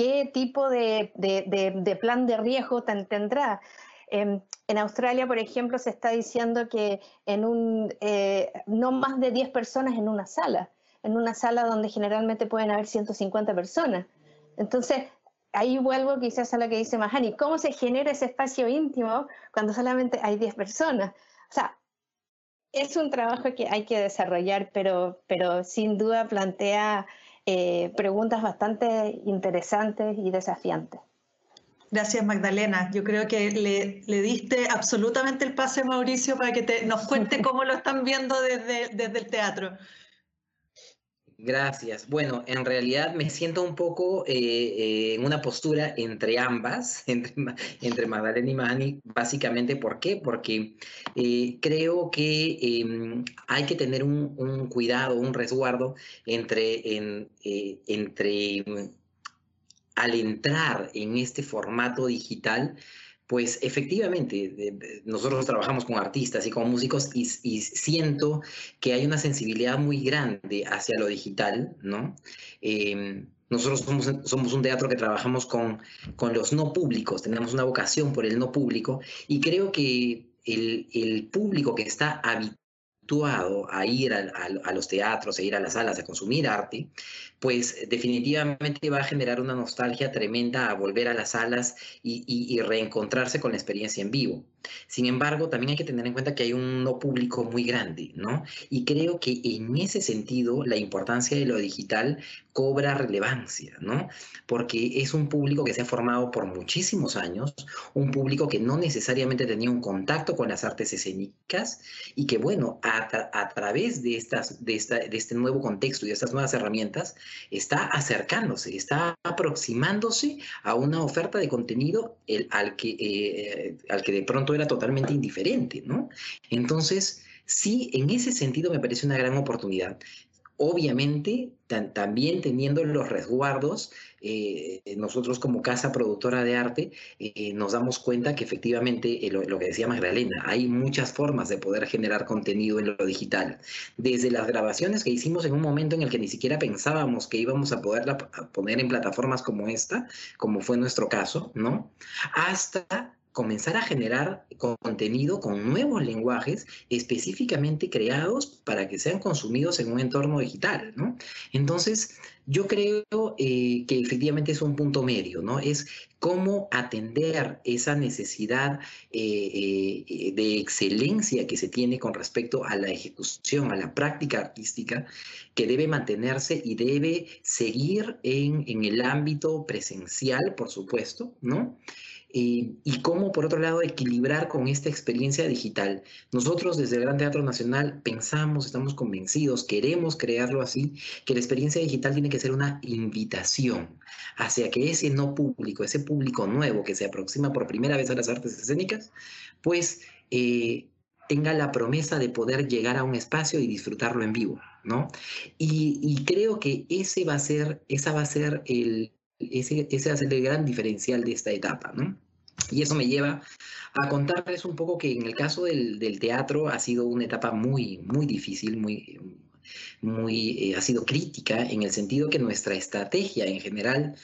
qué 0.00 0.30
tipo 0.32 0.68
de, 0.70 1.98
plan 2.00 2.26
de 2.26 2.36
riesgo 2.36 2.82
tendrá. 2.82 3.60
Em, 4.08 4.40
en 4.66 4.78
Australia, 4.78 5.26
por 5.26 5.38
ejemplo, 5.38 5.78
se 5.78 5.90
está 5.90 6.10
diciendo 6.10 6.68
que 6.68 7.00
en 7.26 7.44
un, 7.44 7.94
eh, 8.00 8.52
no 8.66 8.92
más 8.92 9.20
de 9.20 9.30
10 9.30 9.50
personas 9.50 9.94
en 9.94 10.08
una 10.08 10.26
sala 10.26 10.70
en 11.02 11.16
una 11.16 11.34
sala 11.34 11.64
donde 11.64 11.88
generalmente 11.88 12.46
pueden 12.46 12.70
haber 12.70 12.86
150 12.86 13.54
personas. 13.54 14.06
Entonces, 14.56 15.04
ahí 15.52 15.78
vuelvo 15.78 16.18
quizás 16.20 16.52
a 16.54 16.58
lo 16.58 16.68
que 16.68 16.76
dice 16.76 16.98
Mahani, 16.98 17.36
¿cómo 17.36 17.58
se 17.58 17.72
genera 17.72 18.10
ese 18.10 18.26
espacio 18.26 18.68
íntimo 18.68 19.26
cuando 19.52 19.72
solamente 19.72 20.20
hay 20.22 20.36
10 20.36 20.54
personas? 20.54 21.10
O 21.50 21.52
sea, 21.52 21.76
es 22.72 22.96
un 22.96 23.10
trabajo 23.10 23.54
que 23.54 23.66
hay 23.68 23.84
que 23.84 23.98
desarrollar, 23.98 24.70
pero, 24.72 25.22
pero 25.26 25.64
sin 25.64 25.98
duda 25.98 26.28
plantea 26.28 27.06
eh, 27.46 27.92
preguntas 27.96 28.42
bastante 28.42 29.20
interesantes 29.24 30.16
y 30.18 30.30
desafiantes. 30.30 31.00
Gracias, 31.90 32.24
Magdalena. 32.24 32.90
Yo 32.92 33.02
creo 33.02 33.26
que 33.26 33.50
le, 33.50 34.02
le, 34.06 34.22
diste 34.22 34.68
absolutamente 34.70 35.44
el 35.44 35.54
pase, 35.54 35.82
Mauricio, 35.82 36.36
para 36.36 36.52
que 36.52 36.62
te, 36.62 36.86
nos 36.86 37.08
cuente 37.08 37.42
cómo 37.42 37.64
lo 37.64 37.74
están 37.74 38.04
viendo 38.04 38.40
desde, 38.40 38.94
desde 38.94 39.18
el 39.18 39.26
teatro. 39.26 39.76
Gracias. 41.42 42.06
Bueno, 42.08 42.44
en 42.46 42.66
realidad 42.66 43.14
me 43.14 43.30
siento 43.30 43.62
un 43.62 43.74
poco 43.74 44.26
eh, 44.26 44.34
eh, 44.34 45.14
en 45.14 45.24
una 45.24 45.40
postura 45.40 45.94
entre 45.96 46.38
ambas, 46.38 47.02
entre, 47.06 47.34
entre 47.80 48.06
Magdalena 48.06 48.50
y 48.50 48.54
Mani, 48.54 49.00
básicamente. 49.04 49.76
¿Por 49.76 50.00
qué? 50.00 50.16
Porque 50.16 50.76
eh, 51.14 51.58
creo 51.62 52.10
que 52.10 52.58
em, 52.60 53.24
hay 53.48 53.64
que 53.64 53.74
tener 53.74 54.04
un, 54.04 54.68
cuidado, 54.68 55.16
un 55.16 55.32
resguardo 55.32 55.94
entre, 56.26 56.82
entre 57.86 58.64
al 59.94 60.14
entrar 60.14 60.90
en 60.94 61.16
este 61.16 61.42
formato 61.42 62.06
digital, 62.06 62.76
pues 63.30 63.60
efectivamente, 63.62 65.02
nosotros 65.04 65.46
trabajamos 65.46 65.84
con 65.84 65.94
artistas 65.94 66.48
y 66.48 66.50
con 66.50 66.68
músicos 66.68 67.10
y, 67.14 67.26
siento 67.60 68.42
que 68.80 68.92
hay 68.92 69.06
una 69.06 69.18
sensibilidad 69.18 69.78
muy 69.78 70.02
grande 70.02 70.64
hacia 70.66 70.98
lo 70.98 71.06
digital, 71.06 71.76
¿no? 71.80 72.16
Em, 72.60 73.28
Nosotros 73.48 73.82
somos, 74.24 74.52
un 74.52 74.62
teatro 74.62 74.88
que 74.88 74.96
trabajamos 74.96 75.46
con, 75.46 75.80
con 76.16 76.34
los 76.34 76.52
no 76.52 76.72
públicos, 76.72 77.22
tenemos 77.22 77.54
una 77.54 77.62
vocación 77.62 78.12
por 78.12 78.26
el 78.26 78.36
no 78.36 78.50
público 78.50 79.00
y 79.28 79.40
creo 79.40 79.70
que 79.70 80.32
el, 80.44 80.88
el 80.92 81.28
público 81.28 81.76
que 81.76 81.84
está 81.84 82.20
habituado 82.24 83.72
a 83.72 83.86
ir 83.86 84.12
a, 84.12 84.32
a, 84.64 84.72
los 84.72 84.88
teatros, 84.88 85.38
a 85.38 85.42
ir 85.42 85.54
a 85.54 85.60
las 85.60 85.74
salas, 85.74 86.00
a 86.00 86.04
consumir 86.04 86.48
arte, 86.48 86.88
pues 87.40 87.88
definitivamente 87.88 88.90
va 88.90 88.98
a 88.98 89.04
generar 89.04 89.40
una 89.40 89.54
nostalgia 89.54 90.12
tremenda 90.12 90.70
a 90.70 90.74
volver 90.74 91.08
a 91.08 91.14
las 91.14 91.30
salas 91.30 91.74
y, 92.02 92.60
reencontrarse 92.60 93.40
con 93.40 93.52
la 93.52 93.56
experiencia 93.56 94.02
en 94.02 94.10
vivo. 94.10 94.44
Sin 94.86 95.06
embargo, 95.06 95.48
también 95.48 95.70
hay 95.70 95.76
que 95.76 95.84
tener 95.84 96.06
en 96.06 96.12
cuenta 96.12 96.34
que 96.34 96.42
hay 96.42 96.52
un 96.52 96.84
no 96.84 96.98
público 96.98 97.44
muy 97.44 97.64
grande, 97.64 98.12
¿no? 98.14 98.44
Y 98.68 98.84
creo 98.84 99.18
que 99.18 99.40
en 99.42 99.74
ese 99.78 100.02
sentido 100.02 100.64
la 100.66 100.76
importancia 100.76 101.36
de 101.38 101.46
lo 101.46 101.56
digital 101.56 102.18
cobra 102.52 102.94
relevancia, 102.94 103.76
¿no? 103.80 104.08
Porque 104.46 105.00
es 105.00 105.14
un 105.14 105.28
público 105.28 105.64
que 105.64 105.72
se 105.72 105.82
ha 105.82 105.84
formado 105.86 106.30
por 106.30 106.44
muchísimos 106.44 107.16
años, 107.16 107.54
un 107.94 108.10
público 108.10 108.48
que 108.48 108.58
no 108.58 108.76
necesariamente 108.76 109.46
tenía 109.46 109.70
un 109.70 109.80
contacto 109.80 110.36
con 110.36 110.48
las 110.48 110.64
artes 110.64 110.92
escénicas 110.92 111.80
y 112.14 112.26
que, 112.26 112.38
bueno, 112.38 112.80
a, 112.82 113.48
través 113.54 114.02
de, 114.02 114.16
este 114.16 115.34
nuevo 115.36 115.60
contexto 115.60 116.04
y 116.04 116.08
de 116.08 116.14
estas 116.14 116.32
nuevas 116.32 116.52
herramientas, 116.52 117.14
está 117.50 117.86
acercándose, 117.86 118.76
está 118.76 119.14
aproximándose 119.22 120.38
a 120.62 120.74
una 120.74 121.02
oferta 121.02 121.38
de 121.38 121.48
contenido 121.48 122.16
al, 122.50 122.76
que, 122.76 122.96
eh, 122.98 123.76
al 123.88 124.02
que 124.02 124.12
de 124.12 124.22
pronto 124.22 124.54
era 124.54 124.66
totalmente 124.66 125.12
indiferente, 125.12 125.82
¿no? 125.84 126.08
Entonces, 126.50 127.24
sí, 127.44 127.90
en 127.92 128.10
ese 128.10 128.32
sentido 128.32 128.70
me 128.70 128.80
parece 128.80 129.06
una 129.06 129.18
gran 129.18 129.36
oportunidad 129.36 129.98
obviamente 130.60 131.54
también 131.66 132.42
teniendo 132.42 132.84
los 132.84 133.08
resguardos, 133.08 133.92
eh, 134.20 134.82
nosotros 134.98 135.38
como 135.38 135.62
casa 135.62 135.90
productora 135.90 136.44
de 136.44 136.56
arte 136.56 136.90
eh, 137.18 137.54
nos 137.54 137.72
damos 137.72 137.98
cuenta 137.98 138.34
que 138.34 138.44
efectivamente 138.44 139.26
eh, 139.26 139.30
lo, 139.30 139.58
que 139.58 139.66
decía 139.66 139.88
Magdalena, 139.88 140.42
hay 140.44 140.68
muchas 140.68 141.14
formas 141.14 141.48
de 141.48 141.56
poder 141.56 141.86
generar 141.86 142.26
contenido 142.26 142.78
en 142.78 142.94
lo 142.98 143.06
digital. 143.06 143.58
Desde 143.96 144.30
las 144.30 144.46
grabaciones 144.46 145.02
que 145.02 145.10
hicimos 145.10 145.46
en 145.46 145.52
un 145.54 145.62
momento 145.62 145.96
en 145.96 146.02
el 146.02 146.10
que 146.10 146.18
ni 146.18 146.28
siquiera 146.28 146.58
pensábamos 146.58 147.26
que 147.26 147.38
íbamos 147.38 147.72
a 147.72 147.80
poder 147.80 148.18
poner 148.52 148.80
en 148.80 148.88
plataformas 148.88 149.42
como 149.42 149.66
esta, 149.66 150.08
como 150.36 150.60
fue 150.60 150.76
nuestro 150.76 151.08
caso, 151.08 151.52
¿no? 151.54 151.90
Hasta 152.34 153.14
comenzar 153.32 153.76
a 153.76 153.82
generar 153.82 154.46
contenido 154.58 155.40
con 155.40 155.70
nuevos 155.70 156.04
lenguajes 156.04 156.66
específicamente 156.88 157.88
creados 157.88 158.46
para 158.64 158.88
que 158.88 158.98
sean 158.98 159.20
consumidos 159.20 159.80
en 159.80 159.92
un 159.92 160.00
entorno 160.00 160.40
digital, 160.40 160.92
¿no? 160.96 161.16
Entonces, 161.52 162.18
yo 162.46 162.66
creo 162.66 163.04
eh, 163.38 163.84
que 163.86 164.00
efectivamente 164.00 164.52
es 164.52 164.60
un 164.60 164.74
punto 164.74 165.02
medio, 165.02 165.40
¿no? 165.42 165.60
Es 165.60 165.86
cómo 166.18 166.68
atender 166.72 167.60
esa 167.64 167.94
necesidad 167.94 168.80
eh, 169.12 170.04
eh, 170.06 170.32
de 170.34 170.58
excelencia 170.58 171.46
que 171.46 171.56
se 171.56 171.68
tiene 171.68 171.98
con 171.98 172.12
respecto 172.12 172.64
a 172.64 172.76
la 172.76 172.88
ejecución, 172.88 173.70
a 173.70 173.76
la 173.76 173.94
práctica 173.94 174.40
artística, 174.40 175.06
que 175.54 175.66
debe 175.66 175.86
mantenerse 175.86 176.60
y 176.62 176.74
debe 176.74 177.28
seguir 177.42 178.18
en, 178.22 178.64
en 178.66 178.84
el 178.84 179.00
ámbito 179.02 179.64
presencial, 179.66 180.54
por 180.56 180.70
supuesto, 180.70 181.32
¿no? 181.40 181.78
Eh, 182.32 182.74
y 182.84 183.00
cómo, 183.02 183.32
por 183.32 183.44
otro 183.44 183.58
lado, 183.58 183.82
equilibrar 183.82 184.48
con 184.48 184.68
esta 184.68 184.88
experiencia 184.88 185.48
digital. 185.48 186.04
Nosotros 186.32 186.76
desde 186.76 186.96
el 186.96 187.02
Gran 187.02 187.16
Teatro 187.16 187.42
Nacional 187.42 188.00
pensamos, 188.02 188.66
estamos 188.66 188.94
convencidos, 188.94 189.64
queremos 189.64 190.16
crearlo 190.16 190.62
así, 190.62 190.94
que 191.24 191.34
la 191.34 191.40
experiencia 191.40 191.80
digital 191.80 192.12
tiene 192.12 192.28
que 192.28 192.38
ser 192.38 192.52
una 192.52 192.80
invitación 192.82 193.88
hacia 194.36 194.70
que 194.70 194.90
ese 194.90 195.10
no 195.10 195.34
público, 195.34 195.82
ese 195.82 196.00
público 196.00 196.46
nuevo 196.46 196.84
que 196.84 196.94
se 196.94 197.04
aproxima 197.04 197.52
por 197.52 197.66
primera 197.66 197.96
vez 197.96 198.10
a 198.10 198.14
las 198.14 198.28
artes 198.28 198.58
escénicas, 198.58 199.10
pues 199.60 200.02
eh, 200.30 200.86
tenga 201.28 201.52
la 201.52 201.72
promesa 201.72 202.18
de 202.18 202.28
poder 202.28 202.68
llegar 202.68 202.96
a 202.96 203.04
un 203.04 203.14
espacio 203.14 203.58
y 203.58 203.66
disfrutarlo 203.66 204.22
en 204.22 204.32
vivo, 204.32 204.60
¿no? 204.84 205.08
Y, 205.58 206.24
creo 206.24 206.58
que 206.60 206.86
ese 206.88 207.24
va 207.24 207.34
a 207.34 207.38
ser, 207.38 207.82
esa 207.88 208.12
va 208.12 208.22
a 208.22 208.26
ser 208.26 208.62
el, 208.66 209.12
ese, 209.40 209.88
ese 209.90 210.12
es 210.12 210.22
el 210.22 210.42
gran 210.42 210.64
diferencial 210.64 211.24
de 211.24 211.32
esta 211.32 211.50
etapa, 211.50 211.92
¿no? 211.94 212.16
Y 212.70 212.82
eso 212.82 212.94
me 212.94 213.06
lleva 213.06 213.42
a 213.94 214.08
contarles 214.08 214.64
un 214.64 214.76
poco 214.76 214.98
que 214.98 215.12
en 215.12 215.26
el 215.26 215.34
caso 215.34 215.64
del, 215.64 215.98
del 215.98 216.20
teatro 216.20 216.68
ha 216.68 216.78
sido 216.78 217.06
una 217.06 217.24
etapa 217.24 217.52
muy, 217.52 217.98
muy 217.98 218.26
difícil, 218.26 218.76
muy, 218.76 219.18
muy, 220.02 220.70
eh, 220.70 220.76
ha 220.76 220.80
sido 220.80 221.04
crítica 221.04 221.64
en 221.64 221.82
el 221.82 221.90
sentido 221.90 222.28
que 222.28 222.38
nuestra 222.38 222.74
estrategia 222.74 223.46
en 223.46 223.60
general 223.60 224.14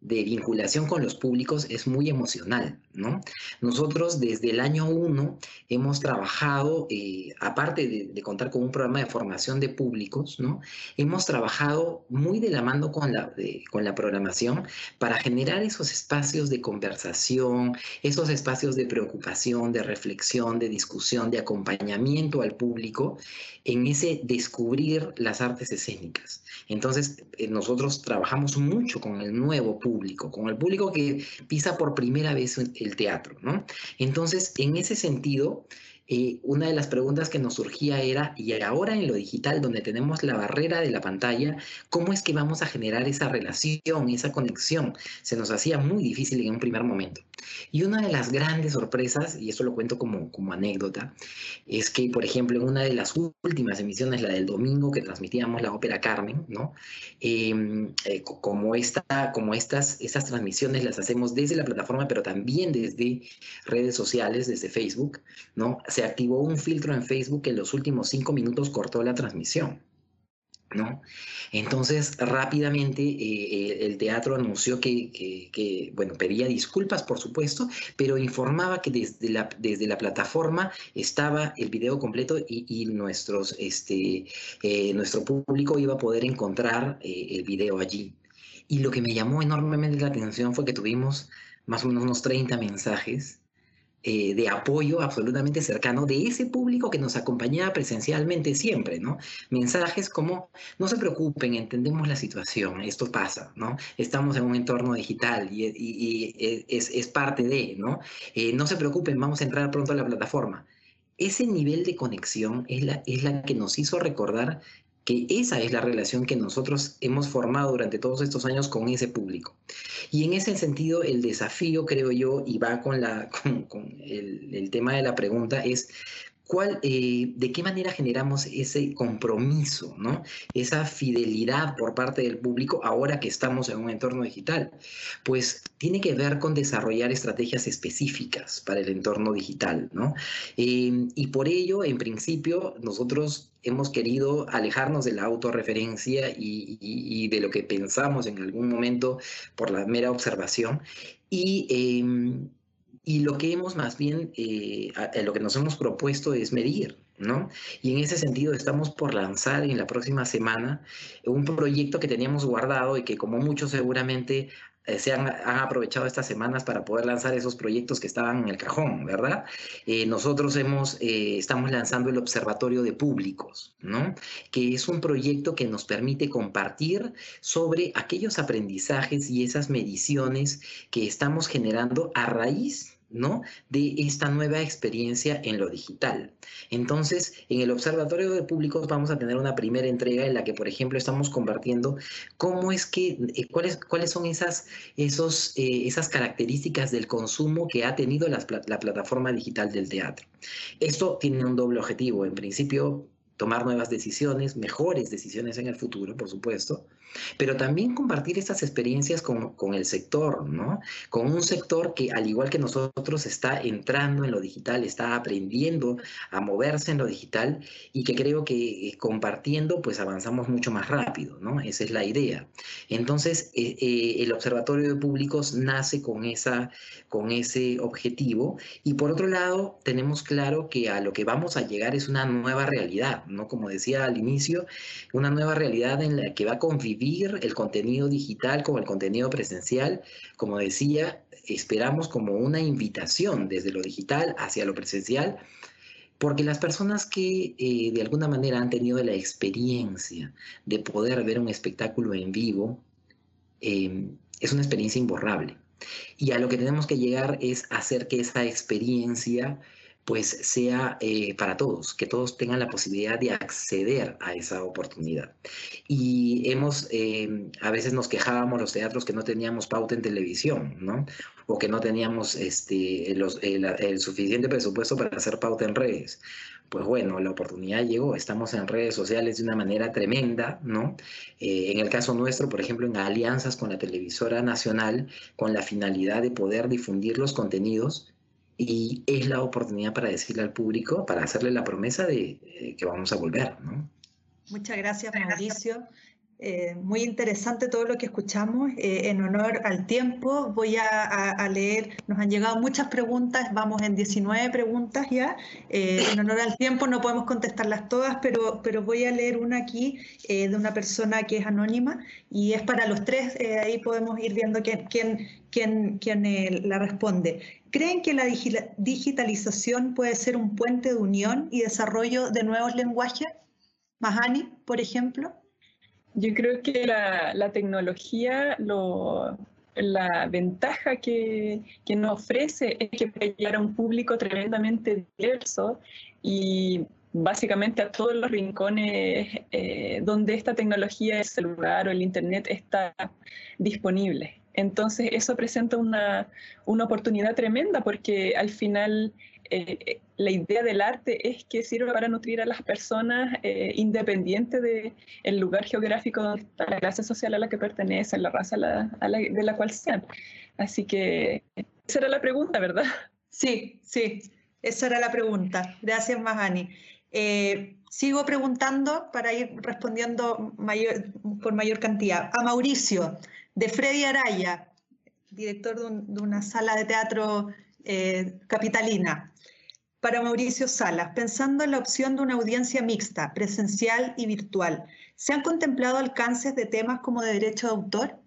de 0.00 0.22
vinculación 0.24 0.86
con 0.86 1.02
los 1.02 1.14
públicos 1.14 1.66
es 1.70 1.86
muy 1.86 2.08
emocional, 2.08 2.78
¿no? 2.96 3.20
Nosotros 3.60 4.20
desde 4.20 4.50
el 4.50 4.60
año 4.60 4.88
1 4.88 5.38
hemos 5.68 6.00
trabajado, 6.00 6.86
eh, 6.90 7.30
aparte 7.40 8.10
de, 8.12 8.22
contar 8.22 8.50
con 8.50 8.62
un 8.62 8.72
programa 8.72 9.00
de 9.00 9.06
formación 9.06 9.60
de 9.60 9.68
públicos, 9.68 10.40
¿no? 10.40 10.60
Hemos 10.96 11.26
trabajado 11.26 12.04
muy 12.08 12.40
de 12.40 12.50
la 12.50 12.62
mano 12.62 12.90
con 12.90 13.12
la, 13.12 13.32
con 13.70 13.84
la 13.84 13.94
programación 13.94 14.66
para 14.98 15.18
generar 15.18 15.62
esos 15.62 15.92
espacios 15.92 16.50
de 16.50 16.60
conversación, 16.60 17.76
esos 18.02 18.28
espacios 18.30 18.74
de 18.74 18.86
preocupación, 18.86 19.72
de 19.72 19.82
reflexión, 19.82 20.58
de 20.58 20.68
discusión, 20.68 21.30
de 21.30 21.38
acompañamiento 21.38 22.42
al 22.42 22.56
público 22.56 23.18
en 23.64 23.86
ese 23.86 24.20
descubrir 24.22 25.12
las 25.16 25.40
artes 25.40 25.72
escénicas. 25.72 26.42
Entonces, 26.68 27.22
eh, 27.36 27.48
nosotros 27.48 28.02
trabajamos 28.02 28.56
mucho 28.56 29.00
con 29.00 29.20
el 29.20 29.36
nuevo 29.36 29.78
público, 29.78 30.30
con 30.30 30.48
el 30.48 30.56
público 30.56 30.92
que 30.92 31.24
pisa 31.48 31.76
por 31.76 31.94
primera 31.94 32.32
vez 32.32 32.58
el 32.58 32.85
teatro, 32.94 33.36
¿no? 33.40 33.64
Entonces, 33.98 34.52
en 34.58 34.76
ese 34.76 34.94
sentido, 34.94 35.66
eh, 36.08 36.38
una 36.42 36.68
de 36.68 36.74
las 36.74 36.86
preguntas 36.86 37.28
que 37.28 37.38
nos 37.38 37.54
surgía 37.54 38.00
era, 38.00 38.34
y 38.36 38.52
ahora 38.60 38.94
en 38.94 39.08
lo 39.08 39.14
digital, 39.14 39.60
donde 39.60 39.80
tenemos 39.80 40.22
la 40.22 40.36
barrera 40.36 40.80
de 40.80 40.90
la 40.90 41.00
pantalla, 41.00 41.56
¿cómo 41.90 42.12
es 42.12 42.22
que 42.22 42.32
vamos 42.32 42.62
a 42.62 42.66
generar 42.66 43.06
esa 43.08 43.28
relación, 43.28 44.08
esa 44.08 44.32
conexión? 44.32 44.94
Se 45.22 45.36
nos 45.36 45.50
hacía 45.50 45.78
muy 45.78 46.02
difícil 46.02 46.40
en 46.40 46.54
un 46.54 46.60
primer 46.60 46.84
momento. 46.84 47.22
Y 47.72 47.82
una 47.82 48.00
de 48.00 48.12
las 48.12 48.32
grandes 48.32 48.72
sorpresas, 48.72 49.36
y 49.40 49.50
eso 49.50 49.64
lo 49.64 49.74
cuento 49.74 49.98
como, 49.98 50.30
como 50.30 50.52
anécdota, 50.52 51.14
es 51.66 51.90
que, 51.90 52.08
por 52.10 52.24
ejemplo, 52.24 52.60
en 52.60 52.68
una 52.68 52.82
de 52.82 52.94
las 52.94 53.14
últimas 53.42 53.80
emisiones, 53.80 54.22
la 54.22 54.28
del 54.28 54.46
domingo 54.46 54.90
que 54.90 55.02
transmitíamos 55.02 55.62
la 55.62 55.72
ópera 55.72 56.00
Carmen, 56.00 56.44
¿no? 56.48 56.72
Em, 57.20 57.94
eh, 58.04 58.22
como, 58.22 58.74
esta, 58.74 59.32
como 59.32 59.54
estas, 59.54 60.00
estas 60.00 60.26
transmisiones 60.26 60.84
las 60.84 60.98
hacemos 60.98 61.34
desde 61.34 61.56
la 61.56 61.64
plataforma, 61.64 62.08
pero 62.08 62.22
también 62.22 62.72
desde 62.72 63.22
redes 63.64 63.94
sociales, 63.94 64.46
desde 64.46 64.68
Facebook, 64.68 65.20
¿no? 65.54 65.78
Se 65.96 66.04
activó 66.04 66.40
un 66.40 66.58
filtro 66.58 66.92
en 66.92 67.02
Facebook 67.02 67.40
que 67.40 67.48
en 67.48 67.56
los 67.56 67.72
últimos 67.72 68.10
cinco 68.10 68.34
minutos 68.34 68.68
cortó 68.68 69.02
la 69.02 69.14
transmisión. 69.14 69.80
¿no? 70.74 71.00
Entonces, 71.52 72.18
rápidamente 72.18 73.02
eh, 73.02 73.86
el 73.86 73.96
teatro 73.96 74.34
anunció 74.34 74.78
que, 74.78 75.94
bueno, 75.94 76.12
pedía 76.12 76.48
disculpas, 76.48 77.02
por 77.02 77.18
supuesto, 77.18 77.70
pero 77.96 78.18
informaba 78.18 78.82
que 78.82 78.90
desde 78.90 79.30
la, 79.30 79.48
desde 79.58 79.86
la 79.86 79.96
plataforma 79.96 80.70
estaba 80.94 81.54
el 81.56 81.70
video 81.70 81.98
completo 81.98 82.36
y, 82.46 82.86
este, 83.58 84.26
eh, 84.62 84.92
nuestro 84.92 85.24
público 85.24 85.78
iba 85.78 85.94
a 85.94 85.98
poder 85.98 86.26
encontrar 86.26 86.98
eh, 87.00 87.28
el 87.30 87.44
video 87.44 87.78
allí. 87.78 88.12
Y 88.68 88.80
lo 88.80 88.90
que 88.90 89.00
me 89.00 89.14
llamó 89.14 89.40
enormemente 89.40 89.98
la 89.98 90.08
atención 90.08 90.54
fue 90.54 90.66
que 90.66 90.74
tuvimos 90.74 91.30
más 91.64 91.84
o 91.84 91.88
menos 91.88 92.02
unos 92.02 92.20
30 92.20 92.58
mensajes 92.58 93.40
eh, 94.08 94.36
de 94.36 94.48
apoyo 94.48 95.00
absolutamente 95.00 95.60
cercano 95.60 96.06
de 96.06 96.28
ese 96.28 96.46
público 96.46 96.90
que 96.90 96.98
nos 97.00 97.16
acompañaba 97.16 97.72
presencialmente 97.72 98.54
siempre, 98.54 99.00
¿no? 99.00 99.18
Mensajes 99.50 100.08
como, 100.08 100.48
no 100.78 100.86
se 100.86 100.96
preocupen, 100.96 101.54
entendemos 101.54 102.06
la 102.06 102.14
situación, 102.14 102.82
esto 102.82 103.10
pasa, 103.10 103.52
¿no? 103.56 103.76
Estamos 103.98 104.36
en 104.36 104.44
un 104.44 104.54
entorno 104.54 104.94
digital 104.94 105.48
y, 105.50 106.64
es, 106.68 107.08
parte 107.08 107.42
de, 107.42 107.74
¿no? 107.76 107.98
Eh, 108.36 108.52
no 108.52 108.68
se 108.68 108.76
preocupen, 108.76 109.18
vamos 109.18 109.40
a 109.40 109.44
entrar 109.44 109.72
pronto 109.72 109.90
a 109.90 109.96
la 109.96 110.06
plataforma. 110.06 110.64
Ese 111.18 111.44
nivel 111.44 111.82
de 111.82 111.96
conexión 111.96 112.64
es 112.68 112.84
la, 112.84 113.02
es 113.06 113.24
la 113.24 113.42
que 113.42 113.56
nos 113.56 113.76
hizo 113.76 113.98
recordar 113.98 114.60
que 115.06 115.24
esa 115.30 115.62
es 115.62 115.72
la 115.72 115.80
relación 115.80 116.26
que 116.26 116.34
nosotros 116.34 116.96
hemos 117.00 117.28
formado 117.28 117.70
durante 117.70 118.00
todos 118.00 118.20
estos 118.22 118.44
años 118.44 118.66
con 118.66 118.88
ese 118.88 119.06
público. 119.06 119.56
Y 120.10 120.24
en 120.24 120.32
ese 120.32 120.56
sentido, 120.56 121.04
el 121.04 121.22
desafío, 121.22 121.86
creo 121.86 122.10
yo, 122.10 122.42
y 122.44 122.58
va 122.58 122.82
con, 122.82 123.00
la, 123.00 123.30
con, 123.68 123.96
el, 124.04 124.68
tema 124.70 124.94
de 124.94 125.02
la 125.02 125.14
pregunta, 125.14 125.64
es 125.64 125.88
¿cuál, 126.46 126.78
eh, 126.82 127.32
¿de 127.36 127.52
qué 127.52 127.62
manera 127.62 127.90
generamos 127.92 128.46
ese 128.46 128.94
compromiso, 128.94 129.94
¿no? 129.98 130.22
esa 130.54 130.84
fidelidad 130.84 131.76
por 131.76 131.94
parte 131.94 132.22
del 132.22 132.38
público 132.38 132.80
ahora 132.84 133.20
que 133.20 133.28
estamos 133.28 133.68
en 133.68 133.78
un 133.78 133.90
entorno 133.90 134.22
digital? 134.22 134.70
Pues 135.24 135.62
tiene 135.78 136.00
que 136.00 136.14
ver 136.14 136.38
con 136.38 136.54
desarrollar 136.54 137.12
estrategias 137.12 137.66
específicas 137.66 138.60
para 138.60 138.80
el 138.80 138.88
entorno 138.88 139.32
digital. 139.32 139.90
¿no? 139.92 140.14
Eh, 140.56 141.08
y 141.14 141.26
por 141.28 141.48
ello, 141.48 141.84
en 141.84 141.98
principio, 141.98 142.74
nosotros 142.80 143.50
hemos 143.62 143.90
querido 143.90 144.48
alejarnos 144.48 145.04
de 145.04 145.12
la 145.12 145.24
autorreferencia 145.24 146.30
y, 146.30 146.78
y, 146.80 147.28
de 147.28 147.40
lo 147.40 147.50
que 147.50 147.64
pensamos 147.64 148.26
en 148.26 148.38
algún 148.38 148.68
momento 148.68 149.18
por 149.56 149.70
la 149.70 149.84
mera 149.86 150.12
observación 150.12 150.80
y, 151.30 151.66
em, 152.00 152.48
y 153.08 153.20
lo 153.20 153.38
que 153.38 153.52
hemos 153.52 153.76
más 153.76 153.96
bien, 153.96 154.32
eh, 154.36 154.92
lo 155.24 155.32
que 155.32 155.38
nos 155.38 155.54
hemos 155.54 155.76
propuesto 155.76 156.34
es 156.34 156.52
medir, 156.52 156.98
¿no? 157.18 157.48
Y 157.80 157.92
en 157.92 157.98
ese 157.98 158.18
sentido 158.18 158.52
estamos 158.52 158.90
por 158.90 159.14
lanzar 159.14 159.62
en 159.62 159.78
la 159.78 159.86
próxima 159.86 160.24
semana 160.24 160.82
un 161.24 161.44
proyecto 161.44 162.00
que 162.00 162.08
teníamos 162.08 162.44
guardado 162.44 162.96
y 162.96 163.04
que 163.04 163.16
como 163.16 163.38
muchos 163.38 163.70
seguramente 163.70 164.48
eh, 164.86 164.98
se 164.98 165.12
han, 165.12 165.28
aprovechado 165.28 166.04
estas 166.06 166.26
semanas 166.26 166.64
para 166.64 166.84
poder 166.84 167.06
lanzar 167.06 167.34
esos 167.34 167.54
proyectos 167.54 168.00
que 168.00 168.08
estaban 168.08 168.38
en 168.38 168.48
el 168.48 168.56
cajón, 168.56 169.06
¿verdad? 169.06 169.44
Eh, 169.86 170.04
nosotros 170.06 170.56
hemos, 170.56 170.98
estamos 171.00 171.70
lanzando 171.70 172.10
el 172.10 172.18
Observatorio 172.18 172.82
de 172.82 172.92
Públicos, 172.92 173.76
¿no? 173.82 174.16
Que 174.50 174.74
es 174.74 174.88
un 174.88 175.00
proyecto 175.00 175.54
que 175.54 175.66
nos 175.66 175.84
permite 175.84 176.28
compartir 176.28 177.12
sobre 177.40 177.92
aquellos 177.94 178.40
aprendizajes 178.40 179.30
y 179.30 179.44
esas 179.44 179.70
mediciones 179.70 180.60
que 180.90 181.06
estamos 181.06 181.46
generando 181.46 182.10
a 182.16 182.26
raíz 182.26 182.95
¿no? 183.10 183.42
de 183.68 183.94
esta 183.98 184.28
nueva 184.30 184.60
experiencia 184.60 185.40
en 185.44 185.58
lo 185.58 185.68
digital. 185.68 186.32
Entonces, 186.70 187.34
en 187.48 187.60
el 187.60 187.70
Observatorio 187.70 188.30
de 188.30 188.42
Públicos 188.42 188.86
vamos 188.88 189.10
a 189.10 189.18
tener 189.18 189.36
una 189.36 189.54
primera 189.54 189.86
entrega 189.86 190.26
en 190.26 190.34
la 190.34 190.44
que, 190.44 190.54
por 190.54 190.68
ejemplo, 190.68 190.98
estamos 190.98 191.30
compartiendo 191.30 191.96
cómo 192.36 192.72
es 192.72 192.86
que, 192.86 193.18
eh, 193.34 193.48
cuáles, 193.48 193.76
cuáles 193.76 194.10
son 194.10 194.26
esas, 194.26 194.66
esos, 194.96 195.52
eh, 195.56 195.86
esas 195.86 196.08
características 196.08 196.90
del 196.90 197.06
consumo 197.06 197.68
que 197.68 197.84
ha 197.84 197.94
tenido 197.94 198.28
la 198.28 198.38
plataforma 198.80 199.32
digital 199.32 199.72
del 199.72 199.88
teatro. 199.88 200.26
Esto 200.80 201.18
tiene 201.20 201.44
un 201.44 201.56
doble 201.56 201.80
objetivo. 201.80 202.24
En 202.24 202.34
principio, 202.34 203.06
tomar 203.36 203.64
nuevas 203.64 203.90
decisiones, 203.90 204.56
mejores 204.56 205.10
decisiones 205.10 205.58
en 205.58 205.66
el 205.66 205.76
futuro, 205.76 206.16
por 206.16 206.28
supuesto, 206.28 206.86
pero 207.38 207.56
también 207.56 207.94
compartir 207.94 208.38
estas 208.38 208.62
experiencias 208.62 209.22
con, 209.22 209.54
con, 209.54 209.74
el 209.74 209.84
sector, 209.84 210.48
¿no? 210.48 210.80
Con 211.10 211.32
un 211.32 211.42
sector 211.42 211.94
que, 211.94 212.10
al 212.12 212.26
igual 212.26 212.50
que 212.50 212.58
nosotros, 212.58 213.26
está 213.26 213.60
entrando 213.60 214.24
en 214.24 214.30
lo 214.30 214.40
digital, 214.40 214.84
está 214.84 215.14
aprendiendo 215.14 215.96
a 216.30 216.40
moverse 216.40 216.92
en 216.92 216.98
lo 216.98 217.06
digital 217.06 217.60
y 217.92 218.04
que 218.04 218.14
creo 218.14 218.44
que 218.44 218.88
eh, 218.88 218.96
compartiendo, 218.98 219.82
pues 219.82 220.00
avanzamos 220.00 220.48
mucho 220.48 220.70
más 220.70 220.88
rápido, 220.88 221.38
¿no? 221.40 221.60
Esa 221.60 221.84
es 221.84 221.90
la 221.90 222.04
idea. 222.04 222.46
Entonces, 222.88 223.50
eh, 223.54 223.76
eh, 223.80 224.16
el 224.22 224.32
Observatorio 224.32 224.88
de 224.88 225.00
Públicos 225.00 225.54
nace 225.54 226.02
con, 226.02 226.24
esa, 226.24 226.70
con 227.08 227.30
ese 227.30 227.78
objetivo 227.80 228.58
y, 228.84 228.94
por 228.94 229.10
otro 229.10 229.26
lado, 229.26 229.78
tenemos 229.84 230.22
claro 230.22 230.68
que 230.68 230.90
a 230.90 231.00
lo 231.00 231.12
que 231.12 231.24
vamos 231.24 231.56
a 231.56 231.66
llegar 231.66 231.94
es 231.94 232.08
una 232.08 232.24
nueva 232.26 232.66
realidad, 232.66 233.24
¿no? 233.26 233.48
Como 233.48 233.68
decía 233.68 234.04
al 234.04 234.18
inicio, 234.18 234.66
una 235.12 235.30
nueva 235.30 235.54
realidad 235.54 236.02
en 236.02 236.16
la 236.16 236.34
que 236.34 236.44
va 236.44 236.54
a 236.54 236.58
convivir 236.58 236.95
el 237.00 237.54
contenido 237.54 238.08
digital 238.08 238.62
con 238.62 238.78
el 238.78 238.84
contenido 238.84 239.30
presencial. 239.30 240.02
Como 240.36 240.58
decía, 240.58 241.24
esperamos 241.46 242.08
como 242.08 242.32
una 242.32 242.60
invitación 242.60 243.48
desde 243.48 243.72
lo 243.72 243.82
digital 243.82 244.34
hacia 244.38 244.64
lo 244.64 244.74
presencial, 244.74 245.38
porque 246.18 246.44
las 246.44 246.58
personas 246.58 247.06
que 247.06 247.54
eh, 247.58 247.90
de 247.92 248.02
alguna 248.02 248.28
manera 248.28 248.58
han 248.58 248.70
tenido 248.70 249.02
la 249.02 249.12
experiencia 249.12 250.32
de 250.64 250.78
poder 250.78 251.22
ver 251.24 251.38
un 251.38 251.48
espectáculo 251.48 252.14
en 252.14 252.32
vivo, 252.32 252.80
em, 253.60 254.16
es 254.40 254.52
una 254.52 254.62
experiencia 254.62 254.98
imborrable. 254.98 255.56
Y 256.16 256.32
a 256.32 256.38
lo 256.38 256.48
que 256.48 256.56
tenemos 256.56 256.86
que 256.86 256.98
llegar 256.98 257.38
es 257.42 257.64
hacer 257.70 258.08
que 258.08 258.20
esa 258.20 258.44
experiencia 258.44 259.60
pues 260.06 260.28
sea 260.42 260.98
eh, 261.00 261.34
para 261.34 261.56
todos, 261.56 261.92
que 261.92 262.06
todos 262.06 262.36
tengan 262.38 262.60
la 262.60 262.68
posibilidad 262.68 263.18
de 263.18 263.32
acceder 263.32 264.16
a 264.20 264.34
esa 264.34 264.62
oportunidad. 264.62 265.32
Y 265.88 266.48
hemos, 266.50 266.86
em, 266.92 267.50
a 267.60 267.72
veces 267.72 267.92
nos 267.92 268.06
quejábamos 268.06 268.60
los 268.60 268.72
teatros 268.72 269.04
que 269.04 269.12
no 269.12 269.24
teníamos 269.24 269.66
pauta 269.66 269.96
en 269.96 270.02
televisión, 270.02 270.76
¿no? 270.80 271.06
O 271.46 271.58
que 271.58 271.68
no 271.68 271.80
teníamos 271.80 272.36
este, 272.36 273.10
el, 273.10 273.98
suficiente 274.00 274.48
presupuesto 274.48 274.96
para 274.96 275.16
hacer 275.16 275.40
pauta 275.40 275.64
en 275.64 275.74
redes. 275.74 276.20
Pues 276.68 276.84
bueno, 276.84 277.18
la 277.20 277.30
oportunidad 277.30 277.84
llegó, 277.84 278.14
estamos 278.14 278.54
en 278.54 278.68
redes 278.68 278.94
sociales 278.94 279.38
de 279.38 279.44
una 279.44 279.56
manera 279.56 279.90
tremenda, 279.92 280.60
¿no? 280.62 280.96
Eh, 281.40 281.72
en 281.72 281.80
el 281.80 281.88
caso 281.90 282.14
nuestro, 282.14 282.48
por 282.48 282.60
ejemplo, 282.60 282.86
en 282.86 282.96
alianzas 282.96 283.56
con 283.56 283.70
la 283.70 283.78
televisora 283.78 284.40
nacional, 284.42 285.08
con 285.36 285.52
la 285.52 285.62
finalidad 285.62 286.22
de 286.22 286.30
poder 286.30 286.68
difundir 286.68 287.18
los 287.18 287.32
contenidos 287.32 288.12
y 288.58 289.02
es 289.06 289.28
la 289.28 289.42
oportunidad 289.42 289.92
para 289.92 290.08
decirle 290.08 290.42
al 290.42 290.52
público, 290.52 291.04
para 291.04 291.24
hacerle 291.24 291.50
la 291.50 291.64
promesa 291.64 292.06
de 292.06 292.38
eh, 292.42 292.74
que 292.76 292.86
vamos 292.86 293.12
a 293.12 293.16
volver. 293.16 293.56
¿no? 293.60 293.88
Muchas 294.50 294.76
gracias, 294.78 295.12
Mauricio. 295.14 295.84
Eh, 296.38 296.74
muy 296.74 297.02
interesante 297.02 297.68
todo 297.68 297.84
lo 297.84 297.96
que 297.96 298.06
escuchamos. 298.06 298.70
Eh, 298.76 299.08
en 299.08 299.22
honor 299.22 299.62
al 299.64 299.86
tiempo, 299.86 300.52
voy 300.54 300.76
a, 300.76 301.48
leer, 301.48 301.96
nos 302.06 302.18
han 302.18 302.30
llegado 302.30 302.56
muchas 302.60 302.88
preguntas, 302.88 303.54
vamos 303.54 303.80
en 303.80 303.94
19 303.94 304.50
preguntas 304.50 305.06
ya. 305.10 305.36
en 305.70 306.18
honor 306.18 306.40
al 306.40 306.56
tiempo 306.58 306.86
no 306.86 307.00
podemos 307.00 307.24
contestarlas 307.24 307.88
todas, 307.88 308.18
pero, 308.20 308.60
pero 308.62 308.82
voy 308.82 309.04
a 309.04 309.12
leer 309.12 309.38
una 309.38 309.58
aquí 309.58 309.98
de 310.28 310.54
una 310.54 310.74
persona 310.74 311.22
que 311.22 311.38
es 311.38 311.46
anónima 311.46 312.04
y 312.30 312.52
es 312.52 312.60
para 312.62 312.86
los 312.86 313.06
tres, 313.06 313.34
ahí 313.64 313.78
podemos 313.78 314.18
ir 314.20 314.34
viendo 314.34 314.62
quién, 314.62 314.86
quién, 314.90 315.28
quién, 315.50 315.98
quién 315.98 316.68
la 316.68 316.78
responde. 316.78 317.40
¿Creen 317.76 318.00
que 318.00 318.14
la 318.14 318.24
digitalización 318.78 319.92
puede 319.92 320.14
ser 320.14 320.34
un 320.38 320.56
puente 320.56 320.94
de 320.94 320.94
unión 320.94 321.48
y 321.50 321.60
desarrollo 321.60 322.30
de 322.30 322.42
nuevos 322.42 322.74
lenguajes? 322.74 323.28
Mahani, 323.98 324.48
por 324.64 324.80
ejemplo. 324.80 325.34
Yo 326.14 326.32
creo 326.32 326.62
que 326.62 326.86
la, 326.86 327.52
tecnología, 327.52 328.56
la 328.58 330.26
ventaja 330.30 330.96
que, 330.96 331.60
nos 331.94 332.22
ofrece 332.22 332.78
es 332.80 332.88
que 332.98 333.08
puede 333.08 333.34
llegar 333.36 333.56
a 333.56 333.60
un 333.60 333.74
público 333.74 334.16
tremendamente 334.16 335.04
diverso 335.18 335.78
y 336.22 336.86
básicamente 337.12 337.82
a 337.82 337.92
todos 337.92 338.14
los 338.14 338.30
rincones 338.30 339.28
eh, 339.50 340.00
donde 340.02 340.32
esta 340.32 340.54
tecnología, 340.54 341.18
el 341.18 341.26
celular 341.26 341.88
o 341.88 341.90
el 341.90 342.00
Internet 342.00 342.46
está 342.48 342.94
disponible. 343.58 344.40
Entonces 344.56 345.10
eso 345.12 345.36
presenta 345.36 345.76
una, 345.76 346.28
oportunidad 346.66 347.34
tremenda 347.34 347.82
porque 347.82 348.34
al 348.36 348.48
final 348.48 349.12
eh, 349.50 350.00
la 350.16 350.30
idea 350.30 350.62
del 350.62 350.80
arte 350.80 351.28
es 351.28 351.44
que 351.44 351.62
sirve 351.62 351.92
para 351.92 352.08
nutrir 352.08 352.40
a 352.40 352.46
las 352.46 352.62
personas 352.62 353.38
eh, 353.42 353.72
independiente 353.76 354.60
del 354.60 355.38
lugar 355.38 355.64
geográfico, 355.64 356.22
donde 356.22 356.42
está 356.42 356.66
la 356.68 356.80
clase 356.80 357.02
social 357.02 357.34
a 357.34 357.38
la 357.38 357.48
que 357.48 357.58
pertenecen, 357.58 358.22
la 358.22 358.30
raza 358.30 358.56
de 358.56 359.42
la 359.42 359.56
cual 359.56 359.70
sean. 359.70 360.04
Así 360.56 360.84
que 360.84 361.44
esa 361.86 361.98
era 361.98 362.08
la 362.08 362.20
pregunta, 362.20 362.58
¿verdad? 362.58 362.84
Sí, 363.28 363.80
sí, 363.82 364.22
esa 364.62 364.86
era 364.86 364.98
la 364.98 365.12
pregunta. 365.12 365.76
Gracias, 365.82 366.18
Mahani. 366.18 366.70
Eh, 367.12 367.76
sigo 367.90 368.24
preguntando 368.24 369.10
para 369.12 369.32
ir 369.32 369.52
respondiendo 369.56 370.52
mayor, 370.56 371.12
por 371.42 371.52
mayor 371.52 371.78
cantidad. 371.78 372.30
A 372.32 372.42
Mauricio, 372.42 373.18
de 373.56 373.68
Freddy 373.68 374.04
Araya, 374.04 374.70
director 375.30 375.76
de, 375.76 376.20
una 376.20 376.42
sala 376.42 376.76
de 376.76 376.84
teatro 376.84 377.48
eh, 377.84 378.38
capitalina. 378.46 379.32
Para 380.00 380.22
Mauricio 380.22 380.68
Salas, 380.68 381.12
pensando 381.16 381.64
en 381.64 381.72
la 381.72 381.78
opción 381.78 382.14
de 382.14 382.22
una 382.22 382.34
audiencia 382.34 382.82
mixta, 382.82 383.32
presencial 383.34 384.14
y 384.16 384.26
virtual, 384.26 384.84
¿se 385.16 385.32
han 385.32 385.42
contemplado 385.42 385.96
alcances 385.96 386.54
de 386.54 386.66
temas 386.66 387.00
como 387.00 387.22
de 387.22 387.32
derecho 387.32 387.66
de 387.66 387.72
autor? 387.72 388.20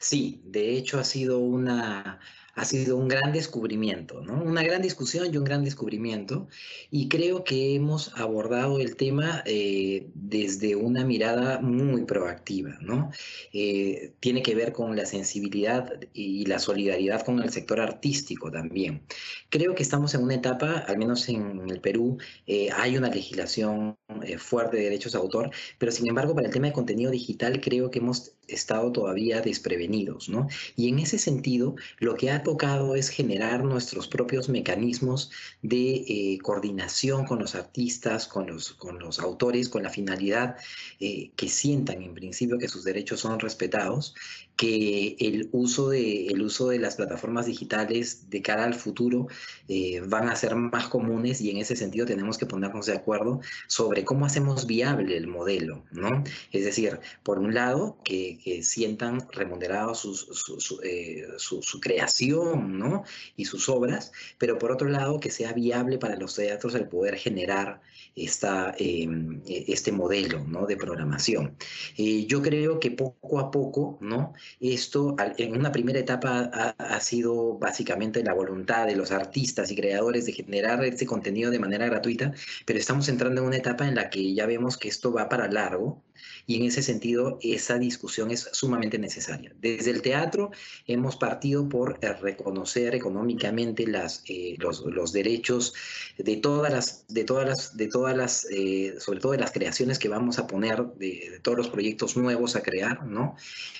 Sí, 0.00 0.42
de 0.44 0.76
hecho 0.76 0.98
ha 0.98 1.04
sido 1.04 1.38
una 1.38 2.18
ha 2.54 2.64
sido 2.64 2.96
un 2.96 3.08
gran 3.08 3.32
descubrimiento, 3.32 4.20
¿no? 4.20 4.42
Una 4.42 4.62
gran 4.62 4.82
discusión 4.82 5.32
y 5.32 5.36
un 5.38 5.44
gran 5.44 5.64
descubrimiento. 5.64 6.48
Y 6.90 7.08
creo 7.08 7.44
que 7.44 7.74
hemos 7.74 8.12
abordado 8.14 8.78
el 8.78 8.96
tema 8.96 9.42
eh, 9.46 10.10
desde 10.14 10.76
una 10.76 11.04
mirada 11.04 11.60
muy 11.60 12.04
proactiva, 12.04 12.76
¿no? 12.82 13.10
Eh, 13.52 14.12
tiene 14.20 14.42
que 14.42 14.54
ver 14.54 14.72
con 14.72 14.96
la 14.96 15.06
sensibilidad 15.06 15.92
y 16.12 16.44
la 16.44 16.58
solidaridad 16.58 17.22
con 17.22 17.40
el 17.42 17.50
sector 17.50 17.80
artístico 17.80 18.50
también. 18.50 19.02
Creo 19.48 19.74
que 19.74 19.82
estamos 19.82 20.14
en 20.14 20.22
una 20.22 20.34
etapa, 20.34 20.84
al 20.86 20.98
menos 20.98 21.28
en 21.28 21.70
el 21.70 21.80
Perú, 21.80 22.18
eh, 22.46 22.68
hay 22.74 22.96
una 22.96 23.08
legislación 23.08 23.96
fuerte 24.36 24.76
de 24.76 24.84
derechos 24.84 25.12
de 25.12 25.18
autor, 25.18 25.50
pero 25.78 25.90
sin 25.90 26.06
embargo 26.06 26.34
para 26.34 26.46
el 26.46 26.52
tema 26.52 26.66
de 26.66 26.74
contenido 26.74 27.10
digital 27.10 27.60
creo 27.62 27.90
que 27.90 27.98
hemos 27.98 28.34
estado 28.46 28.92
todavía 28.92 29.40
desprevenidos, 29.40 30.28
¿no? 30.28 30.48
Y 30.76 30.88
en 30.88 30.98
ese 30.98 31.18
sentido, 31.18 31.76
lo 31.98 32.14
que 32.14 32.30
ha 32.30 32.41
tocado 32.42 32.94
es 32.94 33.08
generar 33.08 33.64
nuestros 33.64 34.08
propios 34.08 34.48
mecanismos 34.48 35.30
de 35.62 35.94
eh, 35.94 36.38
coordinación 36.42 37.24
con 37.24 37.38
los 37.38 37.54
artistas, 37.54 38.26
con 38.26 38.46
los, 38.46 38.72
con 38.72 38.98
los 38.98 39.18
autores, 39.18 39.68
con 39.68 39.82
la 39.82 39.90
finalidad 39.90 40.56
eh, 41.00 41.30
que 41.36 41.48
sientan 41.48 42.02
en 42.02 42.14
principio 42.14 42.58
que 42.58 42.68
sus 42.68 42.84
derechos 42.84 43.20
son 43.20 43.40
respetados, 43.40 44.14
que 44.56 45.16
el 45.18 45.48
uso 45.52 45.90
de, 45.90 46.26
el 46.26 46.42
uso 46.42 46.68
de 46.68 46.78
las 46.78 46.96
plataformas 46.96 47.46
digitales 47.46 48.30
de 48.30 48.42
cara 48.42 48.64
al 48.64 48.74
futuro 48.74 49.26
eh, 49.68 50.02
van 50.06 50.28
a 50.28 50.36
ser 50.36 50.54
más 50.54 50.88
comunes 50.88 51.40
y 51.40 51.50
en 51.50 51.56
ese 51.56 51.74
sentido 51.74 52.06
tenemos 52.06 52.38
que 52.38 52.46
ponernos 52.46 52.86
de 52.86 52.94
acuerdo 52.94 53.40
sobre 53.66 54.04
cómo 54.04 54.26
hacemos 54.26 54.66
viable 54.66 55.16
el 55.16 55.26
modelo, 55.26 55.84
¿no? 55.90 56.22
Es 56.52 56.64
decir, 56.64 57.00
por 57.22 57.38
un 57.38 57.54
lado, 57.54 57.98
que, 58.04 58.32
sientan 58.62 59.26
remunerados 59.32 60.00
su, 60.00 60.14
su, 60.14 61.80
creación, 61.80 62.78
¿no? 62.78 63.04
Y 63.36 63.46
sus 63.46 63.68
obras, 63.68 64.12
pero 64.38 64.58
por 64.58 64.70
otro 64.72 64.88
lado, 64.88 65.20
que 65.20 65.30
sea 65.30 65.52
viable 65.52 65.98
para 65.98 66.16
los 66.16 66.34
teatros 66.34 66.74
el 66.74 66.88
poder 66.88 67.16
generar 67.16 67.80
esta, 68.14 68.74
em, 68.78 69.40
e, 69.46 69.64
este 69.68 69.92
modelo, 69.92 70.44
¿no? 70.46 70.66
De 70.66 70.76
programación. 70.76 71.56
Eh, 71.96 72.26
yo 72.26 72.42
creo 72.42 72.78
que 72.78 72.90
poco 72.90 73.38
a 73.40 73.50
poco, 73.50 73.98
¿no? 74.00 74.34
Esto 74.60 75.16
en 75.38 75.56
una 75.56 75.72
primera 75.72 75.98
etapa 75.98 76.50
ha, 76.78 77.00
sido 77.00 77.58
básicamente 77.58 78.22
la 78.22 78.34
voluntad 78.34 78.86
de 78.86 78.96
los 78.96 79.10
artistas 79.10 79.70
y 79.70 79.76
creadores 79.76 80.26
de 80.26 80.32
generar 80.32 80.84
este 80.84 81.06
contenido 81.06 81.50
de 81.50 81.58
manera 81.58 81.86
gratuita, 81.86 82.32
pero 82.66 82.78
estamos 82.78 83.08
entrando 83.08 83.40
en 83.40 83.48
una 83.48 83.56
etapa 83.56 83.86
en 83.86 83.94
la 83.94 84.10
que 84.10 84.34
ya 84.34 84.46
vemos 84.46 84.76
que 84.76 84.88
esto 84.88 85.12
va 85.12 85.28
para 85.28 85.48
largo 85.48 86.02
y 86.46 86.56
en 86.56 86.64
ese 86.64 86.82
sentido 86.82 87.38
esa 87.42 87.78
discusión 87.78 88.30
es 88.30 88.48
sumamente 88.52 88.98
necesaria. 88.98 89.52
Desde 89.60 89.90
el 89.90 90.02
teatro 90.02 90.50
hemos 90.86 91.16
partido 91.16 91.68
por 91.68 91.98
eh, 92.02 92.12
reconocer 92.14 92.94
económicamente 92.94 93.86
las, 93.86 94.22
eh, 94.26 94.56
los, 94.58 95.12
derechos 95.12 95.74
de 96.18 96.36
todas 96.36 96.72
las, 96.72 97.06
de 97.08 97.24
todas 97.24 97.46
las, 97.46 97.76
de 97.76 97.88
todas 97.88 98.16
las 98.16 98.46
eh, 98.50 98.94
sobre 98.98 99.20
todo 99.20 99.32
de 99.32 99.38
las 99.38 99.52
creaciones 99.52 99.98
que 99.98 100.08
vamos 100.08 100.38
a 100.38 100.46
poner, 100.46 100.84
de, 100.94 101.40
todos 101.42 101.58
los 101.58 101.68
proyectos 101.68 102.16
nuevos 102.16 102.56
a 102.56 102.62
crear, 102.62 103.04
¿no? 103.04 103.36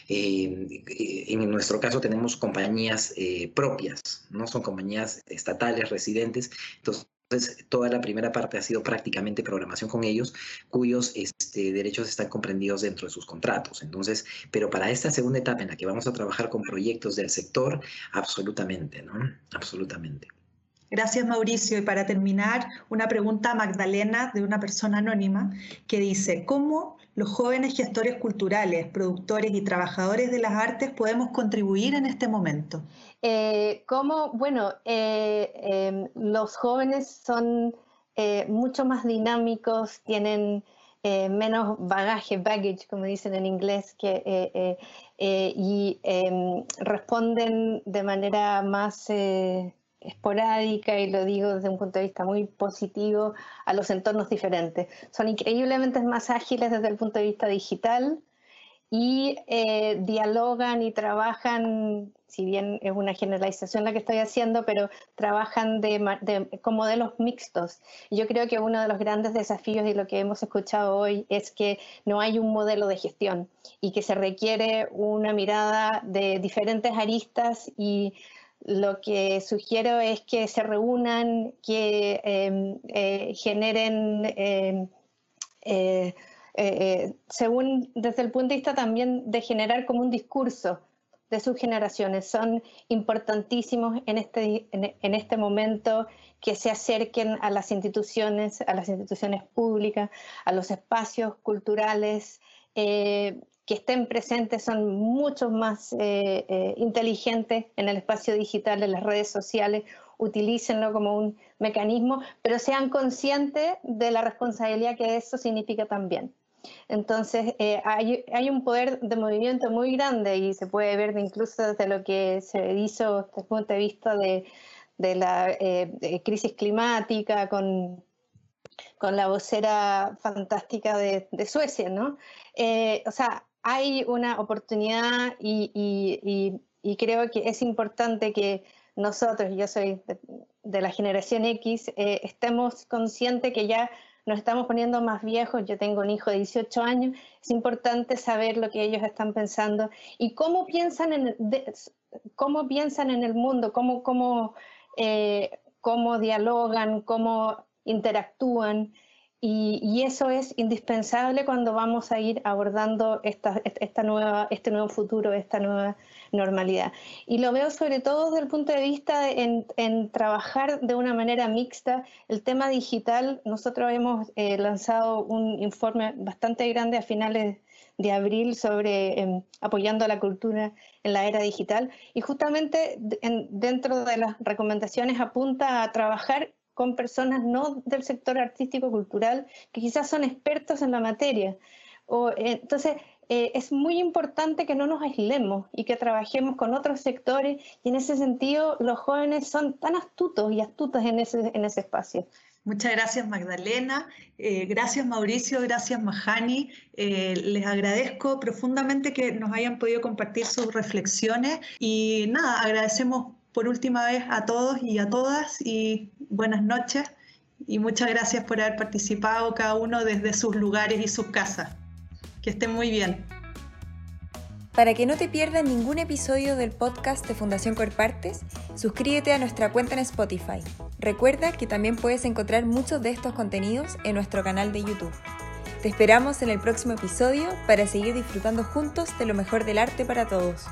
en 0.09 1.51
nuestro 1.51 1.81
caso 1.81 2.01
tenemos 2.01 2.37
compañías 2.37 3.15
propias, 3.55 4.27
¿no? 4.31 4.47
Son 4.47 4.61
compañías 4.61 5.23
estatales 5.27 5.89
residentes, 5.89 6.51
entonces 6.77 7.07
entonces, 7.33 7.65
toda 7.69 7.89
la 7.89 8.01
primera 8.01 8.31
parte 8.33 8.59
ha 8.59 8.63
sido 8.63 8.83
prácticamente 8.83 9.43
programación 9.43 9.89
con 9.89 10.05
ellos, 10.05 10.35
cuyos 10.69 11.13
este, 11.15 11.73
derechos 11.73 12.09
están 12.09 12.29
comprendidos 12.29 12.83
dentro 12.83 13.07
de 13.07 13.13
sus 13.13 13.27
contratos. 13.27 13.83
Entonces, 13.83 14.25
pero 14.51 14.71
para 14.71 14.91
esta 14.91 15.11
segunda 15.11 15.39
etapa 15.39 15.63
en 15.63 15.69
la 15.69 15.77
que 15.77 15.87
vamos 15.87 16.07
a 16.07 16.13
trabajar 16.13 16.51
con 16.51 16.63
proyectos 16.63 17.17
del 17.17 17.31
sector, 17.31 17.81
absolutamente, 18.13 19.03
¿no? 19.03 19.15
Absolutamente. 19.55 20.29
Gracias, 20.93 21.27
Mauricio. 21.27 21.79
Y 21.79 21.81
para 21.81 22.05
terminar, 22.05 22.69
una 22.91 23.09
pregunta 23.09 23.53
a 23.53 23.55
Magdalena 23.55 24.31
de 24.35 24.45
una 24.45 24.61
persona 24.61 24.99
anónima 24.99 25.51
que 25.87 25.99
dice, 25.99 26.45
¿cómo 26.45 26.99
los 27.15 27.31
jóvenes 27.31 27.75
gestores 27.75 28.17
culturales, 28.17 28.89
productores 28.89 29.55
y 29.55 29.63
trabajadores 29.63 30.31
de 30.31 30.41
las 30.41 30.53
artes 30.53 30.91
podemos 30.91 31.31
contribuir 31.31 31.95
en 31.95 32.05
este 32.05 32.29
momento? 32.29 32.83
Eh, 33.23 33.85
¿Cómo? 33.87 34.33
Bueno, 34.35 34.75
eh, 34.85 35.51
em, 35.55 36.09
los 36.15 36.59
jóvenes 36.59 37.23
son 37.25 37.75
eh, 38.17 38.45
mucho 38.51 38.85
más 38.85 39.07
dinámicos, 39.07 40.03
tienen 40.05 40.63
menos 41.05 41.79
bagaje, 41.81 42.37
baggage, 42.37 42.87
como 42.89 43.05
dicen 43.07 43.35
en 43.35 43.45
inglés, 43.45 43.97
y 45.19 46.01
em, 46.05 46.65
responden 46.79 47.83
de 47.87 48.03
manera 48.05 48.63
más 48.63 49.09
esporádica, 50.05 50.99
y 50.99 51.11
lo 51.11 51.25
digo 51.25 51.55
desde 51.55 51.69
un 51.69 51.79
punto 51.79 51.99
de 51.99 52.07
vista 52.07 52.25
muy 52.25 52.45
positivo, 52.45 53.35
a 53.65 53.75
los 53.75 53.91
entornos 53.91 54.29
diferentes. 54.29 54.89
Son 55.11 55.29
increíblemente 55.29 56.03
más 56.03 56.31
ágiles 56.31 56.71
desde 56.71 56.89
el 56.89 56.97
punto 56.97 57.19
de 57.19 57.27
vista 57.27 57.47
digital 57.47 58.21
y 58.95 59.37
eh, 59.47 59.97
dialogan 60.03 60.83
y 60.83 60.93
trabajan, 60.93 62.13
si 62.27 62.45
bien 62.45 62.79
es 62.83 62.93
una 62.93 63.15
generalización 63.15 63.85
la 63.85 63.93
que 63.93 64.01
estoy 64.01 64.19
haciendo, 64.19 64.67
pero 64.67 64.91
trabajan 65.15 65.81
de, 65.81 66.61
con 66.61 66.75
modelos 66.75 67.15
mixtos. 67.19 67.81
Yo 68.11 68.27
creo 68.27 68.49
que 68.49 68.59
uno 68.59 68.83
de 68.83 68.89
los 68.89 68.99
grandes 68.99 69.33
desafíos 69.33 69.89
y 69.89 69.95
lo 69.95 70.07
que 70.07 70.19
hemos 70.19 70.43
escuchado 70.43 70.99
hoy 70.99 71.25
es 71.31 71.51
que 71.51 71.79
no 72.05 72.21
hay 72.21 72.39
un 72.39 72.53
modelo 72.53 72.87
de 72.87 72.99
gestión 72.99 73.49
y 73.81 73.93
que 73.93 74.03
se 74.03 74.15
requiere 74.15 74.89
una 74.91 75.33
mirada 75.33 76.03
de 76.05 76.39
diferentes 76.39 76.93
aristas 76.93 77.73
y 77.79 78.13
lo 78.65 79.01
que 79.01 79.41
sugiero 79.41 80.01
es 80.01 80.21
que 80.21 80.47
se 80.49 80.63
reúnan, 80.63 81.55
que 81.63 82.21
em, 82.25 82.79
eh, 82.89 83.35
generen, 83.35 84.25
em, 84.37 84.89
eh, 85.63 86.15
eh, 86.55 87.15
según 87.29 87.91
desde 87.95 88.23
el 88.23 88.31
punto 88.31 88.49
de 88.49 88.57
vista 88.57 88.75
también 88.75 89.31
de 89.31 89.41
generar 89.41 89.87
como 89.87 90.01
un 90.01 90.11
discurso 90.11 90.81
de 91.31 91.41
sus 91.41 91.57
generaciones. 91.57 92.29
Son 92.29 92.63
importantísimos 92.89 94.01
en 94.07 94.19
este, 94.19 94.69
en 94.73 95.15
este 95.15 95.37
momento 95.37 96.07
que 96.41 96.55
se 96.55 96.71
acerquen 96.71 97.39
a 97.41 97.51
las 97.51 97.73
instituciones, 97.73 98.61
a 98.63 98.75
las 98.75 98.89
instituciones 98.89 99.43
públicas, 99.55 100.11
a 100.45 100.53
los 100.53 100.71
espacios 100.71 101.37
culturales, 101.43 102.41
que 103.67 103.75
estén 103.75 104.07
presentes 104.07 104.65
son 104.65 104.97
mucho 104.97 105.51
más 105.51 105.93
eh, 105.93 106.45
eh, 106.49 106.75
inteligentes 106.79 107.67
en 107.77 107.89
el 107.89 107.97
espacio 107.97 108.35
digital, 108.35 108.83
en 108.83 108.93
las 108.93 109.03
redes 109.03 109.31
sociales, 109.31 109.85
utilícenlo 110.19 110.93
como 110.93 111.17
un 111.17 111.39
mecanismo, 111.59 112.23
pero 112.43 112.59
sean 112.59 112.89
conscientes 112.91 113.75
de 113.83 114.11
la 114.11 114.23
responsabilidad 114.23 114.97
que 114.97 115.17
eso 115.17 115.39
significa 115.39 115.87
también. 115.87 116.35
Entonces, 116.89 117.55
eh, 117.59 117.83
hay, 117.85 118.25
hay, 118.33 118.49
un 118.49 118.63
poder 118.63 119.01
de 119.01 119.17
movimiento 119.17 119.71
muy 119.71 119.97
grande 119.97 120.37
y 120.37 120.55
se 120.55 120.69
puede 120.69 120.97
ver 120.97 121.17
incluso 121.19 121.67
desde 121.67 121.89
lo 121.89 122.05
que 122.05 122.41
se 122.41 122.75
hizo 122.75 123.23
desde 123.23 123.41
el 123.41 123.47
punto 123.47 123.73
de 123.73 123.79
vista 123.79 124.17
de, 124.17 124.45
de 124.97 125.15
la 125.17 125.57
crisis 126.25 126.53
climática 126.53 127.49
con, 127.49 128.05
con 128.99 129.17
la 129.17 129.27
vocera 129.27 130.17
fantástica 130.21 130.97
de, 130.97 131.29
de 131.33 131.47
Suecia, 131.47 131.89
¿no? 131.89 132.17
o 133.07 133.11
sea, 133.11 133.45
hay 133.63 134.05
una 134.07 134.41
oportunidad 134.41 135.35
y, 135.39 136.61
creo 136.99 137.31
que 137.31 137.49
es 137.49 137.63
importante 137.63 138.33
que 138.33 138.65
nosotros, 138.97 139.51
yo 139.57 139.67
soy 139.67 140.03
de, 140.63 140.81
la 140.81 140.91
generación 140.91 141.45
X, 141.45 141.89
eh, 141.97 142.21
estemos 142.23 142.85
conscientes 142.87 143.53
que 143.53 143.67
ya 143.67 143.91
nos 144.27 144.39
estamos 144.39 144.67
poniendo 144.67 145.01
más 145.01 145.23
viejos, 145.23 145.65
yo 145.65 145.79
tengo 145.79 146.01
un 146.03 146.11
hijo 146.11 146.31
de 146.31 146.37
18 146.37 146.83
años, 146.83 147.17
es 147.41 147.51
importante 147.51 148.17
saber 148.17 148.57
lo 148.57 148.71
que 148.71 148.83
ellos 148.83 149.03
están 149.03 149.33
pensando 149.33 149.91
y 150.19 150.35
cómo 150.35 150.67
piensan 150.67 151.13
en, 151.13 151.37
cómo 152.37 152.69
piensan 152.69 153.11
en 153.11 153.25
el 153.25 153.35
mundo, 153.35 153.73
cómo, 153.73 154.55
eh, 154.97 155.51
cómo 155.81 156.19
dialogan, 156.19 157.01
cómo 157.01 157.65
interactúan. 157.85 158.93
Y, 159.45 160.03
eso 160.05 160.31
es 160.31 160.55
indispensable 160.57 161.45
cuando 161.45 161.73
vamos 161.73 162.13
a 162.13 162.21
ir 162.21 162.41
abordando 162.45 163.21
esta, 163.25 163.61
nueva, 164.05 164.47
este 164.51 164.71
nuevo 164.71 164.89
futuro, 164.89 165.33
esta 165.33 165.59
nueva 165.59 165.97
normalidad. 166.31 166.93
Y 167.27 167.39
lo 167.39 167.51
veo 167.51 167.73
sobre 167.73 167.99
todo 167.99 168.27
desde 168.31 168.43
el 168.43 168.49
punto 168.49 168.73
de 168.73 168.81
vista 168.83 169.29
en, 169.29 169.67
en 169.77 170.11
trabajar 170.13 170.81
de 170.81 170.95
una 170.95 171.13
manera 171.13 171.49
mixta. 171.49 172.05
El 172.29 172.45
tema 172.45 172.69
digital, 172.69 173.43
nosotros 173.45 173.91
hemos 173.91 174.31
eh, 174.37 174.59
lanzado 174.59 175.25
un 175.25 175.61
informe 175.61 176.15
bastante 176.17 176.69
grande 176.73 176.99
a 176.99 177.03
finales 177.03 177.59
de 177.99 178.13
abril 178.13 178.55
sobre 178.55 179.21
em, 179.21 179.43
apoyando 179.61 180.05
a 180.05 180.09
la 180.09 180.21
cultura 180.21 180.73
en 181.03 181.13
la 181.13 181.27
era 181.27 181.41
digital 181.41 181.91
y 182.15 182.21
justamente 182.21 182.97
dentro 183.51 184.05
de 184.05 184.17
las 184.19 184.37
recomendaciones 184.39 185.21
apunta 185.21 185.83
a 185.83 185.91
trabajar 185.91 186.53
con 186.83 186.97
personas 186.97 187.45
no 187.45 187.81
del 187.87 188.03
sector 188.03 188.39
artístico-cultural 188.39 189.47
que 189.71 189.81
quizás 189.81 190.11
son 190.11 190.25
expertos 190.25 190.83
en 190.83 190.91
la 190.91 190.99
materia. 190.99 191.57
O, 192.07 192.31
eh, 192.31 192.59
entonces, 192.61 192.97
eh, 193.29 193.53
es 193.55 193.71
muy 193.71 194.01
importante 194.01 194.67
que 194.67 194.75
no 194.75 194.89
nos 194.89 195.01
aislemos 195.01 195.67
y 195.73 195.85
que 195.85 195.95
trabajemos 195.95 196.57
con 196.57 196.75
otros 196.75 197.01
sectores 197.01 197.63
y 197.85 197.91
en 197.91 197.95
ese 197.95 198.17
sentido 198.17 198.77
los 198.81 198.99
jóvenes 198.99 199.47
son 199.47 199.75
tan 199.75 199.95
astutos 199.95 200.51
y 200.51 200.61
astutas 200.61 201.07
en 201.07 201.21
ese, 201.21 201.53
en 201.55 201.65
ese 201.65 201.83
espacio. 201.83 202.27
Muchas 202.65 202.91
gracias 202.91 203.29
Magdalena, 203.29 204.09
eh, 204.39 204.67
gracias 204.67 205.07
Mauricio, 205.07 205.61
gracias 205.61 206.03
Mahani. 206.03 206.73
les 206.97 207.65
agradezco 207.65 208.41
profundamente 208.41 209.13
que 209.13 209.31
nos 209.31 209.53
hayan 209.53 209.79
podido 209.79 210.01
compartir 210.01 210.47
sus 210.47 210.75
reflexiones 210.75 211.61
y 211.79 212.27
nada, 212.29 212.61
agradecemos 212.61 213.35
por 213.53 213.69
última 213.69 214.07
vez 214.07 214.25
a 214.31 214.45
todos 214.47 214.83
y 214.83 214.99
a 214.99 215.09
todas 215.09 215.61
y 215.61 216.11
buenas 216.33 216.63
noches 216.63 217.13
y 217.67 217.79
muchas 217.79 218.09
gracias 218.09 218.45
por 218.45 218.61
haber 218.61 218.77
participado 218.77 219.55
cada 219.55 219.75
uno 219.75 220.05
desde 220.05 220.33
sus 220.33 220.57
lugares 220.57 221.01
y 221.01 221.07
sus 221.07 221.27
casas. 221.27 221.77
Que 222.41 222.51
estén 222.51 222.73
muy 222.73 222.91
bien. 222.91 223.25
Para 224.73 224.95
que 224.95 225.05
no 225.05 225.17
te 225.17 225.29
pierdas 225.29 225.63
ningún 225.63 225.99
episodio 225.99 226.57
del 226.57 226.73
podcast 226.73 227.27
de 227.29 227.35
Fundación 227.35 227.75
Corpartes, 227.75 228.41
suscríbete 228.75 229.33
a 229.35 229.39
nuestra 229.39 229.71
cuenta 229.71 229.93
en 229.93 230.01
Spotify. 230.01 230.63
Recuerda 230.99 231.53
que 231.53 231.67
también 231.67 231.97
puedes 231.97 232.25
encontrar 232.25 232.65
muchos 232.65 233.03
de 233.03 233.11
estos 233.11 233.35
contenidos 233.35 233.99
en 234.03 234.15
nuestro 234.15 234.43
canal 234.43 234.73
de 234.73 234.81
YouTube. 234.81 235.13
Te 235.83 235.89
esperamos 235.89 236.41
en 236.41 236.49
el 236.49 236.59
próximo 236.59 236.95
episodio 236.95 237.49
para 237.67 237.87
seguir 237.87 238.15
disfrutando 238.15 238.65
juntos 238.65 239.11
de 239.19 239.27
lo 239.27 239.35
mejor 239.35 239.67
del 239.67 239.79
arte 239.79 240.07
para 240.07 240.27
todos. 240.27 240.65